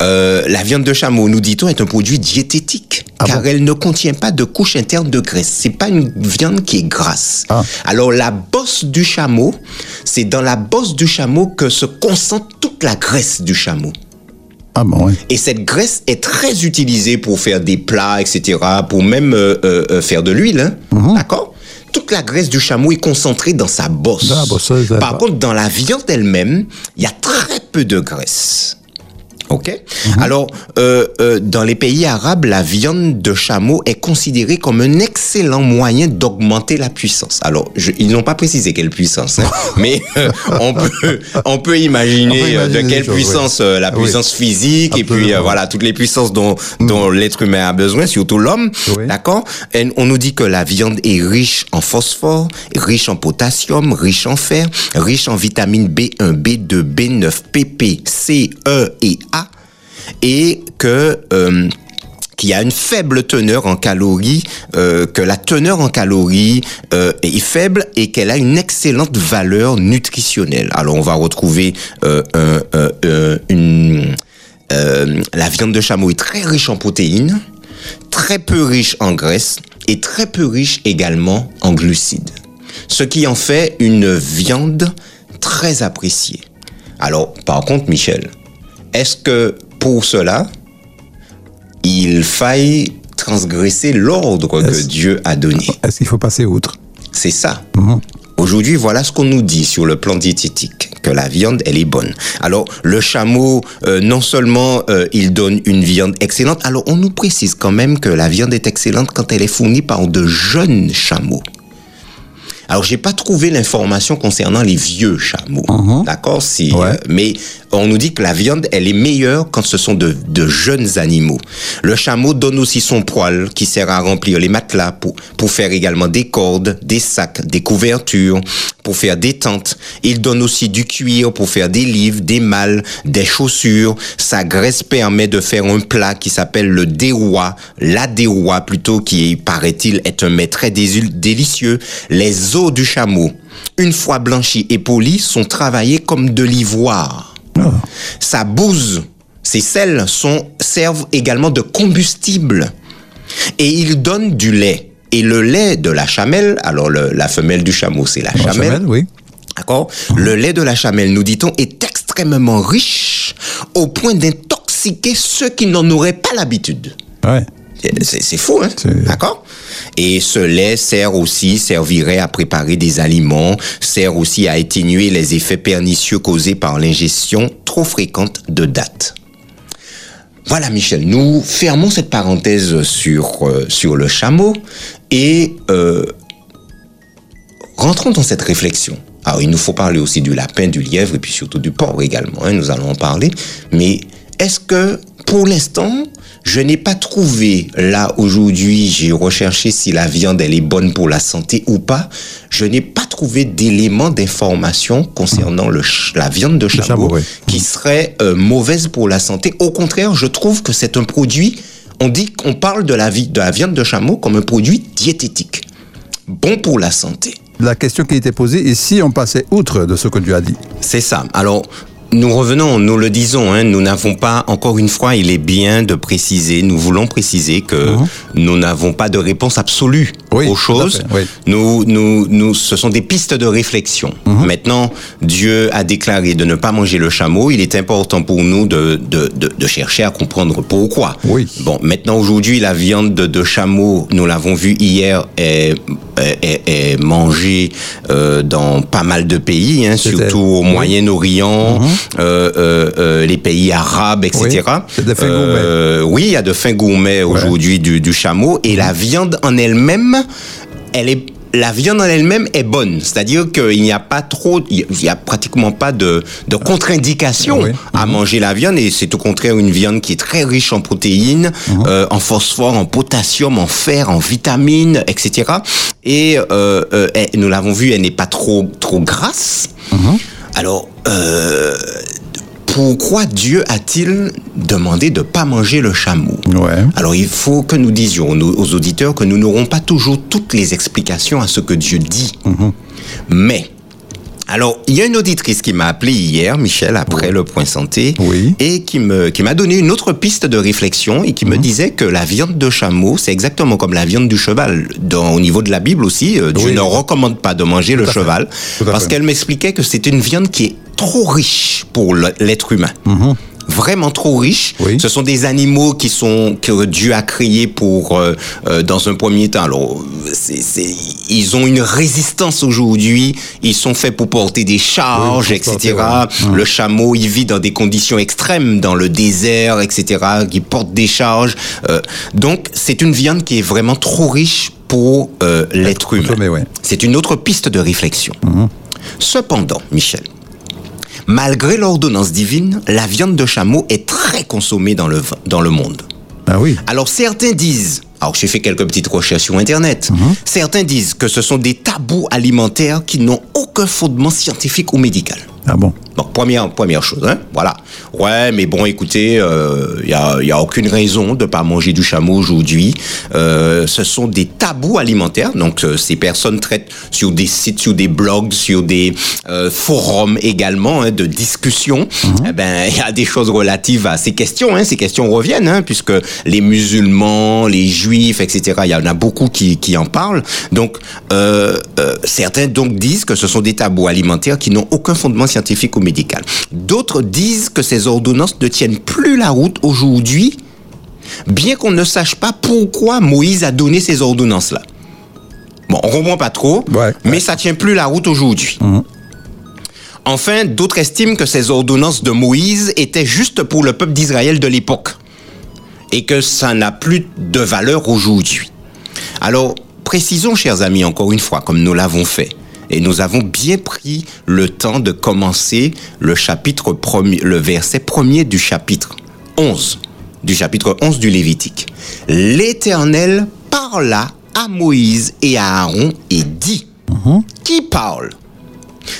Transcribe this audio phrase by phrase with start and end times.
[0.00, 3.62] Euh, la viande de chameau, nous dit-on, est un produit diététique, Ah car bon elle
[3.64, 5.48] ne contient pas de couche interne de graisse.
[5.60, 7.44] C'est pas une viande qui est grasse.
[7.48, 7.62] Ah.
[7.84, 9.54] Alors la bosse du chameau,
[10.04, 13.92] c'est dans la bosse du chameau que se concentre toute la graisse du chameau.
[14.74, 15.14] Ah bon, oui.
[15.28, 18.58] Et cette graisse est très utilisée pour faire des plats, etc.,
[18.88, 20.60] pour même euh, euh, euh, faire de l'huile.
[20.60, 20.74] hein.
[20.92, 21.14] Mhm.
[21.16, 21.54] D'accord?
[21.92, 24.32] Toute la graisse du chameau est concentrée dans sa bosse.
[25.00, 26.66] Par contre, dans la viande elle-même,
[26.96, 28.76] il y a très peu de graisse.
[29.50, 29.68] Ok.
[30.06, 30.22] Mhm.
[30.22, 30.46] Alors,
[30.78, 35.60] euh, euh, dans les pays arabes, la viande de chameau est considérée comme un excellent
[35.60, 37.40] moyen d'augmenter la puissance.
[37.42, 40.30] Alors, je- ils n'ont pas précisé quelle puissance, hein, mais euh,
[40.60, 43.66] on peut on peut imaginer, On peut euh, de quelle choses, puissance oui.
[43.66, 44.02] euh, la Oui.
[44.04, 48.06] puissance physique et puis euh, voilà toutes les puissances dont dont l'être humain a besoin,
[48.06, 48.70] surtout l'homme.
[48.96, 49.06] Oui.
[49.06, 49.44] D'accord?
[49.96, 54.36] On nous dit que la viande est riche en phosphore, riche en potassium, riche en
[54.36, 59.39] fer, riche en vitamines B1, B2, B9, PP, C, E et A,
[60.22, 61.68] et que euh,
[62.36, 64.42] qu'il y a une faible teneur en calories,
[64.74, 66.62] euh, que la teneur en calories
[66.94, 70.70] euh, est faible et qu'elle a une excellente valeur nutritionnelle.
[70.72, 72.62] Alors on va retrouver un- un-
[73.04, 74.14] un- une
[75.34, 77.40] la viande de chameau est très riche en protéines,
[78.10, 79.56] très peu riche en graisse
[79.88, 82.30] et très peu riche également en glucides.
[82.86, 84.94] Ce qui en fait une viande
[85.40, 86.40] très appréciée.
[87.00, 88.30] Alors, par contre, Michel,
[88.94, 90.46] est-ce que pour cela,
[91.82, 96.76] il faille transgresser l'ordre que Dieu a donné Est-ce qu'il faut passer outre
[97.12, 97.62] c'est ça.
[97.76, 98.00] Mhm.
[98.38, 101.84] Aujourd'hui, voilà ce qu'on nous dit sur le plan diététique, que la viande, elle est
[101.84, 102.14] bonne.
[102.40, 107.10] Alors, le chameau, euh, non seulement euh, il donne une viande excellente, alors on nous
[107.10, 110.90] précise quand même que la viande est excellente quand elle est fournie par de jeunes
[110.90, 111.42] chameaux.
[112.70, 115.66] Alors, j'ai pas trouvé l'information concernant les vieux chameaux.
[116.06, 116.40] D'accord?
[116.40, 116.86] Si, Ouais.
[116.90, 117.32] euh, mais
[117.72, 120.96] on nous dit que la viande, elle est meilleure quand ce sont de, de jeunes
[120.98, 121.38] animaux.
[121.82, 125.72] Le chameau donne aussi son poil qui sert à remplir les matelas pour, pour faire
[125.72, 128.40] également des cordes, des sacs, des couvertures,
[128.84, 129.76] pour faire des tentes.
[130.04, 133.96] Il donne aussi du cuir pour faire des livres, des malles, des chaussures.
[134.16, 139.34] Sa graisse permet de faire un plat qui s'appelle le déroua, la déroua plutôt, qui,
[139.36, 141.78] paraît-il, est un mets très délicieux.
[142.10, 143.32] Les os du chameau,
[143.78, 147.34] une fois blanchis et polis, sont travaillés comme de l'ivoire.
[147.58, 147.72] Ah.
[148.20, 149.02] Sa bouse,
[149.42, 152.70] ses selles sont, servent également de combustible.
[153.58, 154.90] Et il donne du lait.
[155.12, 158.52] Et le lait de la chamelle, alors le- la femelle du chameau, c'est la La
[158.52, 158.72] chamelle.
[158.72, 159.06] chamelle, oui.
[159.56, 159.88] D'accord?
[160.16, 163.34] Le lait de la chamelle, nous dit-on, est extrêmement riche
[163.74, 166.94] au point d'intoxiquer ceux qui n'en auraient pas l'habitude.
[167.24, 167.44] Ouais.
[168.02, 168.68] C'est fou, hein?
[169.06, 169.44] D'accord?
[169.96, 175.34] Et ce lait sert aussi, servirait à préparer des aliments, sert aussi à atténuer les
[175.34, 179.14] effets pernicieux causés par l'ingestion trop fréquente de dattes.
[180.46, 184.54] Voilà, Michel, nous fermons cette parenthèse sur, euh, sur le chameau
[185.10, 186.04] et euh,
[187.76, 188.98] rentrons dans cette réflexion.
[189.24, 192.00] Alors, il nous faut parler aussi du lapin, du lièvre et puis surtout du porc
[192.02, 192.42] également.
[192.42, 193.30] hein, nous allons en parler.
[193.70, 194.00] Mais
[194.38, 196.04] est-ce que, pour l'instant,
[196.42, 201.08] je n'ai pas trouvé là aujourd'hui, j'ai recherché si la viande elle est bonne pour
[201.08, 202.08] la santé ou pas.
[202.48, 205.82] Je n'ai pas trouvé d'éléments d'information concernant le
[206.14, 207.16] la viande de chameau,
[207.46, 209.54] qui serait euh, mauvaise pour la santé.
[209.58, 211.60] Au contraire, je trouve que c'est un produit.
[212.00, 214.82] On dit qu'on parle de la, vie, de la viande de chameau comme un produit
[214.96, 215.62] diététique,
[216.26, 217.34] bon pour la santé.
[217.60, 220.40] La question qui était posée, et si on passait outre de ce que Dieu a
[220.40, 221.24] dit C'est ça.
[221.34, 221.62] Alors,
[222.12, 225.82] nous revenons, nous le disons, hein, nous n'avons pas, encore une fois, il est bien
[225.82, 227.94] de préciser, nous voulons préciser que
[228.34, 230.38] nous n'avons pas de réponse absolue Mhm.
[230.38, 231.02] Oui, aux choses.
[231.12, 231.22] oui.
[231.48, 234.14] Nous, nous, nous, ce sont des pistes de réflexion.
[234.26, 234.46] Mhm.
[234.46, 234.92] Maintenant,
[235.22, 237.50] Dieu a déclaré de ne pas manger le chameau.
[237.50, 241.16] Il est important pour nous de, de, de, de chercher à comprendre pourquoi.
[241.24, 241.48] Oui.
[241.62, 245.74] Bon, maintenant, aujourd'hui, la viande de, de chameau, nous l'avons vu hier, est,
[246.16, 247.70] est, est mangée
[248.10, 250.62] euh, dans pas mal de pays, hein, surtout au.
[250.62, 250.70] Mhm.
[250.70, 251.86] Moyen-Orient, euh,
[252.18, 254.62] les pays arabes, etc.
[254.66, 258.76] Oui, fins Euh, oui, il y a de fins gourmets aujourd'hui du, du chameau et
[258.76, 260.16] la viande en elle-même,
[260.92, 264.86] elle est la viande en elle-même est bonne, c'est-à-dire qu'il n'y a pas trop, il
[265.02, 267.70] n'y a pratiquement pas de, de contre-indication Oui.
[267.92, 270.80] à manger la viande et c'est au contraire une viande qui est très riche en
[270.80, 271.50] protéines,
[271.86, 275.50] euh, en phosphore, en potassium, en fer, en vitamines, etc.
[276.04, 279.70] Et euh, euh, nous l'avons vu, elle n'est pas trop trop grasse.
[280.54, 281.74] Alors, euh,
[282.66, 286.36] pourquoi Dieu a-t-il demandé de pas manger le chameau?
[286.46, 286.84] Ouais.
[286.96, 290.72] Alors, il faut que nous disions aux auditeurs que nous n'aurons pas toujours toutes les
[290.74, 292.38] explications à ce que Dieu dit.
[293.28, 293.70] Mais,
[294.50, 298.14] alors, il y a une auditrice qui m'a appelé hier, Michel, après le point santé,
[298.18, 298.54] Oui.
[298.58, 301.90] et qui me qui m'a donné une autre piste de réflexion et qui me disait
[301.90, 304.88] que la viande de chameau, c'est exactement comme la viande du cheval.
[305.00, 306.74] Dans, au niveau de la Bible aussi, euh, Dieu Oui.
[306.74, 308.48] ne recommande pas de manger le cheval
[308.84, 312.90] parce qu'elle m'expliquait que c'est une viande qui est trop riche pour l'être humain.
[313.70, 314.74] Vraiment trop riche.
[314.80, 314.98] Oui.
[315.00, 318.34] Ce sont des animaux qui sont que Dieu a créés pour euh,
[318.68, 319.62] euh, dans un premier temps.
[319.62, 320.94] Alors, c'est, c'est-
[321.28, 323.34] ils ont une résistance aujourd'hui.
[323.62, 325.94] Ils sont faits pour porter des charges, Oui, etc.
[325.94, 326.56] porter, ouais.
[326.56, 330.24] Le chameau, il vit dans des conditions extrêmes, dans le désert, etc.
[330.50, 331.54] Qui porte des charges.
[331.88, 332.00] Euh,
[332.34, 335.30] donc, c'est une viande qui est vraiment trop riche pour
[335.72, 336.48] l'être humain.
[336.48, 336.64] ouais.
[336.82, 338.32] C'est une autre piste de réflexion.
[339.18, 340.22] Cependant, Michel,
[341.26, 346.02] malgré l'ordonnance divine, la viande de chameau est très consommée dans le, dans le monde.
[346.46, 346.76] Ah oui.
[346.86, 350.10] Alors certains disent, alors j'ai fait quelques petites recherches sur Internet,
[350.44, 355.38] certains disent que ce sont des tabous alimentaires qui n'ont aucun fondement scientifique ou médical.
[355.66, 355.92] Ah bon.
[356.24, 357.76] Première, première chose, hein, voilà.
[358.12, 359.34] Ouais, mais bon, écoutez,
[360.04, 362.94] il a, y a aucune raison de pas manger du chameau aujourd'hui.
[363.34, 367.94] Euh, ce sont des tabous alimentaires, donc euh, ces personnes traitent sur des sites, sur
[367.94, 369.14] des blogs, sur des
[369.48, 372.08] euh, forums également hein, de discussion.
[372.46, 374.74] Eh ben, il y a des choses relatives à ces questions.
[374.74, 376.12] Hein, ces questions reviennent, hein, puisque
[376.44, 378.80] les musulmans, les juifs, etc.
[378.84, 380.42] Il y en a beaucoup qui, qui en parlent.
[380.72, 380.98] Donc,
[381.32, 385.46] euh, euh, certains donc disent que ce sont des tabous alimentaires qui n'ont aucun fondement
[385.46, 386.09] scientifique ou médical.
[386.72, 390.56] D'autres disent que ces ordonnances ne tiennent plus la route aujourd'hui,
[391.46, 394.82] bien qu'on ne sache pas pourquoi Moïse a donné ces ordonnances-là.
[395.88, 397.40] Bon, on comprend pas trop, Ouais, mais ouais.
[397.40, 398.78] ça tient plus la route aujourd'hui.
[400.24, 404.68] Enfin, d'autres estiment que ces ordonnances de Moïse étaient juste pour le peuple d'Israël de
[404.68, 405.16] l'époque
[406.12, 408.70] et que ça n'a plus de valeur aujourd'hui.
[409.40, 412.50] Alors, précisons, chers amis, encore une fois, comme nous l'avons fait,
[412.90, 418.44] et nous avons bien pris le temps de commencer le chapitre premier, le verset premier
[418.44, 419.16] du chapitre
[419.56, 419.98] 11,
[420.44, 421.86] du chapitre 11 du Lévitique.
[422.28, 426.86] L'Éternel parla à Moïse et à Aaron et dit,
[427.64, 428.30] qui parle?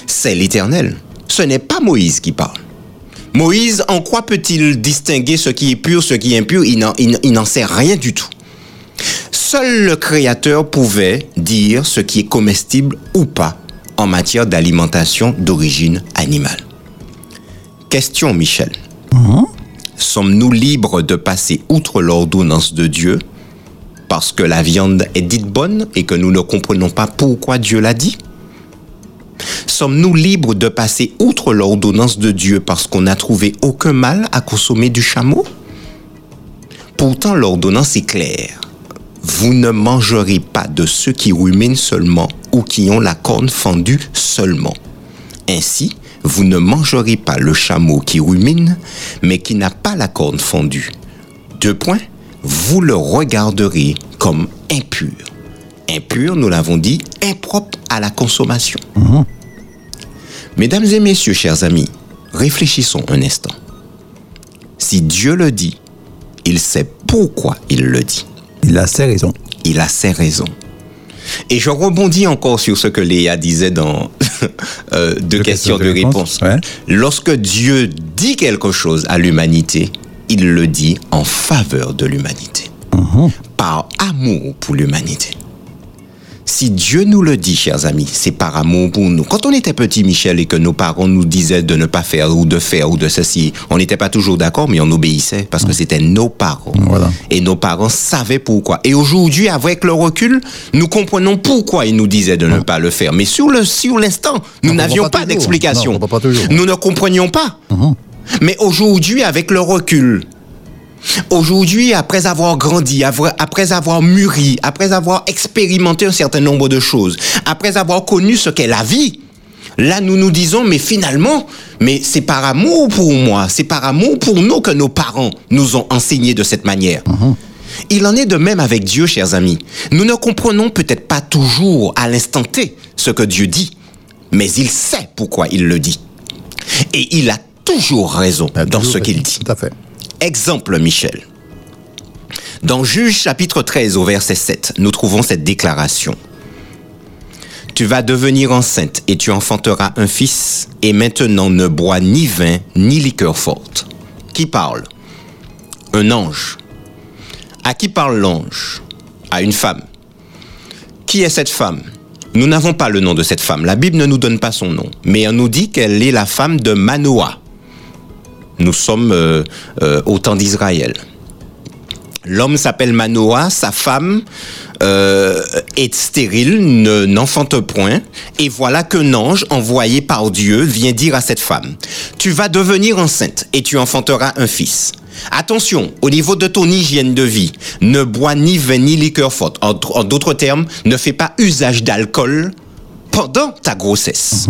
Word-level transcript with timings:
C'est 0.07 0.35
l'Éternel. 0.35 0.97
Ce 1.29 1.43
n'est 1.43 1.59
pas 1.59 1.81
Moïse 1.81 2.21
qui 2.21 2.33
parle. 2.33 2.59
Moïse, 3.35 3.85
en 3.89 4.01
quoi 4.01 4.27
peut-il 4.27 4.81
distinguer 4.81 5.37
ce 5.37 5.51
qui 5.51 5.71
est 5.71 5.77
pur, 5.77 6.03
ce 6.03 6.15
qui 6.15 6.35
est 6.35 6.39
impur? 6.39 6.65
Il 6.65 7.33
n'en 7.33 7.45
sait 7.45 7.65
rien 7.65 7.97
du 7.97 8.13
tout. 8.13 8.27
Seul 9.53 9.83
le 9.85 9.97
Créateur 9.97 10.71
pouvait 10.71 11.29
dire 11.37 11.85
ce 11.85 11.99
qui 11.99 12.21
est 12.21 12.29
comestible 12.29 12.97
ou 13.15 13.25
pas 13.25 13.57
en 13.97 14.07
matière 14.07 14.47
d'alimentation 14.47 15.35
d'origine 15.37 16.05
animale. 16.15 16.61
Question, 17.89 18.33
Michel. 18.33 18.71
Sommes-nous 19.97 20.53
libres 20.53 21.03
de 21.03 21.17
passer 21.17 21.63
outre 21.69 22.01
l'ordonnance 22.01 22.75
de 22.75 22.87
Dieu 22.87 23.19
parce 24.09 24.31
que 24.31 24.45
la 24.45 24.63
viande 24.63 25.09
est 25.17 25.23
dite 25.23 25.49
bonne 25.49 25.89
et 25.97 26.05
que 26.05 26.15
nous 26.15 26.31
ne 26.31 26.39
comprenons 26.39 26.89
pas 26.89 27.09
pourquoi 27.09 27.59
Dieu 27.59 27.81
l'a 27.81 27.93
dit? 27.93 28.19
Sommes-nous 29.67 30.15
libres 30.15 30.55
de 30.55 30.69
passer 30.69 31.15
outre 31.19 31.53
l'ordonnance 31.55 32.21
de 32.21 32.31
Dieu 32.31 32.61
parce 32.61 32.87
qu'on 32.87 33.01
n'a 33.01 33.17
trouvé 33.17 33.55
aucun 33.63 33.95
mal 33.95 34.29
à 34.31 34.43
consommer 34.43 34.91
du 34.91 35.03
chameau? 35.03 35.45
Pourtant, 36.97 37.35
l'ordonnance 37.35 37.97
est 37.97 38.07
claire. 38.07 38.61
Vous 39.23 39.55
ne 39.55 39.71
mangerez 39.71 40.41
pas 40.41 40.67
de 40.67 40.87
ceux 40.87 41.13
qui 41.13 41.33
ruminent 41.33 41.77
seulement 41.77 42.29
ou 42.53 42.63
qui 42.63 42.91
ont 42.91 43.01
la 43.01 43.15
corne 43.15 43.49
fendue 43.49 44.01
seulement. 44.13 44.75
Ainsi, 45.49 45.97
vous 46.23 46.45
ne 46.45 46.59
mangerez 46.59 47.17
pas 47.17 47.39
le 47.39 47.55
chameau 47.55 48.01
qui 48.01 48.21
rumine, 48.21 48.79
mais 49.23 49.39
qui 49.39 49.55
n'a 49.55 49.71
pas 49.71 49.97
la 49.97 50.09
corne 50.09 50.39
fendue. 50.39 50.91
Deux 51.61 51.75
points, 51.75 52.01
vous 52.43 52.81
le 52.81 52.95
regarderez 52.95 53.95
comme 54.19 54.49
impur. 54.71 55.11
Impur, 55.89 56.37
nous 56.37 56.49
l'avons 56.49 56.79
dit, 56.79 56.99
impropre 57.23 57.79
à 57.89 58.01
la 58.01 58.11
consommation. 58.11 58.79
Mesdames 60.57 60.85
et 60.85 61.01
messieurs, 61.01 61.33
chers 61.33 61.65
amis, 61.65 61.89
réfléchissons 62.33 63.05
un 63.09 63.23
instant. 63.23 63.55
Si 64.79 65.03
Dieu 65.03 65.35
le 65.35 65.53
dit, 65.53 65.79
il 66.45 66.59
sait 66.59 66.89
pourquoi 67.07 67.57
il 67.69 67.85
le 67.85 68.03
dit. 68.03 68.25
Il 68.63 68.77
a 68.79 68.87
ses 68.87 69.05
raisons. 69.07 69.33
Il 69.65 69.81
a 69.81 69.89
ses 69.89 70.13
raisons. 70.13 70.45
Et 71.49 71.59
je 71.59 71.71
rebondis 71.71 72.27
encore 72.27 72.59
sur 72.59 72.77
ce 72.77 72.89
que 72.89 73.01
Léa 73.01 73.37
disait 73.37 73.71
dans 73.71 74.11
euh, 74.93 75.15
Deux 75.15 75.39
Deux 75.39 75.43
questions 75.43 75.77
questions 75.77 75.79
de 75.79 75.85
de 75.85 75.91
réponse. 75.91 76.39
réponse, 76.39 76.41
ouais. 76.43 76.61
Lorsque 76.89 77.31
Dieu 77.31 77.89
dit 78.17 78.37
quelque 78.37 78.73
chose 78.73 79.05
à 79.09 79.19
l'humanité, 79.19 79.91
il 80.29 80.51
le 80.53 80.67
dit 80.67 80.97
en 81.11 81.25
faveur 81.25 81.95
de 81.95 82.07
l'humanité, 82.07 82.71
par 83.57 83.89
amour 83.99 84.55
pour 84.61 84.75
l'humanité. 84.75 85.31
Si 86.51 86.71
Dieu 86.71 87.05
nous 87.05 87.23
le 87.23 87.37
dit, 87.37 87.55
chers 87.55 87.87
amis, 87.87 88.09
c'est 88.11 88.33
par 88.33 88.57
amour 88.57 88.91
pour 88.91 89.09
nous. 89.09 89.23
Quand 89.23 89.47
on 89.47 89.53
était 89.53 89.73
petit, 89.73 90.03
Michel, 90.03 90.41
et 90.41 90.47
que 90.47 90.57
nos 90.57 90.73
parents 90.73 91.07
nous 91.07 91.25
disaient 91.25 91.63
de 91.63 91.77
ne 91.77 91.87
pas 91.87 92.03
faire 92.03 92.37
ou 92.37 92.45
de 92.45 92.59
faire 92.59 92.91
ou 92.91 92.97
de 92.97 93.09
ceci, 93.09 93.53
on 93.71 93.79
n'était 93.79 93.97
pas 93.97 94.09
toujours 94.09 94.37
d'accord, 94.37 94.69
mais 94.69 94.81
on 94.81 94.91
obéissait 94.91 95.47
parce 95.49 95.65
que 95.65 95.73
c'était 95.73 96.01
nos 96.01 96.29
parents. 96.29 96.73
Voilà. 96.75 97.09
Et 97.31 97.41
nos 97.41 97.55
parents 97.55 97.89
savaient 97.89 98.41
pourquoi. 98.41 98.81
Et 98.83 98.95
aujourd'hui, 98.95 99.49
avec 99.49 99.85
le 99.85 99.93
recul, 99.93 100.41
nous 100.75 100.89
comprenons 100.89 101.37
pourquoi 101.39 101.87
ils 101.87 101.95
nous 101.95 102.09
disaient 102.09 102.37
de 102.37 102.49
ne 102.49 102.59
pas 102.61 102.81
le 102.81 102.91
faire. 102.91 103.13
Mais 103.13 103.25
sur 103.25 103.49
le 103.49 103.65
sur 103.65 103.99
l'instant, 103.99 104.35
nous 104.65 104.73
On 104.73 104.75
n'avions 104.75 105.09
pas, 105.09 105.25
d'explication. 105.25 106.01
Nous 106.51 106.67
ne 106.67 106.75
comprenions 106.75 107.29
pas. 107.29 107.59
Mais 108.43 108.57
aujourd'hui, 108.59 109.23
avec 109.23 109.53
le 109.53 109.61
recul, 109.61 110.25
Aujourd'hui, 111.31 111.95
après 111.95 112.27
avoir 112.27 112.57
grandi, 112.59 113.03
après 113.05 113.73
avoir 113.73 114.03
mûri, 114.03 114.57
après 114.63 114.93
avoir 114.93 115.25
expérimenté 115.27 116.07
un 116.07 116.13
certain 116.13 116.41
nombre 116.41 116.69
de 116.69 116.81
choses, 116.81 117.17
après 117.47 117.77
avoir 117.77 118.05
connu 118.05 118.37
ce 118.37 118.51
qu'est 118.51 118.67
la 118.67 118.83
vie, 118.83 119.21
là 119.79 120.01
nous 120.01 120.17
nous 120.17 120.31
disons, 120.31 120.65
mais 120.65 120.79
finalement, 120.79 121.47
mais 121.81 122.01
c'est 122.03 122.21
par 122.21 122.45
amour 122.45 122.89
pour 122.89 123.13
moi, 123.13 123.49
c'est 123.49 123.65
par 123.65 123.85
amour 123.85 124.19
pour 124.19 124.41
nous 124.41 124.61
que 124.61 124.71
nos 124.71 124.89
parents 124.89 125.31
nous 125.51 125.77
ont 125.77 125.87
enseigné 125.91 126.35
de 126.35 126.43
cette 126.43 126.65
manière. 126.65 127.03
Il 127.89 128.05
en 128.07 128.15
est 128.17 128.27
de 128.27 128.37
même 128.37 128.61
avec 128.61 128.85
Dieu, 128.85 129.07
chers 129.07 129.35
amis. 129.35 129.59
Nous 129.93 130.05
ne 130.05 130.15
comprenons 130.15 130.71
peut-être 130.71 131.07
pas 131.07 131.21
toujours 131.21 131.95
à 131.97 132.09
l'instant 132.09 132.43
T 132.43 132.77
ce 132.97 133.11
que 133.11 133.23
Dieu 133.23 133.47
dit, 133.47 133.71
mais 134.33 134.51
il 134.51 134.69
sait 134.69 135.09
pourquoi 135.17 135.47
il 135.49 135.67
le 135.67 135.79
dit. 135.79 136.01
Et 136.93 137.17
il 137.19 137.31
a 137.31 137.39
toujours 137.65 138.13
raison 138.13 138.51
dans 138.69 138.83
ce 138.83 138.99
qu'il 138.99 139.23
dit. 139.23 139.39
Tout 139.45 139.53
à 139.53 139.57
fait. 139.57 139.73
Exemple, 140.21 140.79
Michel. 140.79 141.23
Dans 142.63 142.85
Juge 142.85 143.19
chapitre 143.23 143.63
13 143.63 143.97
au 143.97 144.05
verset 144.05 144.35
7, 144.35 144.75
nous 144.77 144.91
trouvons 144.91 145.23
cette 145.23 145.45
déclaration. 145.45 146.15
Tu 147.75 147.87
vas 147.87 148.03
devenir 148.03 148.53
enceinte 148.53 149.03
et 149.09 149.17
tu 149.17 149.31
enfanteras 149.31 149.93
un 149.97 150.07
fils, 150.07 150.69
et 150.83 150.93
maintenant 150.93 151.49
ne 151.49 151.67
bois 151.67 152.01
ni 152.01 152.27
vin 152.27 152.59
ni 152.77 153.01
liqueur 153.01 153.39
forte. 153.39 153.87
Qui 154.35 154.45
parle? 154.45 154.85
Un 155.95 156.11
ange. 156.11 156.59
À 157.65 157.73
qui 157.73 157.89
parle 157.89 158.19
l'ange? 158.19 158.83
À 159.31 159.41
une 159.41 159.53
femme. 159.53 159.81
Qui 161.07 161.23
est 161.23 161.31
cette 161.31 161.49
femme? 161.49 161.81
Nous 162.35 162.47
n'avons 162.47 162.75
pas 162.75 162.91
le 162.91 163.01
nom 163.01 163.15
de 163.15 163.23
cette 163.23 163.41
femme. 163.41 163.65
La 163.65 163.75
Bible 163.75 163.97
ne 163.97 164.05
nous 164.05 164.19
donne 164.19 164.39
pas 164.39 164.53
son 164.53 164.71
nom, 164.71 164.91
mais 165.03 165.27
on 165.29 165.33
nous 165.33 165.49
dit 165.49 165.71
qu'elle 165.71 166.03
est 166.03 166.13
la 166.13 166.27
femme 166.27 166.61
de 166.61 166.75
Manoah. 166.75 167.40
Nous 168.61 168.73
sommes 168.73 169.11
euh, 169.13 169.43
euh, 169.83 170.03
au 170.07 170.19
temps 170.19 170.37
d'Israël. 170.37 170.93
L'homme 172.27 172.59
s'appelle 172.59 172.93
Manoah, 172.93 173.49
sa 173.49 173.73
femme 173.73 174.23
euh, 174.83 175.43
est 175.77 175.95
stérile, 175.95 176.59
ne- 176.83 177.07
n'enfante 177.07 177.59
point, 177.61 178.03
et 178.39 178.51
voilà 178.51 178.83
qu'un 178.83 179.15
ange 179.15 179.47
envoyé 179.49 180.03
par 180.03 180.31
Dieu 180.31 180.61
vient 180.61 180.93
dire 180.93 181.15
à 181.15 181.23
cette 181.23 181.41
femme, 181.41 181.75
tu 182.19 182.31
vas 182.31 182.51
devenir 182.51 182.99
enceinte 182.99 183.47
et 183.55 183.63
tu 183.63 183.79
enfanteras 183.79 184.35
un 184.37 184.47
fils. 184.47 184.93
Attention, 185.31 185.93
au 186.03 186.11
niveau 186.11 186.37
de 186.37 186.47
ton 186.47 186.67
hygiène 186.69 187.15
de 187.15 187.23
vie, 187.23 187.53
ne 187.81 188.05
bois 188.05 188.35
ni 188.35 188.59
vin 188.59 188.79
ni 188.79 188.97
liqueur 188.97 189.33
forte. 189.33 189.57
En, 189.63 189.71
en 189.95 190.05
d'autres 190.05 190.35
termes, 190.35 190.67
ne 190.85 190.97
fais 190.99 191.13
pas 191.15 191.33
usage 191.39 191.83
d'alcool 191.83 192.53
pendant 193.11 193.53
ta 193.53 193.75
grossesse. 193.75 194.47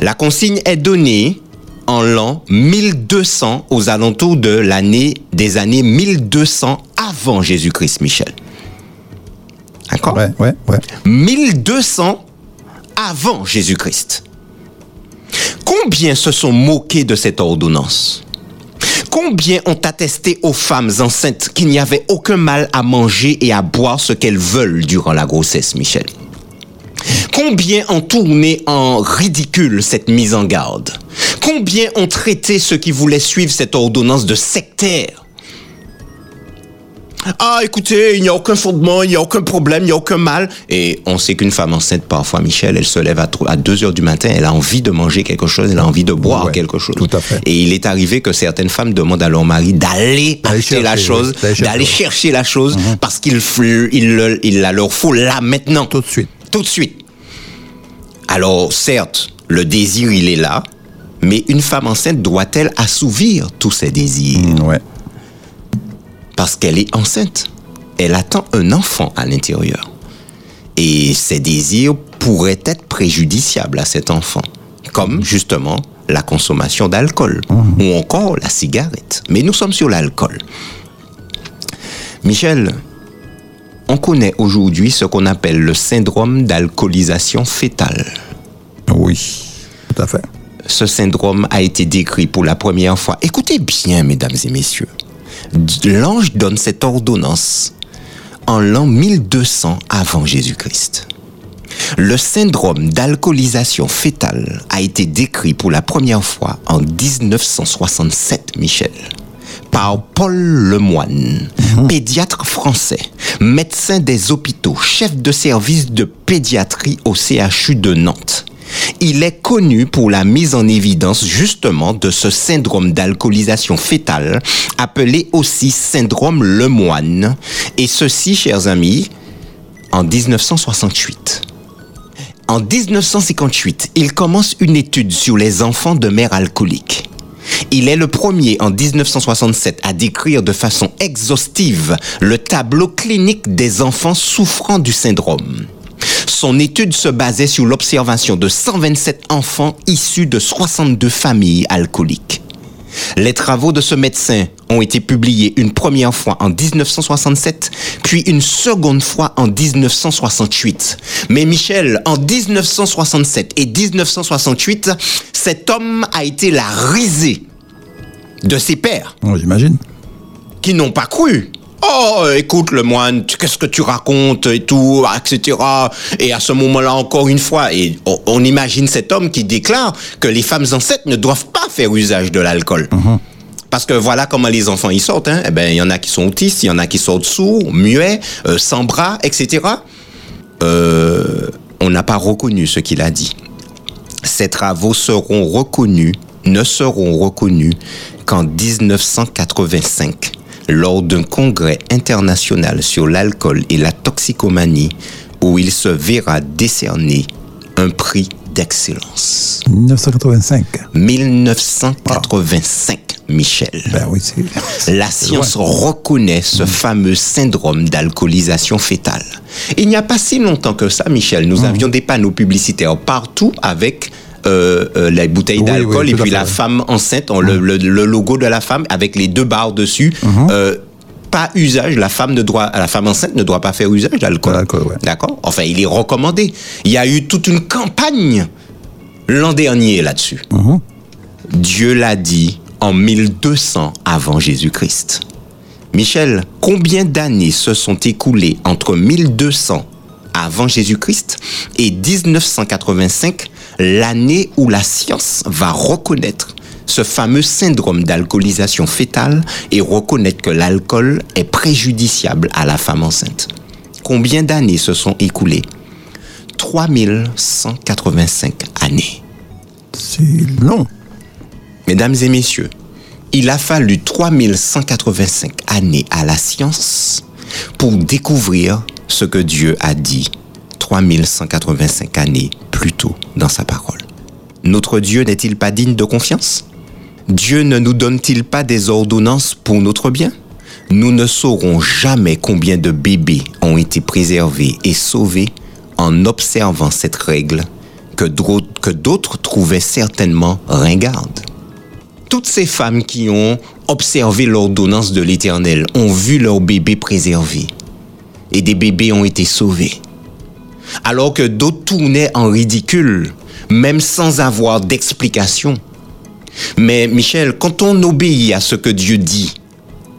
La 0.00 0.14
consigne 0.14 0.60
est 0.64 0.76
donnée 0.76 1.40
en 1.86 2.02
l'an 2.02 2.42
1200 2.48 3.66
aux 3.70 3.88
alentours 3.88 4.36
de 4.36 4.50
l'année 4.50 5.14
des 5.32 5.56
années 5.56 5.82
1200 5.82 6.82
avant 6.96 7.42
Jésus-Christ, 7.42 8.00
Michel. 8.00 8.32
D'accord? 9.90 10.16
Ouais, 10.16 10.30
ouais, 10.38 10.54
ouais. 10.68 10.78
1200 11.04 12.24
avant 12.96 13.44
Jésus-Christ. 13.44 14.24
Combien 15.64 16.14
se 16.14 16.32
sont 16.32 16.52
moqués 16.52 17.04
de 17.04 17.16
cette 17.16 17.40
ordonnance? 17.40 18.24
Combien 19.10 19.60
ont 19.66 19.78
attesté 19.84 20.38
aux 20.42 20.52
femmes 20.52 20.90
enceintes 20.98 21.48
qu'il 21.54 21.68
n'y 21.68 21.78
avait 21.78 22.04
aucun 22.08 22.36
mal 22.36 22.68
à 22.72 22.82
manger 22.82 23.38
et 23.44 23.52
à 23.52 23.62
boire 23.62 24.00
ce 24.00 24.12
qu'elles 24.12 24.38
veulent 24.38 24.84
durant 24.84 25.12
la 25.12 25.26
grossesse, 25.26 25.74
Michel? 25.74 26.06
Combien 27.32 27.84
ont 27.88 28.00
tourné 28.00 28.62
en 28.66 28.98
ridicule 29.00 29.82
cette 29.82 30.08
mise 30.08 30.34
en 30.34 30.44
garde? 30.44 30.90
Combien 31.42 31.88
ont 31.96 32.06
traité 32.06 32.58
ceux 32.58 32.76
qui 32.76 32.90
voulaient 32.90 33.18
suivre 33.18 33.50
cette 33.52 33.74
ordonnance 33.74 34.24
de 34.26 34.34
sectaires? 34.34 35.20
Ah, 37.38 37.60
écoutez, 37.64 38.16
il 38.16 38.20
n'y 38.22 38.28
a 38.28 38.34
aucun 38.34 38.54
fondement, 38.54 39.02
il 39.02 39.08
n'y 39.08 39.16
a 39.16 39.20
aucun 39.22 39.40
problème, 39.40 39.84
il 39.84 39.86
n'y 39.86 39.92
a 39.92 39.96
aucun 39.96 40.18
mal. 40.18 40.50
Et 40.68 41.00
on 41.06 41.16
sait 41.16 41.34
qu'une 41.36 41.50
femme 41.52 41.72
enceinte, 41.72 42.02
parfois, 42.02 42.42
Michel, 42.42 42.76
elle 42.76 42.84
se 42.84 42.98
lève 42.98 43.18
à, 43.18 43.26
tro- 43.26 43.46
à 43.48 43.56
2 43.56 43.82
heures 43.84 43.94
du 43.94 44.02
matin, 44.02 44.28
elle 44.36 44.44
a 44.44 44.52
envie 44.52 44.82
de 44.82 44.90
manger 44.90 45.22
quelque 45.22 45.46
chose, 45.46 45.70
elle 45.72 45.78
a 45.78 45.86
envie 45.86 46.04
de 46.04 46.12
boire 46.12 46.44
Ouais, 46.44 46.52
quelque 46.52 46.78
chose. 46.78 46.94
tout 46.96 47.08
à 47.14 47.20
fait. 47.22 47.40
Et 47.46 47.62
il 47.62 47.72
est 47.72 47.86
arrivé 47.86 48.20
que 48.20 48.34
certaines 48.34 48.68
femmes 48.68 48.92
demandent 48.92 49.22
à 49.22 49.30
leur 49.30 49.46
mari 49.46 49.72
d'aller 49.72 50.42
acheter 50.44 50.82
la 50.82 50.98
chose, 50.98 51.32
oui, 51.42 51.62
d'aller 51.62 51.86
chercher. 51.86 52.30
la 52.30 52.44
chose, 52.44 52.76
parce 53.00 53.18
qu'il 53.20 53.40
il, 53.92 54.38
il 54.42 54.60
la 54.60 54.72
leur 54.72 54.92
faut 54.92 55.14
là 55.14 55.40
maintenant. 55.40 55.86
Tout 55.86 56.02
de 56.02 56.06
suite. 56.06 56.28
Tout 56.54 56.62
de 56.62 56.68
suite. 56.68 57.04
Alors, 58.28 58.72
certes, 58.72 59.30
le 59.48 59.64
désir, 59.64 60.12
il 60.12 60.28
est 60.28 60.36
là, 60.36 60.62
mais 61.20 61.42
une 61.48 61.60
femme 61.60 61.88
enceinte 61.88 62.22
doit-elle 62.22 62.70
assouvir 62.76 63.50
tous 63.58 63.72
ses 63.72 63.90
désirs? 63.90 64.38
Mm, 64.38 64.60
Ouais. 64.60 64.80
Parce 66.36 66.54
qu'elle 66.54 66.78
est 66.78 66.94
enceinte. 66.94 67.50
Elle 67.98 68.14
attend 68.14 68.44
un 68.52 68.70
enfant 68.70 69.12
à 69.16 69.26
l'intérieur. 69.26 69.90
Et 70.76 71.12
ses 71.12 71.40
désirs 71.40 71.96
pourraient 72.20 72.60
être 72.64 72.84
préjudiciables 72.86 73.80
à 73.80 73.84
cet 73.84 74.10
enfant. 74.12 74.42
Comme, 74.92 75.24
justement, 75.24 75.82
la 76.08 76.22
consommation 76.22 76.88
d'alcool. 76.88 77.40
Ou 77.50 77.94
encore 77.94 78.36
la 78.40 78.48
cigarette. 78.48 79.24
Mais 79.28 79.42
nous 79.42 79.52
sommes 79.52 79.72
sur 79.72 79.88
l'alcool. 79.88 80.38
Michel, 82.22 82.72
on 83.88 83.96
connaît 83.96 84.34
aujourd'hui 84.38 84.90
ce 84.90 85.04
qu'on 85.04 85.26
appelle 85.26 85.60
le 85.60 85.74
syndrome 85.74 86.44
d'alcoolisation 86.44 87.44
fétale. 87.44 88.04
Oui. 88.94 89.44
Tout 89.94 90.02
à 90.02 90.06
fait. 90.06 90.22
Ce 90.66 90.86
syndrome 90.86 91.46
a 91.50 91.60
été 91.60 91.84
décrit 91.84 92.26
pour 92.26 92.44
la 92.44 92.54
première 92.54 92.98
fois. 92.98 93.18
Écoutez 93.20 93.58
bien, 93.58 94.02
mesdames 94.02 94.36
et 94.44 94.50
messieurs. 94.50 94.88
L'ange 95.84 96.32
donne 96.32 96.56
cette 96.56 96.84
ordonnance 96.84 97.74
en 98.46 98.60
l'an 98.60 98.86
1200 98.86 99.78
avant 99.90 100.24
Jésus-Christ. 100.24 101.08
Le 101.98 102.16
syndrome 102.16 102.88
d'alcoolisation 102.90 103.88
fétale 103.88 104.62
a 104.70 104.80
été 104.80 105.06
décrit 105.06 105.54
pour 105.54 105.70
la 105.70 105.82
première 105.82 106.24
fois 106.24 106.58
en 106.66 106.78
1967, 106.80 108.56
Michel, 108.56 108.92
par 109.74 110.00
Paul 110.00 110.32
Lemoine, 110.32 111.48
pédiatre 111.88 112.46
français, 112.46 113.00
médecin 113.40 113.98
des 113.98 114.30
hôpitaux, 114.30 114.76
chef 114.76 115.16
de 115.16 115.32
service 115.32 115.90
de 115.90 116.04
pédiatrie 116.04 117.00
au 117.04 117.14
CHU 117.14 117.74
de 117.74 117.92
Nantes. 117.92 118.44
Il 119.00 119.24
est 119.24 119.42
connu 119.42 119.86
pour 119.86 120.12
la 120.12 120.24
mise 120.24 120.54
en 120.54 120.68
évidence 120.68 121.24
justement 121.24 121.92
de 121.92 122.12
ce 122.12 122.30
syndrome 122.30 122.92
d'alcoolisation 122.92 123.76
fétale, 123.76 124.40
appelé 124.78 125.28
aussi 125.32 125.72
syndrome 125.72 126.44
Lemoine, 126.44 127.34
et 127.76 127.88
ceci, 127.88 128.36
chers 128.36 128.68
amis, 128.68 129.10
en 129.90 130.04
1968. 130.04 131.40
En 132.46 132.60
1958, 132.60 133.90
il 133.96 134.12
commence 134.12 134.54
une 134.60 134.76
étude 134.76 135.10
sur 135.10 135.36
les 135.36 135.62
enfants 135.62 135.96
de 135.96 136.08
mères 136.08 136.32
alcooliques. 136.32 137.10
Il 137.70 137.88
est 137.88 137.96
le 137.96 138.06
premier 138.06 138.56
en 138.60 138.70
1967 138.70 139.80
à 139.82 139.92
décrire 139.92 140.42
de 140.42 140.52
façon 140.52 140.92
exhaustive 141.00 141.96
le 142.20 142.38
tableau 142.38 142.88
clinique 142.88 143.54
des 143.54 143.82
enfants 143.82 144.14
souffrant 144.14 144.78
du 144.78 144.92
syndrome. 144.92 145.66
Son 146.26 146.58
étude 146.58 146.92
se 146.94 147.08
basait 147.08 147.46
sur 147.46 147.64
l'observation 147.64 148.36
de 148.36 148.48
127 148.48 149.24
enfants 149.30 149.76
issus 149.86 150.26
de 150.26 150.38
62 150.38 151.08
familles 151.08 151.66
alcooliques. 151.68 152.43
Les 153.16 153.32
travaux 153.34 153.72
de 153.72 153.80
ce 153.80 153.94
médecin 153.94 154.46
ont 154.70 154.80
été 154.80 155.00
publiés 155.00 155.52
une 155.56 155.72
première 155.72 156.14
fois 156.14 156.36
en 156.40 156.48
1967, 156.50 157.70
puis 158.02 158.22
une 158.22 158.40
seconde 158.40 159.02
fois 159.02 159.32
en 159.36 159.46
1968. 159.46 160.96
Mais 161.28 161.44
Michel, 161.44 162.00
en 162.04 162.16
1967 162.18 163.52
et 163.56 163.66
1968, 163.66 164.90
cet 165.32 165.70
homme 165.70 166.06
a 166.12 166.24
été 166.24 166.50
la 166.50 166.64
risée 166.66 167.42
de 168.42 168.58
ses 168.58 168.76
pairs 168.76 169.16
Oh, 169.24 169.36
J'imagine. 169.36 169.76
qui 170.62 170.74
n'ont 170.74 170.90
pas 170.92 171.06
cru. 171.06 171.50
Oh, 171.96 172.26
écoute, 172.34 172.72
le 172.72 172.82
moine, 172.82 173.24
qu'est-ce 173.24 173.56
que 173.56 173.66
tu 173.66 173.80
racontes 173.82 174.46
et 174.46 174.60
tout, 174.60 175.04
etc. 175.16 175.56
Et 176.18 176.32
à 176.32 176.40
ce 176.40 176.52
moment-là, 176.52 176.92
encore 176.94 177.28
une 177.28 177.38
fois, 177.38 177.72
et 177.72 177.96
on, 178.04 178.18
on 178.26 178.44
imagine 178.44 178.88
cet 178.88 179.12
homme 179.12 179.30
qui 179.30 179.44
déclare 179.44 179.92
que 180.18 180.26
les 180.26 180.42
femmes 180.42 180.66
enceintes 180.72 181.06
ne 181.06 181.14
doivent 181.14 181.46
pas 181.46 181.68
faire 181.70 181.94
usage 181.94 182.32
de 182.32 182.40
l'alcool. 182.40 182.88
Parce 183.70 183.86
que 183.86 183.94
voilà 183.94 184.26
comment 184.26 184.48
les 184.48 184.68
enfants 184.68 184.90
y 184.90 184.98
sortent. 184.98 185.28
Hein. 185.28 185.42
Eh 185.46 185.50
ben, 185.50 185.70
il 185.70 185.76
y 185.76 185.82
en 185.82 185.90
a 185.90 185.98
qui 185.98 186.10
sont 186.10 186.26
autistes, 186.26 186.64
il 186.64 186.66
y 186.66 186.70
en 186.70 186.78
a 186.78 186.86
qui 186.86 186.98
sortent 186.98 187.24
sourds, 187.24 187.72
muets, 187.72 188.20
euh, 188.46 188.58
sans 188.58 188.84
bras, 188.84 189.18
etc. 189.22 189.60
euh, 190.62 191.48
on 191.80 191.90
n'a 191.90 192.02
pas 192.02 192.16
reconnu 192.16 192.66
ce 192.66 192.80
qu'il 192.80 193.02
a 193.02 193.10
dit. 193.10 193.36
Ces 194.22 194.48
travaux 194.48 194.94
seront 194.94 195.46
reconnus, 195.46 196.14
ne 196.44 196.64
seront 196.64 197.18
reconnus 197.18 197.74
qu'en 198.26 198.42
1985, 198.44 200.32
lors 200.68 201.02
d'un 201.02 201.22
congrès 201.22 201.78
international 201.90 202.82
sur 202.82 203.06
l'alcool 203.06 203.64
et 203.68 203.76
la 203.76 203.92
toxicomanie, 203.92 204.90
où 205.42 205.58
il 205.58 205.70
se 205.70 205.88
verra 205.88 206.40
décerner 206.40 207.26
un 207.76 207.90
prix 207.90 208.28
d'excellence. 208.54 209.60
1985. 209.68 210.64
1985, 210.94 212.98
Michel. 213.28 213.82
Ben 213.92 214.06
oui, 214.08 214.20
c'est. 214.22 214.94
La 214.94 215.10
science 215.10 215.56
reconnaît 215.56 216.42
ce 216.42 216.64
fameux 216.64 217.14
syndrome 217.14 217.88
d'alcoolisation 217.88 218.78
fétale. 218.78 219.24
Il 219.76 219.88
n'y 219.88 219.96
a 219.96 220.02
pas 220.02 220.18
si 220.18 220.38
longtemps 220.38 220.74
que 220.74 220.88
ça, 220.88 221.04
Michel, 221.08 221.48
nous 221.48 221.64
avions 221.64 221.88
des 221.88 222.00
panneaux 222.00 222.30
publicitaires 222.30 222.96
partout 222.96 223.52
avec 223.62 224.10
euh, 224.46 224.86
euh, 224.96 225.10
les 225.10 225.28
bouteilles 225.28 225.58
Oui, 225.60 225.64
d'alcool 225.64 226.06
oui, 226.06 226.12
et 226.12 226.14
puis 226.14 226.30
la 226.30 226.44
femme 226.44 226.84
enceinte, 226.88 227.30
on- 227.30 227.40
le, 227.40 227.58
le- 227.58 227.76
le 227.76 228.04
logo 228.04 228.36
de 228.36 228.46
la 228.46 228.60
femme 228.60 228.84
avec 228.90 229.16
les 229.16 229.28
deux 229.28 229.44
barres 229.44 229.72
dessus. 229.72 230.12
Euh, 230.50 230.76
pas 231.30 231.50
usage, 231.56 231.96
la 231.96 232.08
femme 232.08 232.32
ne 232.34 232.42
doit, 232.42 232.70
la 232.74 232.86
femme 232.86 233.08
enceinte 233.08 233.34
ne 233.34 233.42
doit 233.42 233.60
pas 233.60 233.72
faire 233.72 233.92
usage 233.92 234.20
d'alcool. 234.20 234.54
Ouais. 234.86 234.94
D'accord? 235.02 235.38
Enfin, 235.42 235.62
il 235.64 235.80
est 235.80 235.86
recommandé. 235.86 236.52
Il 236.84 236.92
y 236.92 236.96
a 236.96 237.06
eu 237.06 237.26
toute 237.26 237.48
une 237.48 237.60
campagne 237.60 238.46
l'an 239.26 239.52
dernier 239.52 240.00
là-dessus. 240.02 240.42
Dieu 241.52 241.92
l'a 241.94 242.14
dit 242.16 242.60
en 242.80 242.92
1200 242.92 243.92
avant 244.04 244.38
Jésus-Christ. 244.38 245.20
Michel, 245.92 246.42
combien 246.60 247.04
d'années 247.04 247.50
se 247.52 247.74
sont 247.74 247.94
écoulées 247.96 248.58
entre 248.64 248.94
1200 248.96 249.86
avant 250.34 250.66
Jésus-Christ 250.68 251.36
et 251.78 251.90
1985, 251.92 253.46
l'année 253.78 254.50
où 254.56 254.68
la 254.68 254.82
science 254.82 255.42
va 255.46 255.70
reconnaître 255.70 256.54
ce 256.86 257.02
fameux 257.02 257.42
syndrome 257.42 258.04
d'alcoolisation 258.04 258.86
fétale 258.86 259.42
et 259.70 259.80
reconnaître 259.80 260.42
que 260.42 260.50
l'alcool 260.50 261.22
est 261.34 261.44
préjudiciable 261.44 262.48
à 262.54 262.66
la 262.66 262.76
femme 262.76 263.02
enceinte 263.02 263.48
Combien 264.02 264.42
d'années 264.42 264.76
se 264.76 264.92
sont 264.92 265.16
écoulées? 265.18 265.62
3185 266.58 268.54
années. 268.82 269.22
C'est 269.94 270.22
long. 270.60 270.86
Mesdames 271.88 272.14
et 272.20 272.28
messieurs, 272.28 272.68
il 273.32 273.48
a 273.48 273.56
fallu 273.56 274.00
3185 274.00 275.52
années 275.68 276.04
à 276.10 276.24
la 276.26 276.36
science 276.36 277.24
pour 277.78 277.92
découvrir 277.92 278.84
ce 279.08 279.24
que 279.24 279.38
Dieu 279.38 279.76
a 279.80 279.94
dit 279.94 280.30
3185 280.78 282.18
années 282.18 282.50
dans 283.36 283.48
sa 283.48 283.64
parole. 283.64 284.00
Notre 284.62 285.00
Dieu 285.00 285.22
n'est-il 285.22 285.56
pas 285.56 285.70
digne 285.70 285.94
de 285.94 286.04
confiance? 286.04 286.66
Dieu 287.28 287.62
ne 287.62 287.78
nous 287.78 287.94
donne-t-il 287.94 288.44
pas 288.44 288.62
des 288.62 288.90
ordonnances 288.90 289.54
pour 289.54 289.80
notre 289.80 290.10
bien? 290.10 290.32
Nous 290.90 291.12
ne 291.12 291.26
saurons 291.26 291.80
jamais 291.80 292.36
combien 292.36 292.76
de 292.76 292.90
bébés 292.90 293.42
ont 293.62 293.78
été 293.78 294.00
préservés 294.00 294.76
et 294.84 294.92
sauvés 294.92 295.48
en 295.96 296.26
observant 296.26 296.90
cette 296.90 297.16
règle 297.16 297.62
que 298.16 298.26
d'autres 298.26 299.38
trouvaient 299.38 299.80
certainement 299.80 300.60
ringarde. 300.68 301.40
Toutes 302.28 302.46
ces 302.46 302.66
femmes 302.66 303.02
qui 303.02 303.30
ont 303.30 303.58
observé 303.88 304.44
l'ordonnance 304.46 305.12
de 305.12 305.22
l'Éternel 305.22 305.86
ont 305.94 306.12
vu 306.12 306.38
leurs 306.38 306.60
bébés 306.60 306.96
préservés 306.96 307.66
et 308.52 308.60
des 308.62 308.74
bébés 308.74 309.12
ont 309.12 309.24
été 309.24 309.44
sauvés. 309.44 310.00
Alors 311.04 311.34
que 311.34 311.42
d'autres 311.42 311.84
tournaient 311.84 312.30
en 312.34 312.48
ridicule, 312.48 313.32
même 313.70 314.00
sans 314.00 314.40
avoir 314.40 314.80
d'explication. 314.80 315.74
Mais 316.76 317.06
Michel, 317.08 317.54
quand 317.58 317.82
on 317.82 318.00
obéit 318.02 318.52
à 318.52 318.60
ce 318.60 318.74
que 318.74 318.90
Dieu 318.90 319.18
dit, 319.18 319.54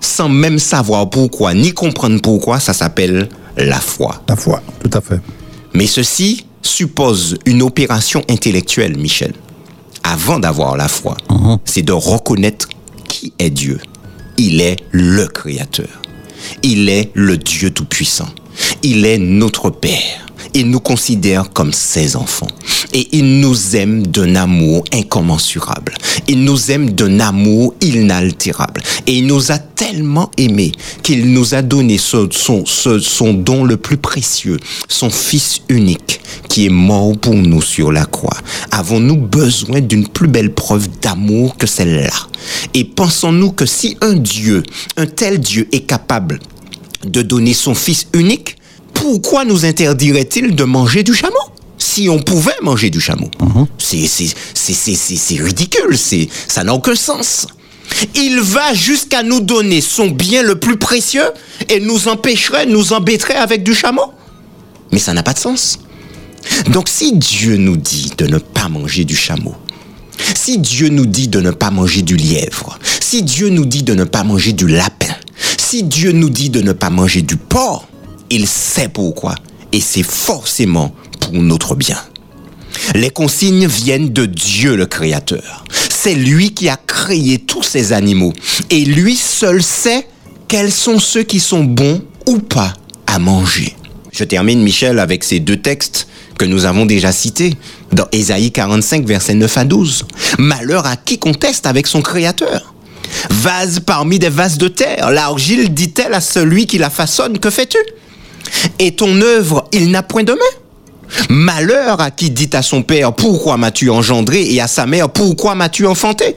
sans 0.02 0.30
même 0.30 0.60
savoir 0.60 1.10
pourquoi, 1.10 1.54
ni 1.54 1.74
comprendre 1.74 2.22
pourquoi, 2.22 2.60
ça 2.60 2.74
s'appelle 2.74 3.30
la 3.58 3.80
foi. 3.80 4.22
La 4.28 4.36
foi, 4.36 4.62
tout 4.82 4.96
à 4.98 5.02
fait. 5.02 5.20
Mais 5.74 5.88
ceci 5.88 6.46
suppose 6.62 7.38
une 7.46 7.62
opération 7.62 8.22
intellectuelle, 8.30 8.98
Michel. 8.98 9.34
Avant 10.04 10.40
d'avoir 10.40 10.78
la 10.78 10.88
foi, 10.88 11.18
c'est 11.66 11.82
de 11.82 11.92
reconnaître 11.92 12.70
qui 13.08 13.34
est 13.40 13.50
Dieu. 13.50 13.80
Il 14.38 14.62
est 14.62 14.78
le 14.92 15.26
Créateur. 15.28 16.02
Il 16.62 16.90
est 16.90 17.12
le 17.14 17.38
Dieu 17.38 17.72
Tout-Puissant. 17.72 18.30
Il 18.84 19.06
est 19.06 19.18
notre 19.18 19.70
Père. 19.70 20.25
Il 20.58 20.70
nous 20.70 20.80
considère 20.80 21.52
comme 21.52 21.74
ses 21.74 22.16
enfants. 22.16 22.48
Et 22.94 23.10
il 23.12 23.42
nous 23.42 23.76
aime 23.76 24.08
d'un 24.08 24.38
amour 24.38 24.86
incommensurable. 24.94 25.94
Il 26.30 26.46
nous 26.46 26.72
aime 26.72 26.92
d'un 26.92 27.20
amour 27.20 27.74
inaltérable. 27.82 28.82
Et 29.06 29.18
il 29.18 29.28
nous 29.28 29.52
a 29.52 29.58
tellement 29.58 30.32
aimés 30.38 30.72
qu'il 31.04 31.34
nous 31.34 31.56
a 31.56 31.62
donné 31.62 31.98
son, 31.98 32.30
son 32.32 33.34
don 33.34 33.66
le 33.66 33.76
plus 33.76 33.98
précieux, 33.98 34.58
son 34.88 35.10
Fils 35.10 35.60
unique, 35.68 36.22
qui 36.48 36.68
est 36.68 36.70
mort 36.70 37.18
pour 37.18 37.36
nous 37.36 37.62
sur 37.62 37.92
la 37.92 38.06
croix. 38.06 38.38
Avons-nous 38.72 39.18
besoin 39.18 39.82
d'une 39.82 40.08
plus 40.08 40.30
belle 40.30 40.54
preuve 40.54 40.88
d'amour 41.02 41.58
que 41.58 41.68
celle-là? 41.68 42.30
Et 42.74 42.86
pensons-nous 42.86 43.52
que 43.52 43.66
si 43.66 43.98
un 44.00 44.14
Dieu, 44.14 44.64
un 44.96 45.06
tel 45.06 45.40
Dieu 45.40 45.68
est 45.74 45.86
capable 45.86 46.40
de 47.06 47.22
donner 47.22 47.54
son 47.54 47.76
Fils 47.76 48.08
unique, 48.14 48.56
pourquoi 48.96 49.46
nous 49.46 49.66
interdirait-il 49.66 50.56
de 50.56 50.64
manger 50.64 51.04
du 51.04 51.14
chameau? 51.14 51.36
Si 51.78 52.10
on 52.10 52.20
pouvait 52.20 52.56
manger 52.64 52.90
du 52.90 53.00
chameau 53.00 53.30
C'est- 53.78 54.08
c'est 54.08 55.36
ridicule, 55.44 55.98
ça 56.48 56.64
n'a 56.64 56.74
aucun 56.74 56.96
sens. 56.96 57.48
Il 58.16 58.40
va 58.42 58.74
jusqu'à 58.74 59.22
nous 59.24 59.42
donner 59.42 59.80
son 59.82 60.08
bien 60.08 60.42
le 60.42 60.56
plus 60.60 60.78
précieux 60.78 61.30
et 61.70 61.80
nous 61.80 62.08
empêcherait, 62.08 62.66
nous 62.66 62.94
embêterait 62.94 63.36
avec 63.36 63.64
du 63.64 63.76
chameau 63.76 64.12
Mais 64.92 65.00
ça 65.00 65.14
n'a 65.14 65.24
pas 65.24 65.34
de 65.34 65.40
sens. 65.40 65.80
Donc 66.72 66.90
si 66.90 67.14
Dieu 67.14 67.58
nous 67.58 67.78
dit 67.78 68.12
de 68.18 68.28
ne 68.28 68.38
pas 68.38 68.70
manger 68.70 69.04
du 69.06 69.16
chameau, 69.16 69.54
si 70.36 70.58
Dieu 70.58 70.90
nous 70.90 71.06
dit 71.06 71.28
de 71.28 71.42
ne 71.42 71.52
pas 71.52 71.70
manger 71.72 72.02
du 72.02 72.16
lièvre, 72.18 72.80
si 73.02 73.22
Dieu 73.24 73.50
nous 73.50 73.66
dit 73.66 73.84
de 73.84 73.94
ne 73.94 74.04
pas 74.04 74.24
manger 74.24 74.54
du 74.54 74.68
lapin, 74.68 75.14
si 75.58 75.84
Dieu 75.84 76.12
nous 76.12 76.30
dit 76.30 76.50
de 76.50 76.62
ne 76.62 76.72
pas 76.74 76.90
manger 76.90 77.22
du 77.22 77.36
porc, 77.38 77.88
il 78.30 78.48
sait 78.48 78.90
pourquoi. 78.90 79.36
Et 79.72 79.82
c'est 79.82 80.04
forcément 80.04 80.94
pour 81.20 81.34
notre 81.34 81.76
bien. 81.76 82.00
Les 82.94 83.10
consignes 83.10 83.68
viennent 83.68 84.10
de 84.10 84.26
Dieu 84.26 84.76
le 84.76 84.86
Créateur. 84.86 85.64
C'est 85.90 86.16
lui 86.16 86.54
qui 86.54 86.70
a 86.70 86.78
créé 86.78 87.40
tous 87.40 87.64
ces 87.64 87.94
animaux. 87.94 88.34
Et 88.70 88.86
lui 88.86 89.16
seul 89.16 89.64
sait 89.64 90.08
quels 90.48 90.72
sont 90.72 91.00
ceux 91.00 91.24
qui 91.24 91.40
sont 91.40 91.64
bons 91.64 92.04
ou 92.28 92.40
pas 92.40 92.74
à 93.08 93.20
manger. 93.20 93.76
Je 94.12 94.24
termine, 94.24 94.62
Michel, 94.62 95.00
avec 95.00 95.24
ces 95.24 95.40
deux 95.40 95.58
textes 95.58 96.08
que 96.38 96.46
nous 96.46 96.66
avons 96.66 96.86
déjà 96.86 97.12
cités 97.12 97.54
dans 97.92 98.08
Ésaïe 98.12 98.52
45, 98.52 99.06
versets 99.06 99.34
9 99.34 99.58
à 99.58 99.66
12. 99.66 100.06
Malheur 100.38 100.86
à 100.86 100.96
qui 100.96 101.18
conteste 101.18 101.66
avec 101.66 101.88
son 101.88 102.02
Créateur 102.02 102.74
Vase 103.30 103.80
parmi 103.80 104.20
des 104.20 104.30
vases 104.30 104.58
de 104.58 104.68
terre, 104.68 105.12
l'argile 105.12 105.74
dit-elle 105.74 106.14
à 106.14 106.22
celui 106.22 106.66
qui 106.66 106.78
la 106.78 106.90
façonne, 106.90 107.40
que 107.40 107.50
fais-tu? 107.50 107.78
Et 108.80 108.96
ton 108.96 109.22
œuvre, 109.22 109.68
il 109.72 109.92
n'a 109.92 110.04
point 110.04 110.24
de 110.24 110.34
main 110.34 110.40
Malheur 111.30 112.02
à 112.02 112.12
qui 112.12 112.30
dit 112.32 112.50
à 112.54 112.62
son 112.62 112.82
père, 112.82 113.14
pourquoi 113.14 113.58
m'as-tu 113.58 113.90
engendré 113.90 114.44
Et 114.52 114.60
à 114.60 114.68
sa 114.68 114.86
mère, 114.86 115.10
pourquoi 115.10 115.56
m'as-tu 115.56 115.86
enfanté? 115.86 116.36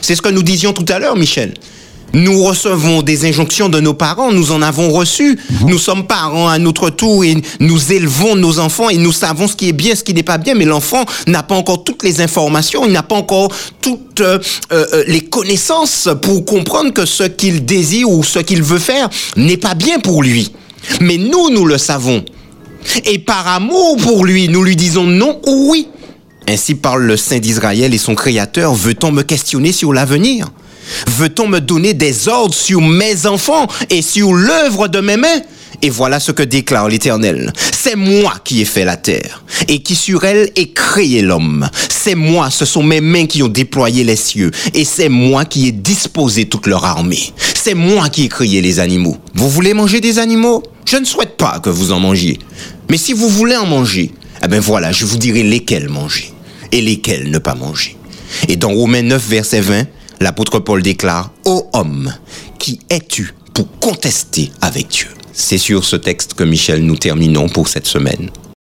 C'est 0.00 0.14
ce 0.14 0.22
que 0.22 0.28
nous 0.28 0.42
disions 0.42 0.72
tout 0.72 0.84
à 0.88 0.98
l'heure, 0.98 1.16
Michel. 1.16 1.54
Nous 2.12 2.44
recevons 2.44 3.02
des 3.02 3.26
injonctions 3.26 3.68
de 3.68 3.80
nos 3.80 3.94
parents, 3.94 4.30
nous 4.30 4.52
en 4.52 4.62
avons 4.62 4.90
reçu. 4.90 5.36
Nous 5.66 5.78
sommes 5.78 6.06
parents 6.06 6.48
à 6.48 6.60
notre 6.60 6.88
tour 6.90 7.24
et 7.24 7.36
nous 7.58 7.92
élevons 7.92 8.36
nos 8.36 8.60
enfants 8.60 8.88
et 8.88 8.96
nous 8.96 9.10
savons 9.10 9.48
ce 9.48 9.56
qui 9.56 9.68
est 9.68 9.72
bien, 9.72 9.96
ce 9.96 10.04
qui 10.04 10.14
n'est 10.14 10.22
pas 10.22 10.38
bien, 10.38 10.54
mais 10.54 10.64
l'enfant 10.64 11.04
n'a 11.26 11.42
pas 11.42 11.56
encore 11.56 11.82
toutes 11.82 12.04
les 12.04 12.20
informations, 12.20 12.86
il 12.86 12.92
n'a 12.92 13.02
pas 13.02 13.16
encore 13.16 13.48
toutes 13.80 14.20
euh, 14.20 14.38
euh, 14.72 15.02
les 15.08 15.22
connaissances 15.22 16.08
pour 16.22 16.44
comprendre 16.44 16.92
que 16.92 17.04
ce 17.04 17.24
qu'il 17.24 17.64
désire 17.64 18.08
ou 18.08 18.22
ce 18.22 18.38
qu'il 18.38 18.62
veut 18.62 18.78
faire 18.78 19.10
n'est 19.36 19.56
pas 19.56 19.74
bien 19.74 19.98
pour 19.98 20.22
lui. 20.22 20.52
Mais 21.00 21.16
nous, 21.16 21.50
nous 21.50 21.66
le 21.66 21.78
savons. 21.78 22.24
Et 23.04 23.18
par 23.18 23.46
amour 23.48 23.96
pour 23.96 24.24
lui, 24.24 24.48
nous 24.48 24.62
lui 24.62 24.76
disons 24.76 25.04
non 25.04 25.40
ou 25.46 25.70
oui. 25.70 25.88
Ainsi 26.48 26.74
parle 26.74 27.04
le 27.04 27.16
Saint 27.16 27.38
d'Israël 27.38 27.94
et 27.94 27.98
son 27.98 28.14
Créateur. 28.14 28.74
Veut-on 28.74 29.10
me 29.12 29.22
questionner 29.22 29.72
sur 29.72 29.92
l'avenir? 29.92 30.50
Veut-on 31.06 31.48
me 31.48 31.60
donner 31.60 31.94
des 31.94 32.28
ordres 32.28 32.54
sur 32.54 32.82
mes 32.82 33.26
enfants 33.26 33.66
et 33.88 34.02
sur 34.02 34.34
l'œuvre 34.34 34.88
de 34.88 35.00
mes 35.00 35.16
mains? 35.16 35.40
Et 35.82 35.90
voilà 35.90 36.20
ce 36.20 36.32
que 36.32 36.42
déclare 36.42 36.88
l'Éternel. 36.88 37.52
C'est 37.72 37.96
moi 37.96 38.34
qui 38.44 38.60
ai 38.60 38.64
fait 38.64 38.84
la 38.84 38.96
terre, 38.96 39.44
et 39.68 39.82
qui 39.82 39.94
sur 39.94 40.24
elle 40.24 40.50
ai 40.56 40.70
créé 40.70 41.22
l'homme. 41.22 41.68
C'est 41.88 42.14
moi, 42.14 42.50
ce 42.50 42.64
sont 42.64 42.82
mes 42.82 43.00
mains 43.00 43.26
qui 43.26 43.42
ont 43.42 43.48
déployé 43.48 44.04
les 44.04 44.16
cieux, 44.16 44.50
et 44.72 44.84
c'est 44.84 45.08
moi 45.08 45.44
qui 45.44 45.68
ai 45.68 45.72
disposé 45.72 46.46
toute 46.46 46.66
leur 46.66 46.84
armée. 46.84 47.32
C'est 47.54 47.74
moi 47.74 48.08
qui 48.08 48.24
ai 48.24 48.28
créé 48.28 48.60
les 48.60 48.80
animaux. 48.80 49.16
Vous 49.34 49.50
voulez 49.50 49.74
manger 49.74 50.00
des 50.00 50.18
animaux? 50.18 50.62
Je 50.86 50.96
ne 50.96 51.04
souhaite 51.04 51.36
pas 51.36 51.60
que 51.60 51.70
vous 51.70 51.92
en 51.92 52.00
mangiez. 52.00 52.38
Mais 52.90 52.98
si 52.98 53.12
vous 53.12 53.28
voulez 53.28 53.56
en 53.56 53.66
manger, 53.66 54.12
eh 54.42 54.48
ben 54.48 54.60
voilà, 54.60 54.92
je 54.92 55.04
vous 55.04 55.16
dirai 55.16 55.42
lesquels 55.42 55.88
manger, 55.88 56.32
et 56.72 56.80
lesquels 56.80 57.30
ne 57.30 57.38
pas 57.38 57.54
manger. 57.54 57.96
Et 58.48 58.56
dans 58.56 58.70
Romains 58.70 59.02
9, 59.02 59.28
verset 59.28 59.60
20, 59.60 59.86
l'apôtre 60.20 60.58
Paul 60.58 60.82
déclare, 60.82 61.30
Ô 61.44 61.68
homme, 61.72 62.12
qui 62.58 62.80
es-tu 62.90 63.32
pour 63.52 63.68
contester 63.78 64.50
avec 64.60 64.88
Dieu? 64.88 65.08
C'est 65.36 65.58
sur 65.58 65.84
ce 65.84 65.96
texte 65.96 66.34
que 66.34 66.44
Michel 66.44 66.84
nous 66.84 66.96
terminons 66.96 67.48
pour 67.48 67.66
cette 67.66 67.86
semaine. 67.86 68.30